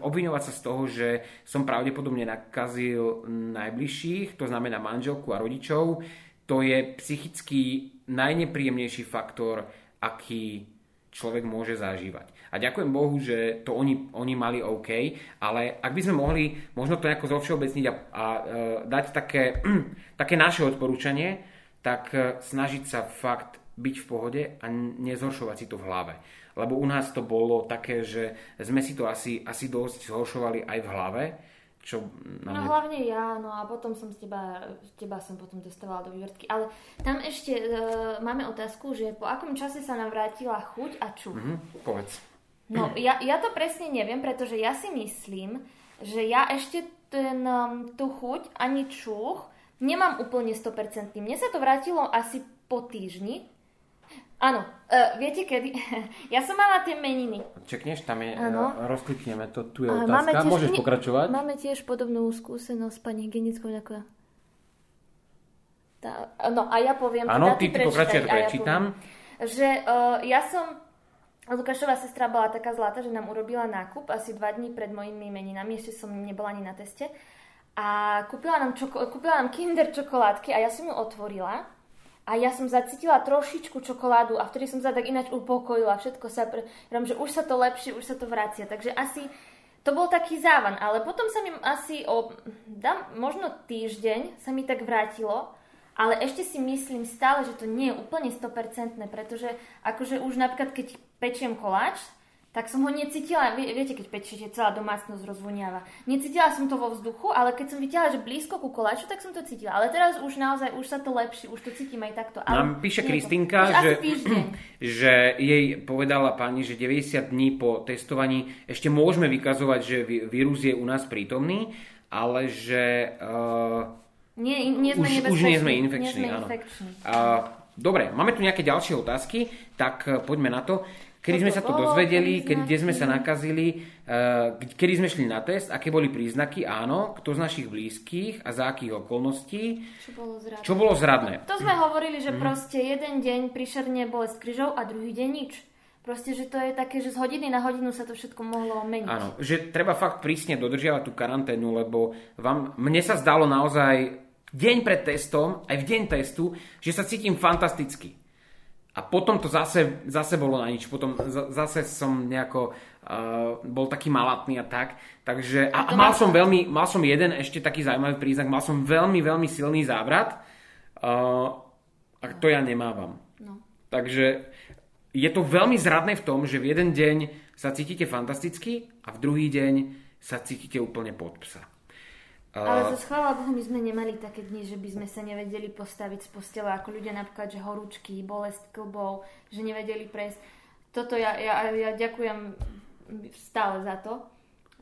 obviňovať 0.06 0.42
sa 0.46 0.52
z 0.54 0.60
toho, 0.62 0.82
že 0.86 1.08
som 1.42 1.66
pravdepodobne 1.66 2.22
nakazil 2.22 3.26
najbližších, 3.26 4.38
to 4.38 4.46
znamená 4.46 4.78
manželku 4.78 5.34
a 5.34 5.42
rodičov, 5.42 6.06
to 6.46 6.62
je 6.62 6.94
psychicky 7.02 7.90
najnepríjemnejší 8.06 9.02
faktor, 9.02 9.66
aký 9.98 10.70
človek 11.10 11.42
môže 11.42 11.74
zažívať. 11.74 12.30
A 12.50 12.58
ďakujem 12.58 12.90
Bohu, 12.90 13.16
že 13.22 13.62
to 13.62 13.78
oni, 13.78 14.10
oni 14.10 14.34
mali 14.34 14.58
OK, 14.58 14.90
ale 15.38 15.78
ak 15.78 15.92
by 15.94 16.00
sme 16.02 16.14
mohli 16.18 16.42
možno 16.74 16.98
to 16.98 17.06
nejako 17.06 17.30
zovšeobecniť 17.38 17.84
a, 17.86 17.92
a 18.10 18.24
e, 18.26 18.40
dať 18.90 19.04
také, 19.14 19.62
také 20.20 20.34
naše 20.34 20.66
odporúčanie, 20.66 21.46
tak 21.78 22.10
e, 22.10 22.42
snažiť 22.42 22.82
sa 22.86 23.06
fakt 23.06 23.62
byť 23.78 23.94
v 24.02 24.08
pohode 24.10 24.42
a 24.60 24.66
nezhoršovať 24.74 25.56
si 25.56 25.66
to 25.70 25.78
v 25.78 25.86
hlave 25.86 26.14
lebo 26.56 26.76
u 26.76 26.86
nás 26.86 27.12
to 27.12 27.22
bolo 27.22 27.64
také, 27.64 28.02
že 28.02 28.34
sme 28.58 28.82
si 28.82 28.92
to 28.92 29.06
asi, 29.06 29.40
asi 29.46 29.70
dosť 29.70 30.10
zhoršovali 30.10 30.66
aj 30.66 30.78
v 30.82 30.88
hlave. 30.90 31.24
Čo 31.80 32.12
na 32.44 32.52
no, 32.52 32.60
mne... 32.60 32.60
No 32.60 32.68
hlavne 32.68 32.98
ja, 33.08 33.40
no 33.40 33.48
a 33.48 33.64
potom 33.64 33.96
som 33.96 34.12
z 34.12 34.28
teba, 34.28 34.68
teba 35.00 35.16
som 35.16 35.40
potom 35.40 35.64
dostávala 35.64 36.04
do 36.04 36.12
vývrtky. 36.12 36.44
Ale 36.52 36.68
tam 37.00 37.24
ešte 37.24 37.56
e, 37.56 37.64
máme 38.20 38.44
otázku, 38.52 38.92
že 38.92 39.16
po 39.16 39.24
akom 39.24 39.56
čase 39.56 39.80
sa 39.80 39.96
nám 39.96 40.12
vrátila 40.12 40.60
chuť 40.76 41.00
a 41.00 41.06
čuch? 41.16 41.32
Mm-hmm, 41.32 41.80
povedz. 41.80 42.20
No 42.70 42.94
ja, 42.94 43.18
ja 43.18 43.36
to 43.42 43.50
presne 43.50 43.90
neviem, 43.90 44.22
pretože 44.22 44.54
ja 44.54 44.78
si 44.78 44.88
myslím, 44.94 45.66
že 46.00 46.22
ja 46.22 46.46
ešte 46.54 46.86
ten, 47.10 47.42
um, 47.42 47.90
tú 47.98 48.06
chuť 48.08 48.54
ani 48.54 48.86
čuch 48.86 49.50
nemám 49.82 50.22
úplne 50.22 50.54
100%. 50.54 51.18
Mne 51.18 51.36
sa 51.36 51.50
to 51.50 51.58
vrátilo 51.58 52.06
asi 52.06 52.46
po 52.70 52.86
týždni, 52.86 53.50
Áno, 54.40 54.64
uh, 54.64 55.20
viete 55.20 55.44
kedy? 55.44 55.68
ja 56.34 56.40
som 56.40 56.56
mala 56.56 56.80
tie 56.80 56.96
meniny. 56.96 57.44
Čekneš, 57.68 58.08
tam 58.08 58.24
je, 58.24 58.32
ano. 58.32 58.72
E, 58.72 58.88
rozklikneme, 58.88 59.44
to 59.52 59.68
tu 59.68 59.84
je 59.84 59.92
otázka. 59.92 60.16
Máme 60.16 60.32
tiež, 60.32 60.48
Môžeš 60.48 60.70
pokračovať? 60.80 61.26
Máme 61.28 61.54
tiež 61.60 61.78
podobnú 61.84 62.24
skúsenosť 62.32 62.96
s 62.96 63.00
pani 63.04 63.28
hygienickou 63.28 63.68
ako 63.68 64.00
no 66.56 66.62
a 66.72 66.76
ja 66.80 66.96
poviem... 66.96 67.28
Áno, 67.28 67.60
ty, 67.60 67.68
ty 67.68 67.84
pokračuj, 67.84 68.24
ja 68.24 68.32
prečítam. 68.32 68.96
Ja 69.36 69.44
že 69.44 69.68
uh, 69.84 70.20
ja 70.24 70.40
som... 70.48 70.80
Lukášová 71.50 71.98
sestra 71.98 72.30
bola 72.30 72.46
taká 72.46 72.70
zlatá, 72.70 73.02
že 73.02 73.10
nám 73.10 73.26
urobila 73.26 73.66
nákup 73.66 74.06
asi 74.14 74.30
dva 74.38 74.54
dní 74.54 74.70
pred 74.70 74.94
mojimi 74.94 75.34
meninami, 75.34 75.82
ešte 75.82 75.98
som 75.98 76.14
nebola 76.14 76.54
ani 76.54 76.62
na 76.62 76.78
teste. 76.78 77.10
A 77.74 78.22
kúpila 78.30 78.62
nám, 78.62 78.78
čoko, 78.78 79.02
kúpila 79.10 79.42
nám 79.42 79.50
kinder 79.50 79.90
čokoládky 79.90 80.54
a 80.54 80.62
ja 80.62 80.70
som 80.70 80.86
ju 80.86 80.94
otvorila 80.94 81.66
a 82.22 82.32
ja 82.38 82.54
som 82.54 82.70
zacítila 82.70 83.18
trošičku 83.26 83.82
čokoládu 83.82 84.38
a 84.38 84.46
vtedy 84.46 84.70
som 84.70 84.78
sa 84.78 84.94
tak 84.94 85.10
ináč 85.10 85.34
upokojila, 85.34 85.98
všetko 85.98 86.26
sa, 86.30 86.46
pre... 86.46 86.70
že 86.86 87.18
už 87.18 87.30
sa 87.34 87.42
to 87.42 87.58
lepšie, 87.58 87.98
už 87.98 88.04
sa 88.06 88.14
to 88.14 88.30
vracia, 88.30 88.70
takže 88.70 88.94
asi 88.94 89.26
to 89.82 89.90
bol 89.90 90.06
taký 90.06 90.38
závan, 90.38 90.78
ale 90.78 91.02
potom 91.02 91.26
sa 91.32 91.42
mi 91.42 91.50
asi 91.66 92.06
o, 92.06 92.30
dám, 92.70 93.10
možno 93.18 93.50
týždeň 93.66 94.38
sa 94.38 94.54
mi 94.54 94.62
tak 94.62 94.86
vrátilo, 94.86 95.50
ale 95.98 96.20
ešte 96.22 96.46
si 96.46 96.62
myslím 96.62 97.02
stále, 97.08 97.42
že 97.42 97.58
to 97.58 97.66
nie 97.66 97.90
je 97.90 97.98
úplne 97.98 98.30
100%, 98.30 99.00
pretože 99.10 99.50
akože 99.82 100.22
už 100.22 100.38
napríklad 100.38 100.70
keď 100.76 101.09
pečiem 101.20 101.54
koláč, 101.54 102.00
tak 102.50 102.66
som 102.66 102.82
ho 102.82 102.90
necítila, 102.90 103.54
vie, 103.54 103.70
viete, 103.70 103.94
keď 103.94 104.10
pečíte, 104.10 104.50
celá 104.50 104.74
domácnosť 104.74 105.22
rozvoniava. 105.22 105.86
Necítila 106.10 106.50
som 106.50 106.66
to 106.66 106.74
vo 106.74 106.90
vzduchu, 106.90 107.30
ale 107.30 107.54
keď 107.54 107.66
som 107.70 107.78
videla, 107.78 108.10
že 108.10 108.18
blízko 108.18 108.58
ku 108.58 108.74
koláču, 108.74 109.06
tak 109.06 109.22
som 109.22 109.30
to 109.30 109.38
cítila. 109.46 109.78
Ale 109.78 109.86
teraz 109.94 110.18
už 110.18 110.34
naozaj, 110.34 110.74
už 110.74 110.82
sa 110.82 110.98
to 110.98 111.14
lepší, 111.14 111.46
už 111.46 111.62
to 111.62 111.70
cítim 111.70 112.02
aj 112.02 112.18
takto. 112.18 112.42
Ale 112.42 112.58
Nám 112.58 112.82
píše 112.82 113.06
Kristinka, 113.06 113.70
že, 113.70 114.02
že 114.98 115.12
jej 115.38 115.78
povedala 115.78 116.34
pani, 116.34 116.66
že 116.66 116.74
90 116.74 117.30
dní 117.30 117.54
po 117.54 117.86
testovaní 117.86 118.50
ešte 118.66 118.90
môžeme 118.90 119.30
vykazovať, 119.30 119.80
že 119.86 119.96
vírus 120.26 120.66
je 120.66 120.74
u 120.74 120.82
nás 120.82 121.06
prítomný, 121.06 121.70
ale 122.10 122.50
že... 122.50 123.14
Uh, 123.22 123.94
nie, 124.34 124.74
nie 124.74 124.98
sme 124.98 125.06
už, 125.06 125.38
už 125.38 125.40
nie 125.46 125.58
sme 125.62 125.72
infekční. 125.86 126.26
Nie 126.26 126.34
sme 126.34 126.50
infekční. 126.50 126.88
Uh, 127.06 127.46
dobre, 127.78 128.10
máme 128.10 128.34
tu 128.34 128.42
nejaké 128.42 128.66
ďalšie 128.66 128.98
otázky, 128.98 129.46
tak 129.78 130.02
uh, 130.10 130.18
poďme 130.18 130.50
na 130.50 130.66
to. 130.66 130.82
Kedy 131.20 131.36
sme 131.44 131.52
sa 131.52 131.60
to 131.60 131.76
dozvedeli, 131.76 132.40
kedy, 132.40 132.64
kde 132.64 132.76
sme 132.80 132.96
sa 132.96 133.04
nakazili, 133.04 133.76
uh, 134.08 134.56
kedy 134.56 135.04
sme 135.04 135.08
šli 135.12 135.28
na 135.28 135.44
test, 135.44 135.68
aké 135.68 135.92
boli 135.92 136.08
príznaky, 136.08 136.64
áno, 136.64 137.12
kto 137.12 137.36
z 137.36 137.42
našich 137.44 137.66
blízkych 137.68 138.40
a 138.40 138.56
za 138.56 138.72
akých 138.72 139.04
okolností. 139.04 139.84
Čo 140.00 140.16
bolo 140.16 140.40
zradné. 140.40 140.64
Čo 140.64 140.72
bolo 140.72 140.92
zradné. 140.96 141.34
To, 141.44 141.60
sme 141.60 141.76
hovorili, 141.76 142.24
že 142.24 142.32
mm. 142.32 142.40
proste 142.40 142.80
jeden 142.80 143.20
deň 143.20 143.52
prišerne 143.52 144.08
bolesť 144.08 144.36
kryžov 144.40 144.72
a 144.80 144.88
druhý 144.88 145.12
deň 145.12 145.28
nič. 145.28 145.52
Proste, 146.00 146.32
že 146.32 146.48
to 146.48 146.56
je 146.56 146.72
také, 146.72 147.04
že 147.04 147.12
z 147.12 147.20
hodiny 147.20 147.52
na 147.52 147.60
hodinu 147.60 147.92
sa 147.92 148.08
to 148.08 148.16
všetko 148.16 148.40
mohlo 148.40 148.80
meniť. 148.88 149.12
Áno, 149.12 149.36
že 149.36 149.68
treba 149.68 149.92
fakt 149.92 150.24
prísne 150.24 150.56
dodržiavať 150.56 151.04
tú 151.04 151.12
karanténu, 151.12 151.76
lebo 151.84 152.16
vám, 152.40 152.72
mne 152.80 153.04
sa 153.04 153.20
zdalo 153.20 153.44
naozaj 153.44 154.16
deň 154.56 154.76
pred 154.80 155.04
testom, 155.04 155.68
aj 155.68 155.76
v 155.76 155.84
deň 155.84 156.02
testu, 156.08 156.56
že 156.80 156.96
sa 156.96 157.04
cítim 157.04 157.36
fantasticky. 157.36 158.19
A 159.00 159.08
potom 159.08 159.40
to 159.40 159.48
zase, 159.48 160.04
zase 160.04 160.36
bolo 160.36 160.60
na 160.60 160.68
nič. 160.68 160.84
Potom 160.84 161.16
zase 161.48 161.88
som 161.88 162.28
nejako 162.28 162.76
uh, 162.76 163.56
bol 163.64 163.88
taký 163.88 164.12
malatný 164.12 164.60
a 164.60 164.68
tak. 164.68 165.00
Takže, 165.24 165.72
a, 165.72 165.88
a 165.88 165.92
mal 165.96 166.12
som 166.12 166.28
veľmi, 166.28 166.68
mal 166.68 166.84
som 166.84 167.00
jeden 167.00 167.32
ešte 167.32 167.64
taký 167.64 167.80
zaujímavý 167.80 168.20
príznak, 168.20 168.52
mal 168.52 168.60
som 168.60 168.84
veľmi, 168.84 169.24
veľmi 169.24 169.48
silný 169.48 169.88
závrat 169.88 170.36
uh, 171.00 171.48
a 172.20 172.24
to 172.36 172.52
ja 172.52 172.60
nemávam. 172.60 173.16
No. 173.40 173.64
Takže 173.88 174.52
je 175.16 175.30
to 175.32 175.40
veľmi 175.40 175.80
zradné 175.80 176.20
v 176.20 176.26
tom, 176.28 176.44
že 176.44 176.60
v 176.60 176.76
jeden 176.76 176.92
deň 176.92 177.16
sa 177.56 177.72
cítite 177.72 178.04
fantasticky 178.04 178.84
a 179.08 179.16
v 179.16 179.18
druhý 179.24 179.48
deň 179.48 179.74
sa 180.20 180.44
cítite 180.44 180.76
úplne 180.76 181.16
pod 181.16 181.40
psa. 181.40 181.64
Ale 182.50 182.90
to 182.90 182.98
chvála 183.06 183.38
Bohu, 183.38 183.54
my 183.54 183.62
sme 183.62 183.78
nemali 183.78 184.18
také 184.18 184.42
dni, 184.42 184.66
že 184.66 184.74
by 184.74 184.98
sme 184.98 185.06
sa 185.06 185.22
nevedeli 185.22 185.70
postaviť 185.70 186.26
z 186.26 186.28
postele, 186.34 186.66
ako 186.74 186.98
ľudia 186.98 187.14
napríklad, 187.14 187.46
že 187.46 187.62
horúčky, 187.62 188.26
bolesť 188.26 188.74
klbov, 188.74 189.22
že 189.54 189.62
nevedeli 189.62 190.10
prejsť. 190.10 190.38
Toto 190.90 191.14
ja, 191.14 191.38
ja, 191.38 191.70
ja 191.70 191.94
ďakujem 191.94 192.58
stále 193.38 193.86
za 193.86 194.02
to, 194.02 194.26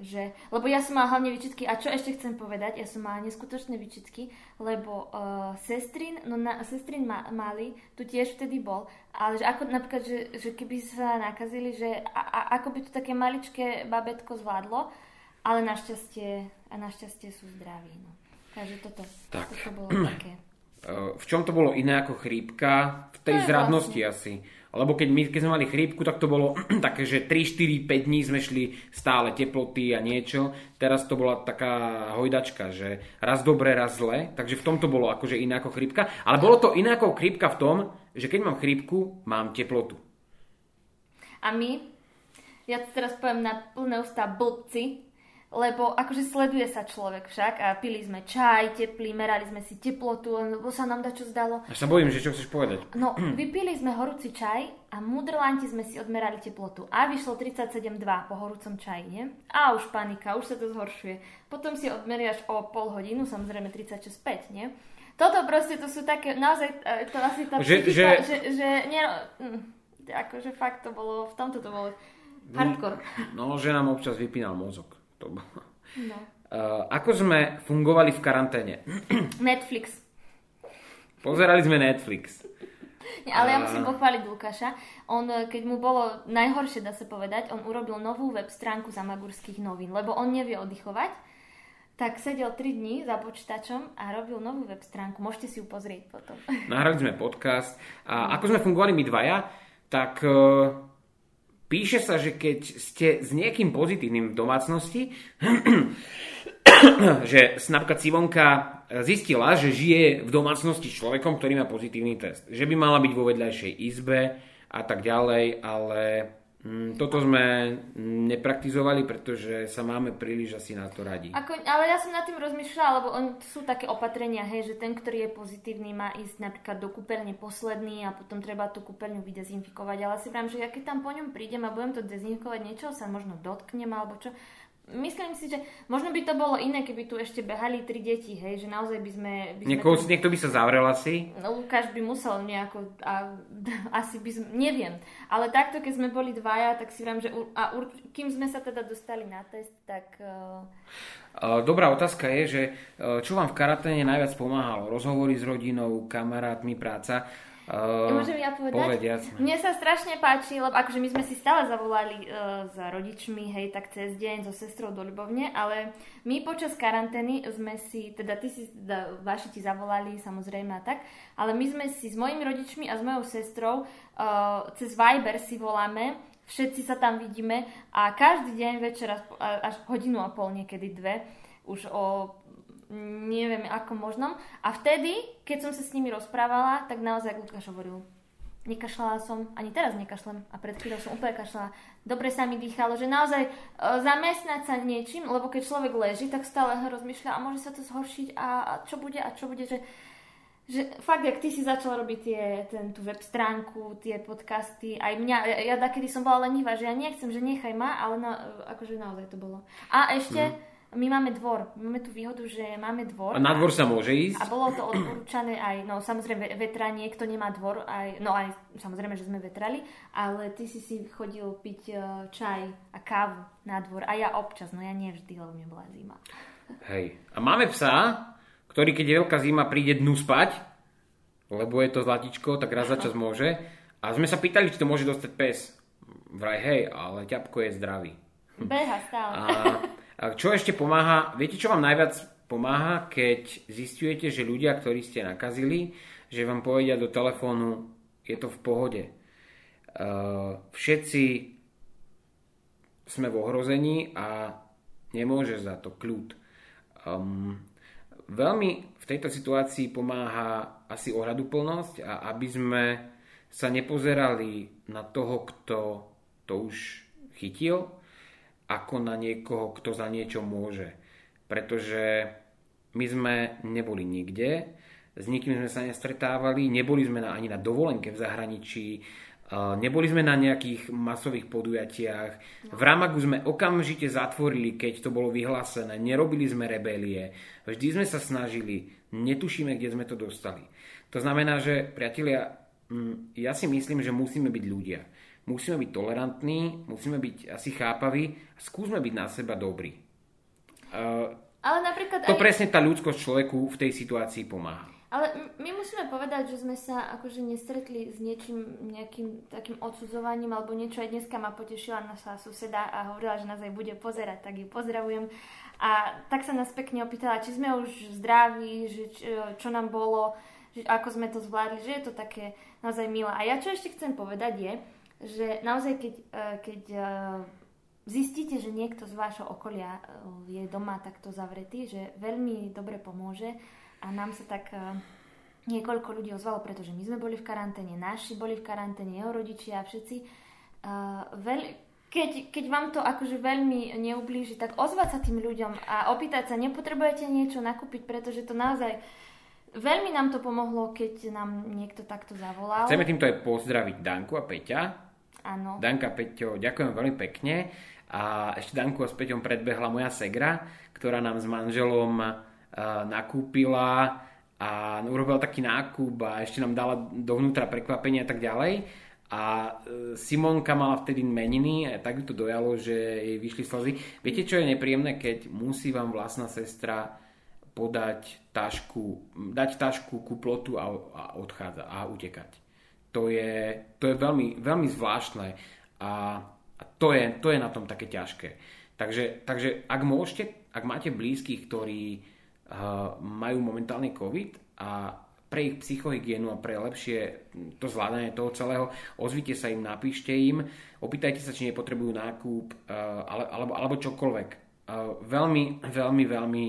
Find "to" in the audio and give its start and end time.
12.86-12.90, 21.42-21.56, 26.20-26.28, 31.08-31.16, 34.76-34.86, 36.60-36.76, 42.84-42.92, 60.60-60.68, 65.80-65.88, 67.08-67.18, 70.84-70.92, 71.58-71.72, 75.18-75.26, 120.90-121.06, 131.94-132.02, 136.24-136.34, 139.96-140.08, 197.72-197.80, 209.32-209.40, 214.72-214.88, 231.92-232.00, 234.80-234.88, 248.36-248.50, 255.80-255.96, 266.44-266.68, 285.08-285.10, 290.04-290.20, 291.08-291.16, 302.28-302.36, 321.32-321.40, 322.04-322.12, 342.94-343.02, 348.46-348.54, 350.32-350.38, 372.24-372.32, 383.12-383.32, 383.96-384.04, 387.00-387.14, 387.40-387.48, 397.80-397.88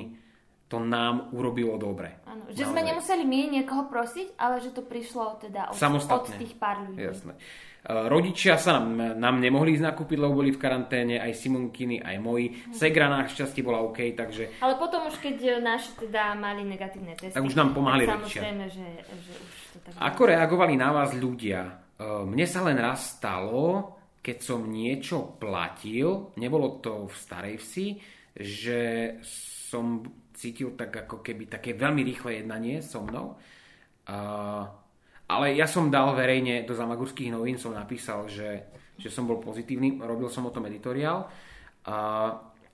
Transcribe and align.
to 0.69 0.77
nám 0.77 1.33
urobilo 1.33 1.81
dobre. 1.81 2.21
Áno, 2.29 2.45
že 2.53 2.61
Naozaj. 2.61 2.69
sme 2.69 2.81
nemuseli 2.85 3.23
my 3.25 3.39
niekoho 3.57 3.89
prosiť, 3.89 4.37
ale 4.37 4.61
že 4.61 4.69
to 4.69 4.85
prišlo 4.85 5.41
teda 5.41 5.73
od, 5.73 5.81
od 5.81 6.29
tých 6.37 6.53
pár 6.61 6.85
ľudí. 6.85 7.01
Jasné. 7.09 7.33
Eh, 7.79 8.05
rodičia 8.11 8.59
sa 8.59 8.75
nám, 8.75 9.17
nám 9.17 9.39
nemohli 9.39 9.79
ísť 9.79 9.87
nakúpiť, 9.87 10.19
lebo 10.19 10.43
boli 10.43 10.51
v 10.51 10.59
karanténe, 10.59 11.15
aj 11.17 11.31
Simonkiny, 11.31 12.03
aj 12.03 12.15
moji. 12.19 12.51
Segra 12.75 13.07
šťastie 13.23 13.63
bola 13.63 13.79
OK, 13.81 14.13
takže... 14.19 14.59
Ale 14.59 14.75
potom 14.75 15.07
už 15.07 15.17
keď 15.17 15.63
naši 15.63 15.95
teda 15.95 16.35
mali 16.35 16.67
negatívne 16.67 17.15
testy, 17.15 17.33
tak 17.33 17.41
už 17.41 17.55
nám 17.55 17.71
pomáhali 17.71 18.03
rodičia. 18.03 18.45
Samozrejme, 18.45 18.65
že, 18.67 18.87
že 19.23 19.33
už 19.33 19.55
to 19.73 19.77
tak 19.79 19.91
Ako 19.95 20.21
reagovali 20.27 20.75
na 20.75 20.91
vás 20.91 21.15
ľudia? 21.15 21.81
Eh, 21.97 22.23
mne 22.27 22.45
sa 22.45 22.67
len 22.67 22.75
raz 22.77 23.15
stalo, 23.15 23.95
keď 24.19 24.37
som 24.43 24.67
niečo 24.67 25.39
platil, 25.39 26.35
nebolo 26.35 26.83
to 26.83 27.07
v 27.07 27.15
starej 27.15 27.63
vsi, 27.63 27.87
že 28.35 28.79
som 29.71 30.03
cítil 30.39 30.71
tak 30.79 30.95
ako 30.95 31.19
keby 31.19 31.51
také 31.51 31.75
veľmi 31.75 31.99
rýchle 32.07 32.39
jednanie 32.39 32.79
so 32.79 33.03
mnou. 33.03 33.35
Uh, 34.07 34.63
ale 35.27 35.53
ja 35.59 35.67
som 35.67 35.91
dal 35.91 36.15
verejne 36.15 36.63
do 36.63 36.71
Zamagurských 36.71 37.35
novín, 37.35 37.59
som 37.59 37.75
napísal, 37.75 38.31
že, 38.31 38.71
že 38.95 39.11
som 39.11 39.27
bol 39.27 39.43
pozitívny, 39.43 39.99
robil 39.99 40.31
som 40.31 40.47
o 40.47 40.55
tom 40.55 40.65
editoriál. 40.65 41.27
A, 41.85 41.97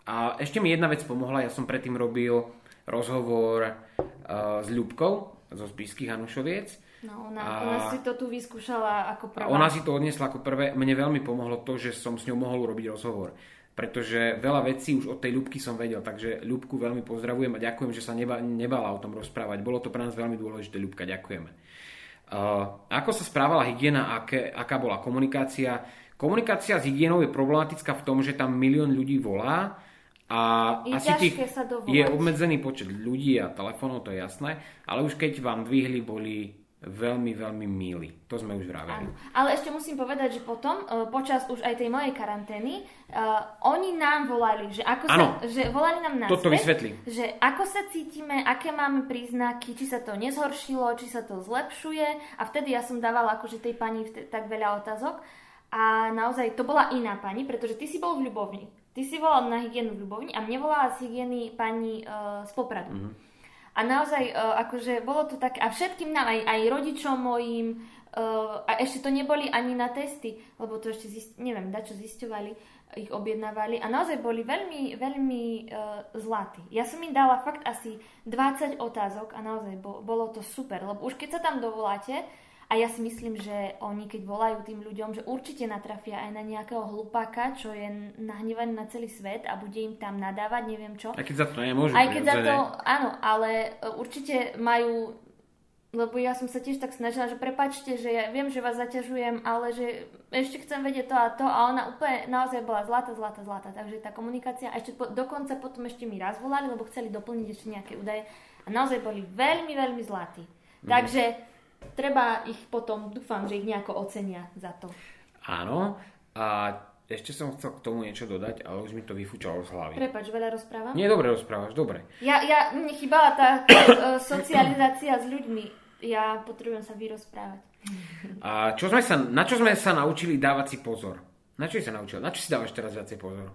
a 0.05 0.15
ešte 0.37 0.61
mi 0.61 0.69
jedna 0.69 0.85
vec 0.85 1.01
pomohla, 1.03 1.43
ja 1.43 1.51
som 1.51 1.65
predtým 1.65 1.97
robil 1.97 2.37
rozhovor 2.85 3.65
uh, 3.65 4.61
s 4.61 4.69
Ľubkou 4.69 5.13
zo 5.49 5.65
Spískych 5.65 6.13
Hanušoviec. 6.13 6.85
No, 7.05 7.29
ona, 7.29 7.41
a 7.41 7.51
ona 7.65 7.79
si 7.93 8.01
to 8.01 8.17
tu 8.17 8.29
vyskúšala 8.29 9.13
ako 9.17 9.29
prvá. 9.29 9.45
Ona 9.49 9.69
si 9.69 9.85
to 9.85 9.93
odniesla 9.93 10.29
ako 10.29 10.41
prvé. 10.41 10.73
Mne 10.73 10.95
veľmi 10.97 11.21
pomohlo 11.21 11.61
to, 11.61 11.77
že 11.77 11.93
som 11.93 12.17
s 12.17 12.25
ňou 12.25 12.37
mohol 12.39 12.65
robiť 12.71 12.85
rozhovor. 12.93 13.37
Pretože 13.75 14.39
veľa 14.39 14.71
vecí 14.71 14.95
už 14.95 15.11
od 15.11 15.19
tej 15.19 15.35
Ľubky 15.35 15.59
som 15.59 15.75
vedel, 15.75 15.99
takže 15.99 16.47
Ľubku 16.47 16.79
veľmi 16.79 17.03
pozdravujem 17.03 17.59
a 17.59 17.63
ďakujem, 17.63 17.91
že 17.91 17.99
sa 17.99 18.15
neba, 18.15 18.39
nebala 18.39 18.95
o 18.95 19.03
tom 19.03 19.11
rozprávať. 19.11 19.59
Bolo 19.59 19.83
to 19.83 19.91
pre 19.91 19.99
nás 19.99 20.15
veľmi 20.15 20.39
dôležité, 20.39 20.79
Ľubka, 20.79 21.03
ďakujeme. 21.03 21.51
Ako 22.87 23.11
sa 23.11 23.27
správala 23.27 23.67
hygiena, 23.67 24.15
aké, 24.15 24.47
aká 24.47 24.79
bola 24.79 25.03
komunikácia? 25.03 25.83
Komunikácia 26.15 26.79
s 26.79 26.87
hygienou 26.87 27.19
je 27.19 27.27
problematická 27.27 27.93
v 27.99 28.05
tom, 28.07 28.23
že 28.23 28.39
tam 28.39 28.55
milión 28.55 28.95
ľudí 28.95 29.19
volá 29.19 29.75
A 30.25 30.39
je 30.89 30.95
asi 30.95 31.11
tých, 31.21 31.37
sa 31.53 31.69
dovolať. 31.69 31.91
je 31.91 32.03
obmedzený 32.09 32.57
počet 32.57 32.89
ľudí 32.89 33.37
a 33.37 33.53
telefónov, 33.53 34.01
to 34.01 34.09
je 34.09 34.25
jasné, 34.25 34.57
ale 34.89 35.05
už 35.05 35.21
keď 35.21 35.37
vám 35.37 35.69
dvihli, 35.69 36.01
boli 36.01 36.64
veľmi, 36.85 37.33
veľmi 37.33 37.65
milí. 37.65 38.29
To 38.29 38.37
sme 38.37 38.57
už 38.61 38.69
vraveli. 38.69 39.09
Áno. 39.09 39.17
Ale 39.33 39.57
ešte 39.57 39.73
musím 39.73 39.97
povedať, 39.97 40.37
že 40.37 40.41
potom, 40.45 40.85
e, 40.85 41.09
počas 41.09 41.49
už 41.49 41.65
aj 41.65 41.81
tej 41.81 41.89
mojej 41.89 42.13
karantény, 42.13 42.85
uh, 42.85 43.41
oni 43.65 43.97
nám 43.97 44.29
volali, 44.29 44.69
že 44.73 44.85
ako 44.85 45.05
Áno. 45.09 45.37
sa, 45.41 45.49
že 45.49 45.69
volali 45.69 45.99
nám 46.01 46.15
na 46.21 46.27
Toto 46.29 46.49
vysvetlí. 46.49 47.05
že 47.05 47.37
ako 47.41 47.63
sa 47.65 47.85
cítime, 47.89 48.41
aké 48.45 48.69
máme 48.69 49.05
príznaky, 49.09 49.73
či 49.77 49.85
sa 49.85 50.01
to 50.01 50.13
nezhoršilo, 50.17 50.97
či 50.97 51.09
sa 51.09 51.25
to 51.25 51.41
zlepšuje 51.41 52.37
a 52.37 52.41
vtedy 52.45 52.73
ja 52.73 52.81
som 52.81 53.01
dávala 53.01 53.37
akože 53.37 53.61
tej 53.61 53.77
pani 53.77 54.05
tak 54.09 54.49
veľa 54.49 54.81
otázok 54.81 55.21
a 55.73 56.13
naozaj 56.13 56.53
to 56.53 56.63
bola 56.63 56.93
iná 56.93 57.17
pani, 57.17 57.43
pretože 57.43 57.75
ty 57.75 57.85
si 57.89 57.97
bol 57.97 58.17
v 58.17 58.29
Ľubovni. 58.29 58.65
Ty 58.95 59.01
si 59.03 59.19
volal 59.19 59.51
na 59.51 59.59
hygienu 59.59 59.91
v 59.91 60.07
Ľubovni 60.07 60.31
a 60.31 60.39
mne 60.39 60.57
volala 60.63 60.87
z 60.95 61.03
hygieny 61.05 61.51
pani 61.51 62.05
uh, 62.07 62.47
z 62.47 62.51
Popradu. 62.55 62.93
Mhm. 62.93 63.24
A 63.75 63.83
naozaj, 63.83 64.31
uh, 64.31 64.55
akože 64.65 65.03
bolo 65.03 65.27
to 65.27 65.35
tak, 65.35 65.59
a 65.59 65.67
všetkým 65.67 66.15
nám, 66.15 66.31
aj, 66.31 66.39
aj 66.47 66.61
rodičom 66.71 67.19
mojim, 67.19 67.83
uh, 68.15 68.63
a 68.63 68.79
ešte 68.79 69.03
to 69.03 69.09
neboli 69.11 69.51
ani 69.51 69.75
na 69.75 69.91
testy, 69.91 70.39
lebo 70.55 70.79
to 70.79 70.95
ešte, 70.95 71.11
zist, 71.11 71.35
neviem, 71.35 71.69
dačo 71.75 71.91
zisťovali, 71.91 72.55
ich 72.95 73.11
objednávali 73.11 73.83
a 73.83 73.91
naozaj 73.91 74.23
boli 74.23 74.47
veľmi, 74.47 74.95
veľmi 74.95 75.43
uh, 75.67 76.07
zlatí. 76.15 76.63
Ja 76.71 76.87
som 76.87 77.03
im 77.03 77.11
dala 77.11 77.43
fakt 77.43 77.67
asi 77.67 77.99
20 78.23 78.79
otázok 78.79 79.35
a 79.35 79.43
naozaj 79.43 79.75
bo, 79.83 79.99
bolo 79.99 80.31
to 80.31 80.39
super, 80.39 80.79
lebo 80.79 81.03
už 81.03 81.19
keď 81.19 81.29
sa 81.35 81.41
tam 81.43 81.59
dovoláte, 81.59 82.23
a 82.65 82.73
ja 82.81 82.89
si 82.89 82.97
myslím, 83.05 83.37
že 83.37 83.77
oni 83.77 84.09
keď 84.09 84.25
volajú 84.25 84.57
tým 84.65 84.81
ľuďom, 84.81 85.09
že 85.13 85.21
určite 85.29 85.69
natrafia 85.69 86.17
aj 86.17 86.31
na 86.33 86.41
nejakého 86.41 86.81
hlupáka, 86.81 87.53
čo 87.53 87.69
je 87.69 87.85
nahnevaný 88.17 88.73
na 88.73 88.89
celý 88.89 89.05
svet 89.05 89.45
a 89.45 89.53
bude 89.53 89.77
im 89.77 90.01
tam 90.01 90.17
nadávať, 90.17 90.73
neviem 90.73 90.97
čo. 90.97 91.13
Aj 91.13 91.21
keď 91.21 91.45
za 91.45 91.47
to 91.53 91.61
nemôžu. 91.61 91.93
Aj 91.93 92.09
keď 92.09 92.23
za 92.25 92.35
to, 92.41 92.55
áno, 92.81 93.09
ale 93.21 93.49
e, 93.77 93.93
určite 94.01 94.57
majú, 94.57 95.13
lebo 95.93 96.17
ja 96.17 96.33
som 96.33 96.49
sa 96.49 96.57
tiež 96.57 96.81
tak 96.81 96.97
snažila, 96.97 97.29
že 97.29 97.37
prepačte, 97.37 98.01
že 98.01 98.09
ja 98.09 98.33
viem, 98.33 98.49
že 98.49 98.65
vás 98.65 98.81
zaťažujem, 98.81 99.45
ale 99.45 99.69
že 99.69 100.09
ešte 100.33 100.65
chcem 100.65 100.81
vedieť 100.81 101.05
to 101.05 101.15
a 101.15 101.27
to 101.37 101.45
a 101.45 101.69
ona 101.69 101.93
úplne 101.93 102.25
naozaj 102.33 102.65
bola 102.65 102.81
zlata, 102.81 103.13
zlata, 103.13 103.45
zlata. 103.45 103.69
Takže 103.77 104.01
tá 104.01 104.09
komunikácia, 104.09 104.73
a 104.73 104.81
ešte 104.81 104.97
po, 104.97 105.05
dokonca 105.05 105.53
potom 105.61 105.85
ešte 105.85 106.09
mi 106.09 106.17
raz 106.17 106.41
volali, 106.41 106.65
lebo 106.65 106.89
chceli 106.89 107.13
doplniť 107.13 107.47
ešte 107.53 107.69
nejaké 107.69 107.93
údaje 107.93 108.25
a 108.65 108.73
naozaj 108.73 109.05
boli 109.05 109.21
veľmi, 109.21 109.69
veľmi 109.69 110.01
zlatí. 110.01 110.41
Mhm. 110.41 110.89
Takže 110.89 111.23
treba 111.93 112.41
ich 112.49 112.57
potom, 112.71 113.13
dúfam, 113.13 113.45
že 113.45 113.61
ich 113.61 113.67
nejako 113.67 114.01
ocenia 114.01 114.49
za 114.57 114.73
to. 114.81 114.89
Áno. 115.45 115.99
A 116.35 116.73
ešte 117.05 117.37
som 117.37 117.53
chcel 117.53 117.77
k 117.77 117.83
tomu 117.85 118.01
niečo 118.01 118.25
dodať, 118.25 118.65
ale 118.65 118.81
už 118.81 118.97
mi 118.97 119.05
to 119.05 119.13
vyfúčalo 119.13 119.61
z 119.61 119.69
hlavy. 119.69 119.93
Prepač, 119.93 120.25
veľa 120.33 120.49
rozprávam? 120.57 120.93
Nie, 120.97 121.05
dobre 121.05 121.29
rozprávaš, 121.29 121.77
dobre. 121.77 122.01
Ja, 122.17 122.41
ja, 122.41 122.73
mne 122.73 122.89
chýbala 122.97 123.37
tá 123.37 123.49
e, 123.61 124.17
socializácia 124.17 125.21
s 125.21 125.29
ľuďmi. 125.29 125.85
Ja 126.01 126.41
potrebujem 126.41 126.81
sa 126.81 126.97
vyrozprávať. 126.97 127.61
A 128.41 128.73
čo 128.73 128.89
sme 128.89 129.05
sa, 129.05 129.21
na 129.21 129.45
čo 129.45 129.61
sme 129.61 129.77
sa 129.77 129.93
naučili 129.93 130.41
dávať 130.41 130.65
si 130.73 130.77
pozor? 130.81 131.21
Na 131.61 131.69
čo 131.69 131.77
si 131.77 131.85
sa 131.85 131.93
naučil? 131.93 132.17
Na 132.17 132.33
čo 132.33 132.41
si 132.41 132.49
dávaš 132.49 132.73
teraz 132.73 132.97
viacej 132.97 133.21
pozor? 133.21 133.53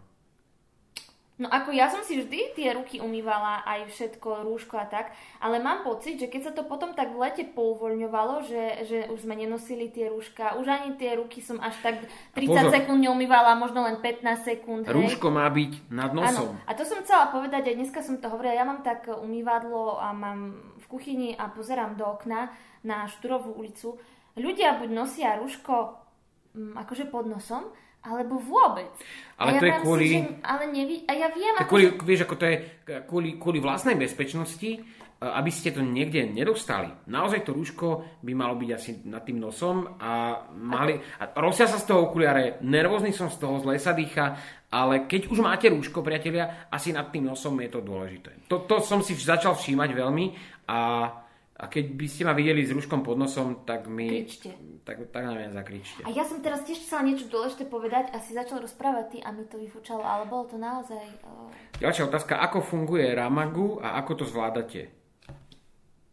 No 1.41 1.49
ako 1.49 1.73
ja 1.73 1.89
som 1.89 2.05
si 2.05 2.21
vždy 2.21 2.53
tie 2.53 2.77
ruky 2.77 3.01
umývala, 3.01 3.65
aj 3.65 3.89
všetko, 3.89 4.45
rúško 4.45 4.77
a 4.77 4.85
tak, 4.85 5.17
ale 5.41 5.57
mám 5.57 5.81
pocit, 5.81 6.21
že 6.21 6.29
keď 6.29 6.41
sa 6.45 6.53
to 6.53 6.69
potom 6.69 6.93
tak 6.93 7.17
v 7.17 7.25
lete 7.25 7.49
pouvoľňovalo, 7.57 8.45
že, 8.45 8.85
že 8.85 8.99
už 9.09 9.25
sme 9.25 9.41
nenosili 9.41 9.89
tie 9.89 10.13
rúška, 10.13 10.61
už 10.61 10.69
ani 10.69 11.01
tie 11.01 11.17
ruky 11.17 11.41
som 11.41 11.57
až 11.65 11.81
tak 11.81 11.97
30 12.37 12.45
pozor. 12.45 12.69
sekúnd 12.77 13.01
neumývala, 13.01 13.57
možno 13.57 13.89
len 13.89 14.05
15 14.05 14.21
sekúnd. 14.45 14.85
hej. 14.85 14.93
Rúško 14.93 15.33
má 15.33 15.49
byť 15.49 15.89
nad 15.89 16.13
nosom. 16.13 16.53
Áno, 16.53 16.61
a 16.69 16.77
to 16.77 16.85
som 16.85 17.01
chcela 17.01 17.33
povedať, 17.33 17.73
aj 17.73 17.77
dneska 17.81 18.05
som 18.05 18.21
to 18.21 18.29
hovorila, 18.29 18.61
ja 18.61 18.69
mám 18.69 18.85
tak 18.85 19.09
umývadlo 19.09 19.97
a 19.97 20.13
mám 20.13 20.61
v 20.77 20.87
kuchyni 20.93 21.33
a 21.41 21.49
pozerám 21.49 21.97
do 21.97 22.05
okna 22.05 22.53
na 22.85 23.09
Šturovú 23.09 23.57
ulicu. 23.57 23.97
Ľudia 24.37 24.77
buď 24.77 24.93
nosia 24.93 25.41
rúško 25.41 25.97
mm, 26.53 26.77
akože 26.85 27.09
pod 27.09 27.25
nosom, 27.25 27.73
alebo 28.01 28.41
vôbec. 28.41 28.89
Ale 29.37 29.51
a 29.51 29.55
ja 29.57 29.61
to 29.61 29.67
je 29.69 29.75
kvôli- 29.85 30.09
Si, 30.09 30.21
že, 30.21 30.41
ale 30.45 30.63
neví, 30.73 30.97
a 31.05 31.13
ja 31.17 31.29
viem, 31.33 31.55
ako, 31.57 31.69
kvôli, 31.69 31.85
vieš, 32.05 32.21
ako 32.25 32.37
to 32.37 32.45
je 32.49 32.57
kvôli, 33.05 33.31
kvôli 33.37 33.59
vlastnej 33.61 33.97
bezpečnosti, 33.97 34.71
e, 34.73 34.79
aby 35.21 35.51
ste 35.53 35.73
to 35.73 35.85
niekde 35.85 36.25
nedostali. 36.33 36.89
Naozaj 37.09 37.45
to 37.45 37.53
rúško 37.53 38.21
by 38.25 38.33
malo 38.33 38.57
byť 38.57 38.71
asi 38.73 38.91
nad 39.05 39.21
tým 39.25 39.37
nosom 39.41 40.01
a 40.01 40.45
mali... 40.57 40.97
A 41.21 41.29
rosia 41.41 41.69
sa 41.69 41.77
z 41.77 41.89
toho 41.93 42.09
okuliare, 42.09 42.61
nervózny 42.65 43.13
som 43.13 43.29
z 43.29 43.37
toho, 43.37 43.61
zle 43.61 43.77
sa 43.77 43.93
dýcha, 43.93 44.37
ale 44.73 45.05
keď 45.05 45.29
už 45.29 45.39
máte 45.45 45.69
rúško, 45.69 46.01
priatelia, 46.01 46.69
asi 46.73 46.93
nad 46.93 47.13
tým 47.13 47.29
nosom 47.29 47.57
je 47.61 47.69
to 47.69 47.81
dôležité. 47.85 48.49
To, 48.49 48.65
to 48.65 48.81
som 48.81 49.05
si 49.05 49.13
začal 49.13 49.57
všímať 49.57 49.91
veľmi 49.93 50.27
a, 50.73 50.81
a 51.61 51.69
keď 51.69 51.85
by 51.93 52.07
ste 52.09 52.25
ma 52.25 52.33
videli 52.33 52.65
s 52.65 52.73
rúškom 52.73 53.05
pod 53.05 53.21
nosom, 53.21 53.69
tak 53.69 53.85
mi... 53.85 54.25
Kričte. 54.25 54.57
Tak, 54.81 55.13
tak 55.13 55.29
na 55.29 55.37
mňa 55.37 55.53
zakričte. 55.53 56.01
A 56.09 56.11
ja 56.17 56.25
som 56.25 56.41
teraz 56.41 56.65
tiež 56.65 56.81
chcela 56.81 57.05
niečo 57.05 57.29
dôležité 57.29 57.69
povedať 57.69 58.09
a 58.17 58.17
si 58.25 58.33
začal 58.33 58.65
rozprávať 58.65 59.05
ty 59.13 59.19
a 59.21 59.29
mi 59.29 59.45
to 59.45 59.61
vyfúčalo, 59.61 60.01
ale 60.01 60.25
bolo 60.25 60.49
to 60.49 60.57
naozaj... 60.57 61.05
Uh... 61.21 61.53
Ďalšia 61.77 62.09
otázka, 62.09 62.41
ako 62.41 62.65
funguje 62.65 63.13
Ramagu 63.13 63.77
a 63.77 64.01
ako 64.01 64.13
to 64.17 64.25
zvládate? 64.25 64.89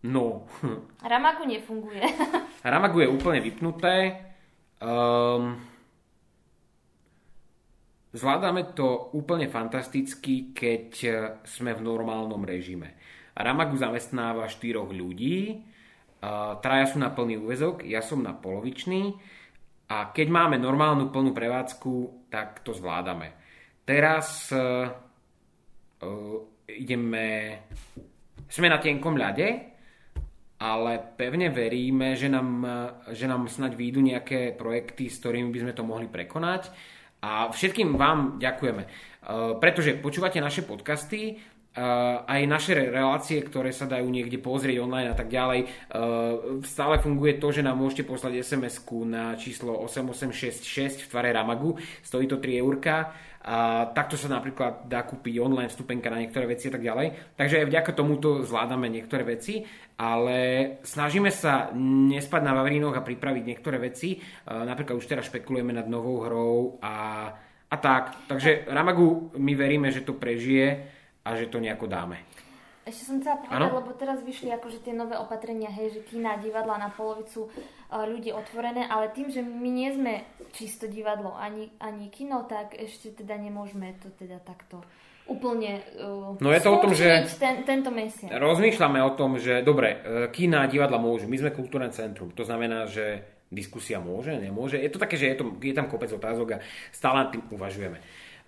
No, 0.04 0.44
Ramagu 1.16 1.48
nefunguje. 1.48 2.04
Ramagu 2.76 3.08
je 3.08 3.08
úplne 3.08 3.40
vypnuté. 3.40 4.20
Um, 4.84 5.64
zvládame 8.12 8.76
to 8.76 9.16
úplne 9.16 9.48
fantasticky, 9.48 10.52
keď 10.52 10.88
eh, 11.08 11.16
sme 11.48 11.72
v 11.72 11.88
normálnom 11.88 12.44
režime. 12.44 12.97
Ramagu 13.38 13.78
zamestnáva 13.78 14.50
štyroch 14.50 14.90
ľudí, 14.90 15.62
traja 16.62 16.86
sú 16.90 16.98
na 16.98 17.14
plný 17.14 17.38
úvezok, 17.38 17.86
ja 17.86 18.02
som 18.02 18.26
na 18.26 18.34
polovičný 18.34 19.14
a 19.94 20.10
keď 20.10 20.28
máme 20.34 20.58
normálnu 20.58 21.14
plnú 21.14 21.38
prevádzku, 21.38 22.26
tak 22.34 22.66
to 22.66 22.74
zvládame. 22.74 23.38
Teraz 23.86 24.50
uh, 24.52 24.90
ideme, 26.68 27.26
sme 28.50 28.68
na 28.68 28.82
tenkom 28.82 29.16
ľade, 29.16 29.48
ale 30.58 30.92
pevne 31.16 31.54
veríme, 31.54 32.18
že 32.18 32.28
nám, 32.28 32.50
že 33.14 33.30
nám 33.30 33.46
snaď 33.46 33.78
výjdu 33.78 34.02
nejaké 34.02 34.58
projekty, 34.58 35.08
s 35.08 35.22
ktorými 35.22 35.54
by 35.54 35.60
sme 35.62 35.74
to 35.78 35.86
mohli 35.86 36.10
prekonať. 36.10 36.74
A 37.22 37.54
všetkým 37.54 37.94
vám 37.94 38.42
ďakujeme, 38.42 39.16
Uh, 39.28 39.60
pretože 39.60 40.00
počúvate 40.00 40.40
naše 40.40 40.64
podcasty, 40.64 41.36
aj 42.26 42.42
naše 42.50 42.74
re- 42.74 42.90
relácie, 42.90 43.38
ktoré 43.46 43.70
sa 43.70 43.86
dajú 43.86 44.10
niekde 44.10 44.42
pozrieť 44.42 44.82
online 44.82 45.14
a 45.14 45.18
tak 45.18 45.30
ďalej. 45.30 45.60
Uh, 45.94 46.60
Stále 46.66 46.98
funguje 46.98 47.38
to, 47.38 47.54
že 47.54 47.62
nám 47.62 47.78
môžete 47.78 48.02
poslať 48.10 48.42
SMS-ku 48.42 49.06
na 49.06 49.38
číslo 49.38 49.78
8866 49.86 51.06
v 51.06 51.10
tvare 51.10 51.30
Ramagu, 51.30 51.78
stojí 52.02 52.26
to 52.26 52.42
3 52.42 52.58
eurka. 52.58 53.14
A 53.48 53.88
takto 53.96 54.20
sa 54.20 54.28
napríklad 54.28 54.92
dá 54.92 55.08
kúpiť 55.08 55.40
online 55.40 55.72
vstupenka 55.72 56.12
na 56.12 56.20
niektoré 56.20 56.52
veci 56.52 56.68
a 56.68 56.76
tak 56.76 56.84
ďalej. 56.84 57.40
Takže 57.40 57.64
aj 57.64 57.70
vďaka 57.72 57.92
tomuto 57.96 58.44
zvládame 58.44 58.92
niektoré 58.92 59.24
veci, 59.24 59.64
ale 59.96 60.38
snažíme 60.84 61.32
sa 61.32 61.72
nespať 62.12 62.44
na 62.44 62.52
Vavrínoch 62.52 63.00
a 63.00 63.08
pripraviť 63.08 63.44
niektoré 63.48 63.80
veci. 63.80 64.20
E, 64.20 64.52
Napríklad 64.52 65.00
už 65.00 65.08
teraz 65.08 65.32
špekulujeme 65.32 65.72
nad 65.72 65.88
novou 65.88 66.28
hrou 66.28 66.76
a, 66.84 67.32
a 67.72 67.76
tak. 67.80 68.28
Takže 68.28 68.68
Ramagu 68.68 69.32
my 69.40 69.54
veríme, 69.56 69.96
že 69.96 70.04
to 70.04 70.20
prežije 70.20 70.97
a 71.28 71.36
že 71.36 71.52
to 71.52 71.60
nejako 71.60 71.92
dáme. 71.92 72.24
Ešte 72.88 73.04
som 73.04 73.20
chcela 73.20 73.44
povedať, 73.44 73.68
Áno? 73.68 73.84
lebo 73.84 73.92
teraz 74.00 74.24
vyšli 74.24 74.48
akože 74.56 74.80
tie 74.80 74.96
nové 74.96 75.20
opatrenia, 75.20 75.68
hej, 75.68 76.00
že 76.00 76.02
kina, 76.08 76.40
divadla 76.40 76.80
na 76.80 76.88
polovicu 76.88 77.52
uh, 77.52 78.08
ľudí 78.08 78.32
otvorené, 78.32 78.88
ale 78.88 79.12
tým, 79.12 79.28
že 79.28 79.44
my 79.44 79.68
nie 79.68 79.92
sme 79.92 80.24
čisto 80.56 80.88
divadlo 80.88 81.36
ani, 81.36 81.68
ani 81.84 82.08
kino, 82.08 82.48
tak 82.48 82.80
ešte 82.80 83.12
teda 83.12 83.36
nemôžeme 83.36 83.92
to 84.00 84.08
teda 84.16 84.40
takto 84.40 84.80
úplne 85.28 85.84
uh, 86.00 86.40
No 86.40 86.50
je 86.56 86.64
to 86.64 86.70
o 86.72 86.80
tom, 86.80 86.96
že- 86.96 87.28
ten, 87.36 87.68
tento 87.68 87.92
mesiac. 87.92 88.32
Rozmýšľame 88.32 89.04
o 89.04 89.12
tom, 89.20 89.36
že 89.36 89.60
dobre, 89.60 90.00
e, 90.00 90.32
kína 90.32 90.64
a 90.64 90.72
divadla 90.72 90.96
môžu. 90.96 91.28
My 91.28 91.36
sme 91.36 91.52
kultúrne 91.52 91.92
centrum. 91.92 92.32
To 92.32 92.48
znamená, 92.48 92.88
že 92.88 93.28
diskusia 93.52 94.00
môže, 94.00 94.32
nemôže. 94.40 94.80
Je 94.80 94.88
to 94.88 95.00
také, 95.00 95.20
že 95.20 95.28
je, 95.32 95.36
to, 95.36 95.44
je 95.60 95.76
tam 95.76 95.92
kopec 95.92 96.08
otázok 96.12 96.48
a 96.56 96.64
stále 96.96 97.28
nad 97.28 97.30
tým 97.36 97.44
uvažujeme. 97.52 98.00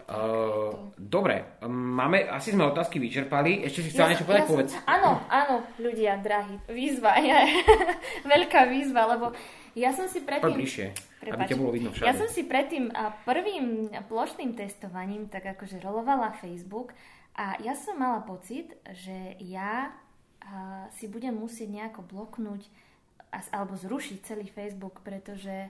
Uh, 0.09 0.89
dobre, 0.97 1.61
máme, 1.69 2.25
asi 2.25 2.49
sme 2.49 2.65
otázky 2.65 2.97
vyčerpali. 2.97 3.61
Ešte 3.61 3.85
si 3.85 3.89
chcela 3.93 4.09
niečo 4.09 4.25
povedať? 4.25 4.45
som- 4.49 4.53
Povedz. 4.57 4.73
Áno, 4.89 5.21
áno, 5.29 5.55
ľudia, 5.77 6.17
drahí, 6.17 6.57
výzva, 6.65 7.13
je, 7.21 7.37
veľká 8.33 8.65
výzva, 8.73 9.05
lebo 9.13 9.29
ja 9.77 9.93
som 9.93 10.09
si 10.09 10.25
predtým... 10.25 10.57
bližšie, 10.57 10.87
aby 11.29 11.43
ťa 11.45 11.57
bolo 11.61 11.71
vidno 11.77 11.93
všade. 11.93 12.09
Ja 12.09 12.17
som 12.17 12.25
si 12.25 12.41
predtým 12.41 12.89
a, 12.89 13.13
prvým 13.21 13.93
plošným 14.09 14.57
testovaním 14.57 15.29
tak 15.29 15.45
akože 15.45 15.77
rolovala 15.77 16.33
Facebook 16.41 16.97
a 17.37 17.61
ja 17.61 17.77
som 17.77 18.01
mala 18.01 18.25
pocit, 18.25 18.73
že 18.89 19.37
ja 19.45 19.93
si 20.97 21.05
budem 21.05 21.35
musieť 21.37 21.69
nejako 21.69 22.01
bloknúť 22.09 22.65
alebo 23.53 23.77
zrušiť 23.77 24.17
celý 24.25 24.49
Facebook, 24.49 25.05
pretože 25.05 25.69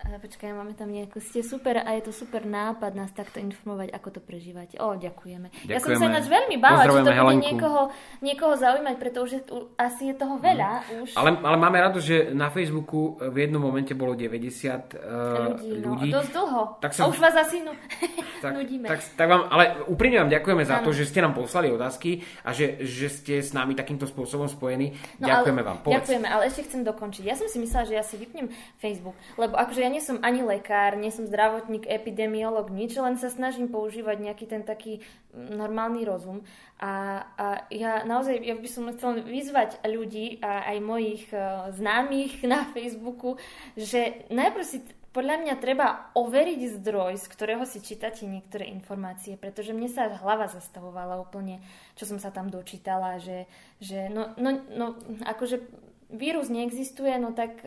Počkaj, 0.00 0.56
máme 0.56 0.72
tam 0.72 0.88
nejakú, 0.88 1.20
ste 1.20 1.44
super 1.44 1.76
a 1.76 1.92
je 2.00 2.08
to 2.08 2.12
super 2.16 2.48
nápad 2.48 2.96
nás 2.96 3.12
takto 3.12 3.36
informovať, 3.36 3.92
ako 3.92 4.08
to 4.16 4.20
prežívate. 4.24 4.80
O, 4.80 4.96
ďakujeme. 4.96 5.52
ďakujeme. 5.52 5.68
Ja 5.68 5.78
som 5.78 5.92
sa 5.92 6.08
ináč 6.08 6.26
veľmi 6.32 6.56
bála, 6.56 6.88
či 6.88 6.98
to 7.04 7.12
bude 7.12 7.36
niekoho, 7.36 7.80
niekoho 8.24 8.54
zaujímať, 8.56 8.96
pretože 8.96 9.36
asi 9.76 10.08
je 10.08 10.14
toho 10.16 10.40
veľa 10.40 10.70
mm. 10.80 11.02
už. 11.04 11.08
Ale, 11.20 11.36
ale 11.44 11.56
máme 11.60 11.76
rado, 11.84 12.00
že 12.00 12.32
na 12.32 12.48
Facebooku 12.48 13.20
v 13.20 13.36
jednom 13.44 13.60
momente 13.60 13.92
bolo 13.92 14.16
90 14.16 14.32
uh, 14.32 15.52
ľudí. 15.52 15.68
ľudí. 15.84 16.08
No, 16.08 16.16
dosť 16.16 16.30
dlho. 16.32 16.62
Tak 16.80 16.90
sa... 16.96 17.00
A 17.04 17.12
už 17.12 17.18
vás 17.20 17.36
asi 17.36 17.60
nu... 17.60 17.76
tak, 18.44 18.56
nudíme. 18.56 18.88
Tak, 18.88 19.00
tak 19.20 19.28
vám, 19.28 19.52
ale 19.52 19.84
úprimne 19.84 20.24
vám 20.24 20.32
ďakujeme 20.32 20.64
za 20.64 20.80
ano. 20.80 20.84
to, 20.88 20.96
že 20.96 21.12
ste 21.12 21.20
nám 21.20 21.36
poslali 21.36 21.68
otázky 21.68 22.24
a 22.40 22.56
že, 22.56 22.80
že 22.88 23.12
ste 23.12 23.34
s 23.44 23.52
nami 23.52 23.76
takýmto 23.76 24.08
spôsobom 24.08 24.48
spojení. 24.48 24.96
No, 25.20 25.28
ďakujeme 25.28 25.60
ale, 25.60 25.68
vám. 25.68 25.78
Povedz. 25.84 25.96
Ďakujeme, 26.00 26.26
ale 26.26 26.42
ešte 26.48 26.64
chcem 26.72 26.80
dokončiť. 26.88 27.24
Ja 27.28 27.36
som 27.36 27.52
si 27.52 27.60
myslela, 27.60 27.84
že 27.84 27.94
ja 28.00 28.04
si 28.06 28.16
vypnem 28.16 28.48
Facebook, 28.80 29.14
lebo 29.36 29.60
akože 29.60 29.84
ja 29.84 29.89
nie 29.90 29.98
som 29.98 30.22
ani 30.22 30.46
lekár, 30.46 30.94
nie 30.94 31.10
som 31.10 31.26
zdravotník, 31.26 31.90
epidemiolog, 31.90 32.70
nič, 32.70 32.94
len 32.94 33.18
sa 33.18 33.26
snažím 33.26 33.66
používať 33.66 34.22
nejaký 34.22 34.46
ten 34.46 34.62
taký 34.62 35.02
normálny 35.34 36.06
rozum. 36.06 36.46
A, 36.78 37.26
a 37.34 37.46
ja 37.74 38.06
naozaj, 38.06 38.38
ja 38.38 38.54
by 38.54 38.68
som 38.70 38.88
chcel 38.94 39.26
vyzvať 39.26 39.82
ľudí 39.82 40.38
a 40.40 40.70
aj 40.70 40.78
mojich 40.78 41.24
uh, 41.34 41.74
známych 41.74 42.40
na 42.52 42.64
Facebooku, 42.70 43.36
že 43.74 44.24
najprv 44.30 44.64
si 44.64 44.78
podľa 45.10 45.42
mňa 45.42 45.54
treba 45.58 46.14
overiť 46.14 46.78
zdroj, 46.78 47.18
z 47.18 47.26
ktorého 47.34 47.66
si 47.66 47.82
čítate 47.82 48.30
niektoré 48.30 48.70
informácie, 48.70 49.34
pretože 49.34 49.74
mne 49.74 49.90
sa 49.90 50.06
hlava 50.06 50.46
zastavovala 50.46 51.18
úplne, 51.18 51.58
čo 51.98 52.06
som 52.06 52.22
sa 52.22 52.30
tam 52.30 52.46
dočítala, 52.46 53.18
že, 53.18 53.50
že 53.82 54.06
no, 54.06 54.38
no, 54.38 54.62
no 54.70 54.86
akože 55.26 55.89
vírus 56.10 56.50
neexistuje, 56.50 57.14
no 57.18 57.32
tak 57.32 57.62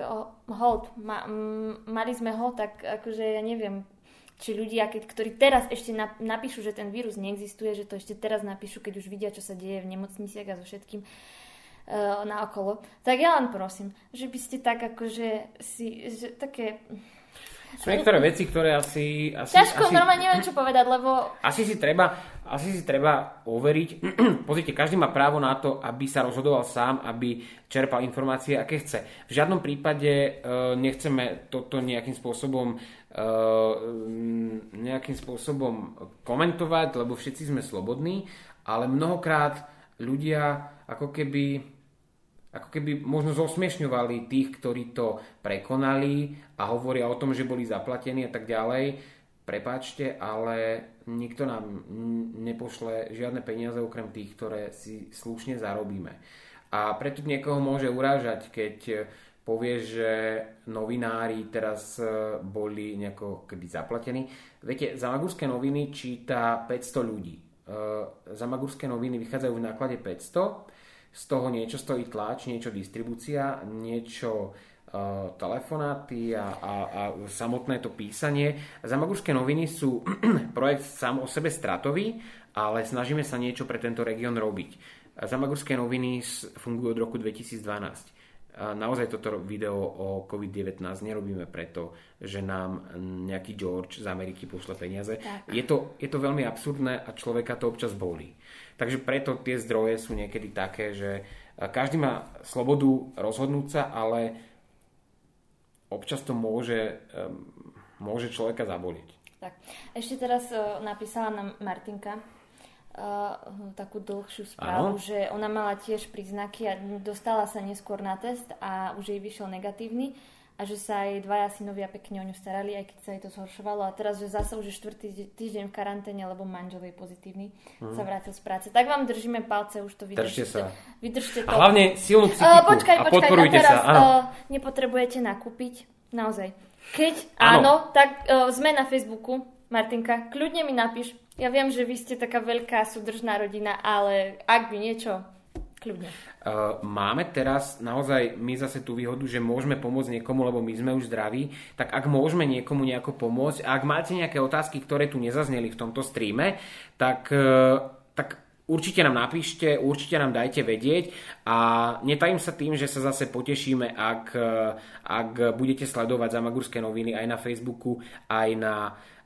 hold, 0.48 0.92
ma, 1.00 1.26
mali 1.88 2.14
sme 2.14 2.36
ho, 2.36 2.52
tak 2.52 2.84
akože 2.84 3.24
ja 3.24 3.42
neviem, 3.42 3.88
či 4.44 4.52
ľudia, 4.52 4.92
keď, 4.92 5.04
ktorí 5.08 5.32
teraz 5.40 5.64
ešte 5.72 5.96
napíšu, 6.20 6.60
že 6.66 6.76
ten 6.76 6.92
vírus 6.92 7.16
neexistuje, 7.16 7.72
že 7.78 7.88
to 7.88 7.96
ešte 7.96 8.18
teraz 8.18 8.44
napíšu, 8.44 8.84
keď 8.84 9.00
už 9.00 9.08
vidia, 9.08 9.32
čo 9.32 9.40
sa 9.40 9.56
deje 9.56 9.80
v 9.80 9.92
nemocniciach 9.96 10.48
a 10.52 10.58
so 10.60 10.68
všetkým 10.68 11.00
uh, 11.00 12.28
na 12.28 12.44
okolo. 12.44 12.84
Tak 13.08 13.16
ja 13.24 13.40
len 13.40 13.54
prosím, 13.54 13.96
že 14.12 14.28
by 14.28 14.40
ste 14.42 14.58
tak 14.60 14.84
akože 14.84 15.48
si, 15.64 16.12
že 16.12 16.36
také 16.36 16.84
sú 17.80 17.88
niektoré 17.90 18.18
veci, 18.22 18.46
ktoré 18.46 18.78
asi... 18.78 19.34
asi 19.34 19.54
Ťažko, 19.58 19.90
asi, 19.90 19.94
normálne 19.94 20.24
neviem, 20.24 20.46
čo 20.46 20.54
povedať, 20.54 20.86
lebo... 20.86 21.34
Asi 21.42 21.66
si 21.66 21.82
treba, 21.82 22.14
asi 22.46 22.70
si 22.76 22.82
treba 22.86 23.42
overiť. 23.50 23.90
Pozrite, 24.48 24.78
každý 24.78 24.96
má 24.96 25.10
právo 25.10 25.42
na 25.42 25.58
to, 25.58 25.82
aby 25.82 26.06
sa 26.06 26.22
rozhodoval 26.22 26.64
sám, 26.64 27.02
aby 27.02 27.42
čerpal 27.66 28.06
informácie, 28.06 28.56
aké 28.56 28.84
chce. 28.86 29.26
V 29.26 29.32
žiadnom 29.34 29.60
prípade 29.60 30.44
uh, 30.44 30.78
nechceme 30.78 31.50
toto 31.50 31.82
nejakým 31.82 32.14
spôsobom 32.14 32.78
uh, 32.78 33.74
nejakým 34.74 35.18
spôsobom 35.18 35.98
komentovať, 36.22 37.02
lebo 37.02 37.18
všetci 37.18 37.50
sme 37.50 37.66
slobodní, 37.66 38.30
ale 38.70 38.86
mnohokrát 38.86 39.66
ľudia 40.02 40.72
ako 40.88 41.10
keby 41.10 41.73
ako 42.54 42.70
keby 42.70 43.02
možno 43.02 43.34
zosmiešňovali 43.34 44.30
tých, 44.30 44.62
ktorí 44.62 44.94
to 44.94 45.18
prekonali 45.42 46.38
a 46.62 46.70
hovoria 46.70 47.10
o 47.10 47.18
tom, 47.18 47.34
že 47.34 47.50
boli 47.50 47.66
zaplatení 47.66 48.30
a 48.30 48.32
tak 48.32 48.46
ďalej. 48.46 49.02
Prepáčte, 49.44 50.16
ale 50.22 50.80
nikto 51.10 51.44
nám 51.50 51.90
nepošle 52.40 53.12
žiadne 53.12 53.42
peniaze 53.42 53.82
okrem 53.82 54.14
tých, 54.14 54.38
ktoré 54.38 54.72
si 54.72 55.10
slušne 55.12 55.58
zarobíme. 55.58 56.14
A 56.72 56.94
preto 56.96 57.26
niekoho 57.26 57.58
môže 57.58 57.90
urážať, 57.90 58.54
keď 58.54 59.10
povie, 59.44 59.84
že 59.84 60.12
novinári 60.72 61.52
teraz 61.52 62.00
e, 62.00 62.40
boli 62.40 62.96
nejako 62.96 63.44
keby 63.44 63.68
zaplatení. 63.68 64.24
Viete, 64.64 64.96
Zamagurské 64.96 65.44
noviny 65.52 65.92
číta 65.92 66.64
500 66.64 67.04
ľudí. 67.04 67.36
E, 67.36 67.42
Zamagurské 68.32 68.88
noviny 68.88 69.20
vychádzajú 69.20 69.54
v 69.54 69.66
náklade 69.68 69.96
500 70.00 70.73
z 71.14 71.24
toho 71.30 71.54
niečo 71.54 71.78
stojí 71.78 72.10
tlač, 72.10 72.50
niečo 72.50 72.74
distribúcia, 72.74 73.62
niečo 73.70 74.50
uh, 74.50 75.38
telefonáty 75.38 76.34
a, 76.34 76.58
a, 76.58 76.74
a 76.90 77.02
samotné 77.30 77.78
to 77.78 77.94
písanie. 77.94 78.82
Zamagurské 78.82 79.30
noviny 79.30 79.70
sú 79.70 80.02
projekt 80.58 80.90
sám 80.90 81.22
o 81.22 81.30
sebe 81.30 81.54
stratový, 81.54 82.18
ale 82.58 82.82
snažíme 82.82 83.22
sa 83.22 83.38
niečo 83.38 83.70
pre 83.70 83.78
tento 83.78 84.02
región 84.02 84.34
robiť. 84.34 85.02
Zamagurské 85.14 85.78
noviny 85.78 86.26
fungujú 86.58 86.98
od 86.98 87.04
roku 87.06 87.16
2012 87.22 88.24
naozaj 88.58 89.10
toto 89.10 89.42
video 89.42 89.74
o 89.82 90.30
COVID-19 90.30 90.86
nerobíme 91.02 91.50
preto, 91.50 91.98
že 92.22 92.46
nám 92.46 92.94
nejaký 93.26 93.58
George 93.58 93.98
z 93.98 94.06
Ameriky 94.06 94.46
pošle 94.46 94.78
peniaze. 94.78 95.18
Je 95.50 95.64
to, 95.66 95.98
je 95.98 96.06
to 96.06 96.22
veľmi 96.22 96.46
absurdné 96.46 97.02
a 97.02 97.10
človeka 97.18 97.58
to 97.58 97.74
občas 97.74 97.98
bolí. 97.98 98.30
Takže 98.78 98.98
preto 99.02 99.38
tie 99.40 99.60
zdroje 99.62 100.02
sú 100.02 100.18
niekedy 100.18 100.50
také, 100.50 100.94
že 100.98 101.26
každý 101.58 102.02
má 102.02 102.30
slobodu 102.42 103.14
rozhodnúť 103.14 103.68
sa, 103.70 103.82
ale 103.94 104.34
občas 105.94 106.26
to 106.26 106.34
môže, 106.34 106.98
môže 108.02 108.34
človeka 108.34 108.66
zaboliť. 108.66 109.08
Tak. 109.38 109.54
Ešte 109.94 110.18
teraz 110.18 110.50
napísala 110.82 111.30
nám 111.30 111.50
Martinka, 111.62 112.18
uh, 112.18 113.38
takú 113.74 114.00
dlhšiu 114.00 114.56
správu, 114.58 114.98
ano. 114.98 115.02
že 115.02 115.30
ona 115.34 115.50
mala 115.50 115.74
tiež 115.78 116.10
príznaky 116.14 116.62
a 116.70 116.74
dostala 117.02 117.50
sa 117.50 117.60
neskôr 117.62 118.02
na 118.02 118.16
test 118.18 118.46
a 118.62 118.94
už 118.98 119.14
jej 119.14 119.22
vyšiel 119.22 119.50
negatívny 119.50 120.14
a 120.54 120.70
že 120.70 120.78
sa 120.78 121.10
jej 121.10 121.18
dvaja 121.26 121.50
synovia 121.50 121.90
pekne 121.90 122.22
o 122.22 122.26
ňu 122.30 122.36
starali, 122.38 122.78
aj 122.78 122.94
keď 122.94 122.98
sa 123.02 123.10
jej 123.18 123.22
to 123.26 123.30
zhoršovalo. 123.34 123.82
A 123.84 123.92
teraz, 123.92 124.22
že 124.22 124.30
zase 124.30 124.54
už 124.54 124.70
je 124.70 124.76
štvrtý 124.78 125.08
týždeň 125.34 125.70
v 125.70 125.74
karanténe, 125.74 126.24
lebo 126.30 126.46
manžel 126.46 126.86
je 126.86 126.94
pozitívny, 126.94 127.50
mm. 127.82 127.98
sa 127.98 128.06
vrátil 128.06 128.38
z 128.38 128.42
práce. 128.46 128.68
Tak 128.70 128.86
vám 128.86 129.10
držíme 129.10 129.42
palce, 129.50 129.82
už 129.82 129.94
to 129.98 130.06
vydržte. 130.06 130.46
Držte 130.46 130.46
sa. 130.46 130.70
Vydržte 131.02 131.40
to. 131.44 131.50
A 131.50 131.54
hlavne 131.58 131.98
silnú 131.98 132.30
psychiku. 132.30 132.46
Uh, 132.46 132.62
počkaj, 132.70 132.98
počkaj, 133.02 133.10
a 133.10 133.14
podporujte 133.14 133.58
teraz, 133.58 133.78
sa. 133.82 133.94
Uh, 133.98 134.22
nepotrebujete 134.54 135.18
nakúpiť, 135.26 135.90
naozaj. 136.14 136.54
Keď 136.94 137.16
áno, 137.42 137.50
áno 137.50 137.74
tak 137.90 138.10
uh, 138.30 138.54
sme 138.54 138.78
na 138.78 138.86
Facebooku, 138.86 139.50
Martinka, 139.74 140.30
kľudne 140.30 140.62
mi 140.62 140.78
napíš, 140.78 141.18
ja 141.34 141.50
viem, 141.50 141.74
že 141.74 141.82
vy 141.82 141.98
ste 141.98 142.14
taká 142.14 142.46
veľká 142.46 142.86
súdržná 142.86 143.42
rodina, 143.42 143.74
ale 143.82 144.38
ak 144.46 144.70
by 144.70 144.78
niečo, 144.78 145.26
kľudne. 145.84 146.08
Uh, 146.08 146.80
máme 146.80 147.28
teraz 147.36 147.84
naozaj 147.84 148.40
my 148.40 148.56
zase 148.56 148.80
tú 148.82 148.96
výhodu, 148.96 149.28
že 149.28 149.44
môžeme 149.44 149.76
pomôcť 149.76 150.20
niekomu, 150.20 150.48
lebo 150.48 150.64
my 150.64 150.72
sme 150.72 150.96
už 150.96 151.12
zdraví, 151.12 151.52
tak 151.76 151.92
ak 151.92 152.08
môžeme 152.08 152.48
niekomu 152.48 152.88
nejako 152.88 153.20
pomôcť, 153.20 153.68
a 153.68 153.76
ak 153.76 153.84
máte 153.84 154.16
nejaké 154.16 154.40
otázky, 154.40 154.80
ktoré 154.80 155.12
tu 155.12 155.20
nezazneli 155.20 155.68
v 155.68 155.80
tomto 155.80 156.00
streame, 156.00 156.56
tak, 156.96 157.28
uh, 157.36 157.92
tak 158.16 158.40
určite 158.64 159.04
nám 159.04 159.20
napíšte, 159.20 159.76
určite 159.76 160.16
nám 160.16 160.32
dajte 160.32 160.64
vedieť 160.64 161.12
a 161.44 161.58
netajím 162.08 162.40
sa 162.40 162.56
tým, 162.56 162.80
že 162.80 162.88
sa 162.88 163.04
zase 163.04 163.28
potešíme, 163.28 163.92
ak, 163.92 164.26
ak 165.04 165.60
budete 165.60 165.84
sledovať 165.84 166.40
Zamagurské 166.40 166.80
noviny 166.80 167.12
aj 167.12 167.26
na 167.28 167.36
Facebooku, 167.36 168.00
aj 168.32 168.50
na 168.56 168.76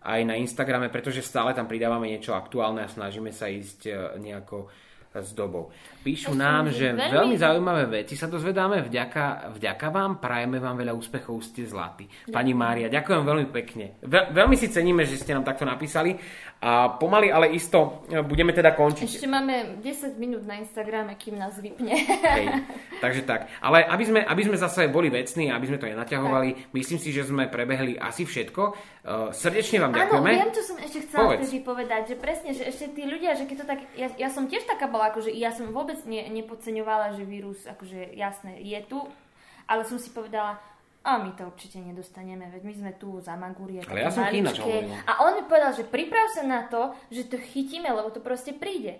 aj 0.07 0.23
na 0.23 0.39
Instagrame, 0.39 0.87
pretože 0.87 1.19
stále 1.19 1.51
tam 1.51 1.67
pridávame 1.67 2.07
niečo 2.07 2.31
aktuálne 2.31 2.87
a 2.87 2.87
snažíme 2.87 3.35
sa 3.35 3.51
ísť 3.51 3.91
nejako 4.15 4.71
s 5.11 5.35
dobou. 5.35 5.73
Píšu 6.07 6.31
Ešte 6.31 6.39
nám, 6.39 6.71
že 6.71 6.95
veľmi... 6.95 7.11
veľmi 7.19 7.35
zaujímavé 7.35 7.83
veci 7.99 8.15
sa 8.15 8.31
dozvedáme 8.31 8.79
vďaka, 8.79 9.51
vďaka 9.59 9.87
vám, 9.91 10.23
prajeme 10.23 10.55
vám 10.55 10.79
veľa 10.79 10.95
úspechov, 10.95 11.35
ste 11.43 11.67
zlatí. 11.67 12.07
Pani 12.31 12.55
Mária, 12.55 12.87
ďakujem 12.87 13.27
veľmi 13.27 13.47
pekne. 13.51 13.99
Ve, 13.99 14.31
veľmi 14.31 14.55
si 14.55 14.71
ceníme, 14.71 15.03
že 15.03 15.19
ste 15.19 15.35
nám 15.35 15.43
takto 15.43 15.67
napísali 15.67 16.15
a 16.57 16.97
pomaly, 16.97 17.29
ale 17.29 17.53
isto 17.53 18.01
e, 18.09 18.25
budeme 18.25 18.49
teda 18.49 18.73
končiť. 18.73 19.05
Ešte 19.05 19.29
máme 19.29 19.77
10 19.77 20.17
minút 20.17 20.41
na 20.49 20.57
Instagrame, 20.57 21.13
kým 21.13 21.37
nás 21.37 21.53
vypne. 21.61 21.93
Hej, 22.33 22.45
takže 23.03 23.29
tak. 23.29 23.45
Ale 23.61 23.85
aby 23.85 24.03
sme, 24.07 24.19
aby 24.25 24.41
sme 24.41 24.57
zase 24.57 24.89
boli 24.89 25.13
vecní, 25.13 25.53
aby 25.53 25.69
sme 25.69 25.77
to 25.77 25.85
nenaťahovali, 25.85 26.49
tak. 26.55 26.61
myslím 26.73 26.97
si, 26.97 27.13
že 27.13 27.29
sme 27.29 27.45
prebehli 27.45 27.93
asi 28.01 28.25
všetko. 28.25 28.63
Uh, 29.07 29.29
srdečne 29.37 29.85
vám 29.85 29.93
ďakujeme. 29.93 30.31
Áno, 30.33 30.39
viem, 30.41 30.51
čo 30.51 30.63
som 30.65 30.77
ešte 30.81 30.99
chcela 31.05 31.21
Povedz. 31.29 31.39
vtedy 31.45 31.57
povedať, 31.61 32.01
že 32.09 32.15
presne, 32.17 32.49
že 32.57 32.63
ešte 32.65 32.85
tí 32.91 33.03
ľudia, 33.05 33.37
že 33.37 33.45
keď 33.45 33.57
to 33.61 33.65
tak, 33.69 33.79
ja, 33.93 34.07
ja 34.17 34.29
som 34.33 34.49
tiež 34.49 34.65
taká 34.65 34.89
bola, 34.89 35.13
akože 35.13 35.29
ja 35.31 35.53
som 35.53 35.69
vôbec 35.69 35.96
ne, 36.05 36.29
nepodceňovala, 36.29 37.17
že 37.17 37.25
vírus, 37.25 37.65
akože 37.65 38.13
jasné, 38.13 38.61
je 38.61 38.79
tu, 38.85 38.99
ale 39.65 39.87
som 39.87 39.97
si 39.97 40.13
povedala, 40.13 40.61
a 41.07 41.23
my 41.23 41.31
to 41.39 41.47
určite 41.47 41.79
nedostaneme, 41.79 42.51
veď 42.51 42.61
my 42.67 42.73
sme 42.75 42.91
tu 42.99 43.15
za 43.23 43.39
Magúrie. 43.39 43.79
Ale 43.87 44.03
ja 44.03 44.11
som 44.11 44.27
A 45.07 45.23
on 45.23 45.39
mi 45.39 45.43
povedal, 45.47 45.71
že 45.71 45.87
priprav 45.87 46.27
sa 46.35 46.43
na 46.43 46.67
to, 46.67 46.91
že 47.07 47.31
to 47.31 47.39
chytíme, 47.39 47.87
lebo 47.87 48.11
to 48.11 48.19
proste 48.19 48.51
príde. 48.51 48.99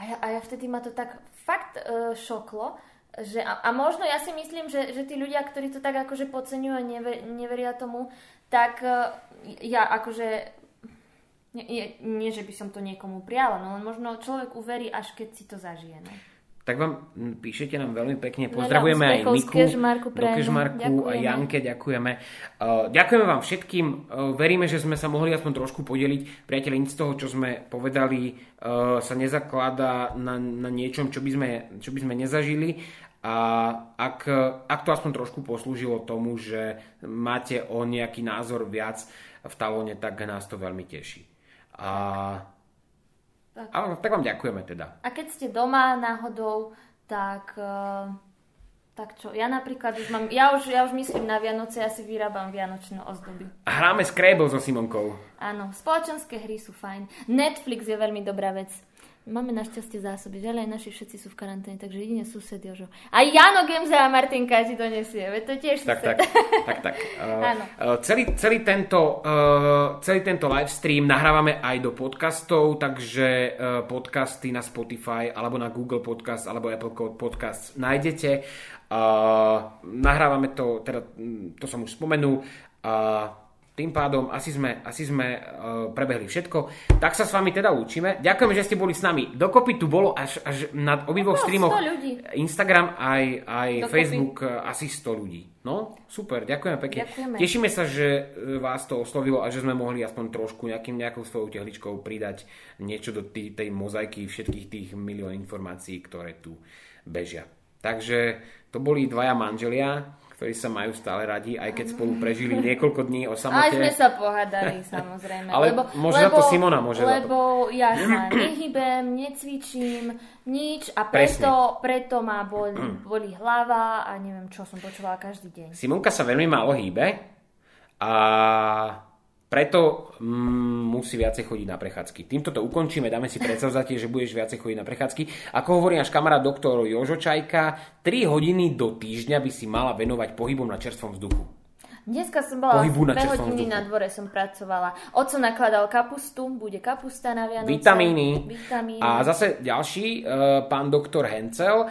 A 0.00 0.02
ja, 0.08 0.16
a 0.24 0.26
ja 0.32 0.40
vtedy 0.40 0.64
ma 0.64 0.80
to 0.80 0.96
tak 0.96 1.20
fakt 1.44 1.76
uh, 1.76 2.16
šoklo, 2.16 2.80
že, 3.20 3.44
a, 3.44 3.60
a 3.64 3.68
možno 3.72 4.08
ja 4.08 4.16
si 4.16 4.32
myslím, 4.32 4.72
že, 4.72 4.96
že 4.96 5.04
tí 5.04 5.16
ľudia, 5.16 5.44
ktorí 5.44 5.72
to 5.72 5.84
tak 5.84 6.08
akože 6.08 6.28
podceňujú 6.32 6.72
a 6.72 6.84
never, 6.84 7.14
neveria 7.28 7.76
tomu, 7.76 8.08
tak 8.48 8.80
uh, 8.80 9.12
ja 9.60 9.84
akože 9.92 10.55
nie, 11.56 11.64
nie, 11.64 11.84
nie, 12.04 12.28
že 12.28 12.44
by 12.44 12.52
som 12.52 12.68
to 12.68 12.84
niekomu 12.84 13.24
priala, 13.24 13.56
no 13.56 13.80
len 13.80 13.84
možno 13.84 14.20
človek 14.20 14.52
uverí, 14.52 14.92
až 14.92 15.16
keď 15.16 15.28
si 15.32 15.48
to 15.48 15.56
zažije. 15.56 16.04
No. 16.04 16.12
tak 16.66 16.82
vám 16.82 17.14
píšete 17.38 17.78
nám 17.78 17.94
veľmi 17.94 18.18
pekne. 18.18 18.50
Pozdravujeme 18.50 19.06
aj 19.06 19.20
Miku, 19.30 19.54
Kežmarku, 19.54 20.10
do 20.10 20.26
Kežmarku 20.34 21.06
a 21.06 21.14
Janke 21.14 21.62
ďakujeme. 21.62 22.18
Uh, 22.58 22.90
ďakujeme 22.90 23.22
vám 23.22 23.38
všetkým. 23.38 23.86
Uh, 23.86 24.34
veríme, 24.34 24.66
že 24.66 24.82
sme 24.82 24.98
sa 24.98 25.06
mohli 25.06 25.30
aspoň 25.30 25.62
trošku 25.62 25.86
podeliť. 25.86 26.42
Priateľi, 26.42 26.76
nic 26.82 26.90
z 26.90 26.98
toho, 26.98 27.14
čo 27.14 27.30
sme 27.30 27.62
povedali, 27.70 28.34
uh, 28.34 28.98
sa 28.98 29.14
nezakladá 29.14 30.18
na, 30.18 30.42
na 30.42 30.66
niečom, 30.66 31.14
čo 31.14 31.22
by, 31.22 31.30
sme, 31.30 31.48
čo 31.78 31.94
by 31.94 32.02
sme 32.02 32.18
nezažili. 32.18 32.82
A 33.22 33.34
ak, 33.94 34.26
ak 34.70 34.80
to 34.86 34.90
aspoň 34.90 35.10
trošku 35.22 35.42
poslúžilo 35.42 36.02
tomu, 36.02 36.34
že 36.38 36.78
máte 37.02 37.62
o 37.62 37.82
nejaký 37.82 38.22
názor 38.22 38.66
viac 38.66 39.02
v 39.42 39.54
talóne, 39.54 39.94
tak 39.98 40.18
nás 40.26 40.46
to 40.50 40.58
veľmi 40.58 40.82
teší. 40.86 41.35
A 41.78 41.90
tak. 43.56 43.72
Ale 43.72 43.96
tak 43.96 44.12
vám 44.12 44.24
ďakujeme 44.24 44.62
teda. 44.68 45.00
A 45.00 45.08
keď 45.08 45.26
ste 45.32 45.46
doma 45.48 45.96
náhodou, 45.96 46.76
tak... 47.08 47.56
Uh, 47.56 48.12
tak 48.96 49.12
čo, 49.20 49.28
ja 49.36 49.44
napríklad 49.44 49.92
už 50.00 50.08
mám, 50.08 50.24
ja 50.32 50.56
už, 50.56 50.72
ja 50.72 50.88
už 50.88 50.96
myslím 50.96 51.28
na 51.28 51.36
Vianoce, 51.36 51.84
ja 51.84 51.92
si 51.92 52.00
vyrábam 52.00 52.48
vianočné 52.48 53.04
ozdoby. 53.04 53.44
A 53.68 53.70
hráme 53.76 54.00
Scrabble 54.00 54.48
so 54.48 54.56
Simonkou. 54.56 55.12
Áno, 55.36 55.68
spoločenské 55.76 56.40
hry 56.40 56.56
sú 56.56 56.72
fajn. 56.72 57.28
Netflix 57.28 57.84
je 57.84 57.92
veľmi 57.92 58.24
dobrá 58.24 58.56
vec. 58.56 58.72
Máme 59.26 59.50
našťastie 59.50 60.06
zásoby, 60.06 60.38
že 60.38 60.54
aj 60.54 60.70
naši 60.70 60.94
všetci 60.94 61.18
sú 61.18 61.34
v 61.34 61.38
karanténe, 61.42 61.74
takže 61.74 61.98
jedine 61.98 62.22
sused 62.22 62.62
Jožo. 62.62 62.86
A 63.10 63.26
Jano 63.26 63.66
Gemza 63.66 64.06
a 64.06 64.06
Martinka 64.06 64.62
ti 64.62 64.78
donesie, 64.78 65.26
veď 65.26 65.42
to 65.42 65.54
tiež 65.58 65.82
tak, 65.82 65.98
sused. 65.98 66.16
Tak, 66.22 66.22
tak, 66.62 66.78
tak. 66.86 66.94
Uh, 67.26 67.42
uh, 67.42 67.96
celý, 68.06 68.38
celý, 68.38 68.62
tento, 68.62 69.24
uh, 69.26 69.98
celý 69.98 70.22
tento 70.22 70.46
live 70.46 70.70
stream 70.70 71.10
nahrávame 71.10 71.58
aj 71.58 71.76
do 71.82 71.90
podcastov, 71.90 72.78
takže 72.78 73.58
uh, 73.58 73.82
podcasty 73.82 74.54
na 74.54 74.62
Spotify, 74.62 75.34
alebo 75.34 75.58
na 75.58 75.74
Google 75.74 75.98
Podcast, 75.98 76.46
alebo 76.46 76.70
Apple 76.70 76.94
Podcast 77.18 77.74
nájdete. 77.74 78.46
Uh, 78.86 79.74
nahrávame 79.90 80.54
to, 80.54 80.86
teda 80.86 81.02
to 81.58 81.66
som 81.66 81.82
už 81.82 81.98
spomenul, 81.98 82.46
uh, 82.86 83.45
tým 83.76 83.92
pádom 83.92 84.32
asi 84.32 84.56
sme, 84.56 84.80
asi 84.80 85.04
sme 85.04 85.36
uh, 85.36 85.92
prebehli 85.92 86.24
všetko. 86.24 86.58
Tak 86.96 87.12
sa 87.12 87.28
s 87.28 87.36
vami 87.36 87.52
teda 87.52 87.68
lúčime. 87.68 88.16
Ďakujem, 88.24 88.50
že 88.56 88.64
ste 88.64 88.80
boli 88.80 88.96
s 88.96 89.04
nami. 89.04 89.36
Dokopy 89.36 89.76
tu 89.76 89.84
bolo 89.84 90.16
až, 90.16 90.40
až 90.48 90.72
na 90.72 91.04
obidvoch 91.04 91.36
streamoch 91.36 91.76
Instagram 92.32 92.96
aj, 92.96 93.44
aj 93.44 93.70
Facebook 93.92 94.40
uh, 94.40 94.64
asi 94.64 94.88
100 94.88 95.20
ľudí. 95.20 95.42
No, 95.66 95.98
super, 96.06 96.46
ďakujeme 96.46 96.78
pekne. 96.78 97.02
Ďakujeme. 97.04 97.36
Tešíme 97.42 97.66
sa, 97.66 97.90
že 97.90 98.06
e, 98.06 98.54
vás 98.62 98.86
to 98.86 99.02
oslovilo 99.02 99.42
a 99.42 99.50
že 99.50 99.66
sme 99.66 99.74
mohli 99.74 99.98
aspoň 100.06 100.30
trošku 100.30 100.70
nejakým, 100.70 100.94
nejakou 100.94 101.26
svojou 101.26 101.50
tehličkou 101.50 102.06
pridať 102.06 102.46
niečo 102.78 103.10
do 103.10 103.26
tý, 103.26 103.50
tej 103.50 103.74
mozaiky 103.74 104.30
všetkých 104.30 104.66
tých 104.70 104.88
milión 104.94 105.34
informácií, 105.34 105.98
ktoré 106.06 106.38
tu 106.38 106.54
bežia. 107.02 107.50
Takže 107.82 108.38
to 108.70 108.78
boli 108.78 109.10
dvaja 109.10 109.34
manželia, 109.34 110.06
ktorí 110.36 110.52
sa 110.52 110.68
majú 110.68 110.92
stále 110.92 111.24
radi, 111.24 111.56
aj 111.56 111.72
keď 111.72 111.86
spolu 111.96 112.20
prežili 112.20 112.60
niekoľko 112.60 113.08
dní 113.08 113.24
o 113.24 113.40
samote. 113.40 113.56
Aj 113.56 113.70
sme 113.72 113.88
sa 113.88 114.12
pohádali, 114.12 114.84
samozrejme. 114.84 115.48
Ale 115.56 115.72
lebo, 115.72 115.88
môže 115.96 116.20
lebo, 116.20 116.28
za 116.28 116.30
to 116.36 116.42
Simona, 116.52 116.78
môže 116.84 117.00
Lebo 117.00 117.72
ja 117.72 117.96
sa 117.96 118.28
nehybem, 118.28 119.16
necvičím, 119.16 120.12
nič 120.44 120.92
a 120.92 121.08
preto, 121.08 121.80
preto 121.80 122.20
ma 122.20 122.44
boli, 122.44 122.76
boli 123.00 123.32
hlava 123.32 124.04
a 124.04 124.12
neviem, 124.20 124.52
čo 124.52 124.68
som 124.68 124.76
počúvala 124.76 125.16
každý 125.16 125.48
deň. 125.48 125.68
Simonka 125.72 126.12
sa 126.12 126.20
veľmi 126.28 126.44
málo 126.44 126.76
hýbe 126.76 127.16
a 127.96 128.12
preto 129.56 130.12
mm, 130.20 130.84
musí 130.84 131.16
viacej 131.16 131.48
chodiť 131.48 131.64
na 131.64 131.80
prechádzky. 131.80 132.28
Týmto 132.28 132.52
to 132.52 132.60
ukončíme, 132.60 133.08
dáme 133.08 133.24
si 133.24 133.40
predsavzatie, 133.40 133.96
že 133.96 134.12
budeš 134.12 134.36
viacej 134.36 134.60
chodiť 134.60 134.76
na 134.76 134.84
prechádzky. 134.84 135.56
Ako 135.56 135.80
hovorí 135.80 135.96
náš 135.96 136.12
kamarát 136.12 136.44
doktor 136.44 136.84
Jožo 136.84 137.16
Čajka, 137.16 137.80
3 138.04 138.28
hodiny 138.28 138.76
do 138.76 139.00
týždňa 139.00 139.40
by 139.40 139.48
si 139.48 139.64
mala 139.64 139.96
venovať 139.96 140.36
pohybom 140.36 140.68
na 140.68 140.76
čerstvom 140.76 141.16
vzduchu. 141.16 141.55
Dneska 142.06 142.38
som 142.46 142.62
bola 142.62 142.86
Pohybu 142.86 143.02
na 143.02 143.18
2 143.18 143.34
hodiny 143.34 143.66
na 143.66 143.82
dvore 143.82 144.06
som 144.06 144.30
pracovala. 144.30 144.94
Oco 145.18 145.42
nakladal 145.42 145.90
kapustu, 145.90 146.46
bude 146.54 146.78
kapusta 146.78 147.34
na 147.34 147.50
Vianoce. 147.50 147.66
Vitamíny. 147.66 148.46
Vitamíny. 148.46 149.02
A 149.02 149.26
zase 149.26 149.58
ďalší, 149.58 150.22
uh, 150.22 150.70
pán 150.70 150.86
doktor 150.86 151.26
Hencel 151.26 151.82
uh, 151.82 151.90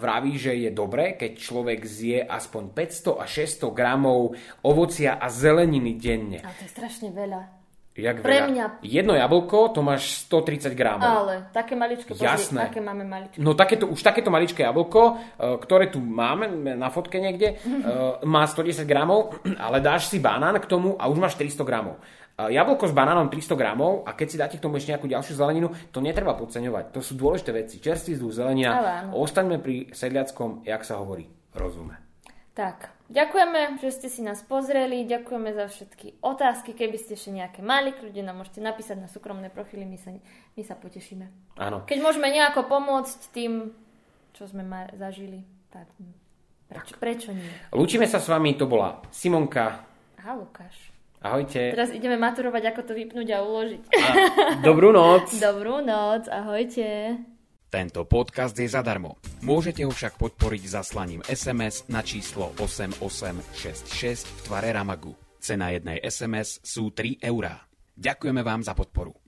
vraví, 0.00 0.40
že 0.40 0.56
je 0.56 0.72
dobré, 0.72 1.20
keď 1.20 1.44
človek 1.44 1.84
zje 1.84 2.24
aspoň 2.24 2.72
500 2.72 3.20
až 3.20 3.30
600 3.68 3.76
gramov 3.76 4.32
ovocia 4.64 5.20
a 5.20 5.28
zeleniny 5.28 6.00
denne. 6.00 6.40
A 6.40 6.48
to 6.56 6.64
je 6.64 6.72
strašne 6.72 7.12
veľa. 7.12 7.57
Jak 7.98 8.22
Pre 8.22 8.30
veľa? 8.30 8.46
mňa. 8.46 8.64
Jedno 8.86 9.18
jablko, 9.18 9.74
to 9.74 9.82
máš 9.82 10.22
130 10.30 10.70
gramov. 10.78 11.02
Ale 11.02 11.50
také 11.50 11.74
maličké, 11.74 12.14
Jasné. 12.14 12.70
aké 12.70 12.78
máme 12.78 13.02
maličké. 13.02 13.42
No 13.42 13.58
takéto, 13.58 13.90
už 13.90 13.98
takéto 13.98 14.30
maličké 14.30 14.62
jablko, 14.62 15.02
uh, 15.02 15.58
ktoré 15.58 15.90
tu 15.90 15.98
máme 15.98 16.46
na 16.78 16.94
fotke 16.94 17.18
niekde, 17.18 17.58
uh, 17.58 18.22
má 18.22 18.46
110 18.46 18.86
gramov, 18.86 19.42
ale 19.66 19.82
dáš 19.82 20.06
si 20.06 20.22
banán 20.22 20.54
k 20.62 20.70
tomu 20.70 20.94
a 20.94 21.10
už 21.10 21.18
máš 21.18 21.34
300 21.34 21.66
gramov. 21.66 21.98
Uh, 22.38 22.46
jablko 22.46 22.86
s 22.86 22.94
banánom 22.94 23.26
300 23.26 23.58
gramov 23.58 24.06
a 24.06 24.14
keď 24.14 24.26
si 24.30 24.36
dáte 24.38 24.56
k 24.56 24.62
tomu 24.62 24.78
ešte 24.78 24.94
nejakú 24.94 25.10
ďalšiu 25.10 25.34
zeleninu, 25.34 25.74
to 25.90 25.98
netreba 25.98 26.38
podceňovať. 26.38 26.94
To 26.94 27.02
sú 27.02 27.18
dôležité 27.18 27.50
veci. 27.50 27.82
Čerstvý 27.82 28.14
vzduch, 28.14 28.46
zelenina. 28.46 28.78
Ale 28.78 28.90
áno. 29.02 29.18
Ostaňme 29.18 29.58
pri 29.58 29.90
sedliackom, 29.90 30.62
jak 30.62 30.86
sa 30.86 31.02
hovorí, 31.02 31.26
rozume. 31.50 31.98
Tak, 32.54 32.97
ďakujeme, 33.08 33.80
že 33.80 33.90
ste 33.90 34.08
si 34.12 34.20
nás 34.22 34.40
pozreli, 34.44 35.08
ďakujeme 35.08 35.50
za 35.52 35.66
všetky 35.68 36.22
otázky, 36.22 36.72
keby 36.72 36.96
ste 37.00 37.16
ešte 37.16 37.32
nejaké 37.32 37.60
mali, 37.60 37.92
ľudia 37.96 38.24
nám 38.24 38.44
môžete 38.44 38.62
napísať 38.62 39.02
na 39.02 39.08
súkromné 39.08 39.48
profily, 39.48 39.84
my 39.88 39.98
sa, 39.98 40.14
my 40.54 40.62
sa 40.62 40.78
potešíme. 40.78 41.26
Áno. 41.58 41.84
Keď 41.88 41.98
môžeme 41.98 42.28
nejako 42.30 42.68
pomôcť 42.68 43.20
tým, 43.34 43.72
čo 44.36 44.46
sme 44.46 44.62
ma 44.62 44.86
zažili, 44.94 45.42
tak 45.72 45.90
prečo, 46.68 46.94
prečo 47.00 47.30
nie? 47.34 47.48
Lúčime 47.74 48.06
sa 48.06 48.22
s 48.22 48.28
vami, 48.30 48.54
to 48.54 48.70
bola 48.70 49.02
Simonka. 49.10 49.82
Aha, 50.20 50.32
Lukáš. 50.36 50.94
Ahojte. 51.18 51.74
Teraz 51.74 51.90
ideme 51.90 52.14
maturovať, 52.14 52.62
ako 52.70 52.80
to 52.86 52.92
vypnúť 52.94 53.28
a 53.34 53.42
uložiť. 53.42 53.82
A 53.90 54.06
dobrú 54.62 54.94
noc. 54.94 55.34
Dobrú 55.50 55.82
noc, 55.82 56.30
ahojte. 56.30 57.18
Tento 57.68 58.08
podcast 58.08 58.56
je 58.56 58.64
zadarmo. 58.64 59.20
Môžete 59.44 59.84
ho 59.84 59.92
však 59.92 60.16
podporiť 60.16 60.62
zaslaním 60.72 61.20
SMS 61.28 61.84
na 61.92 62.00
číslo 62.00 62.56
8866 62.56 64.24
v 64.24 64.38
tvare 64.48 64.72
Ramagu. 64.72 65.12
Cena 65.36 65.68
jednej 65.76 66.00
SMS 66.00 66.64
sú 66.64 66.96
3 66.96 67.20
eurá. 67.20 67.68
Ďakujeme 67.92 68.40
vám 68.40 68.64
za 68.64 68.72
podporu. 68.72 69.27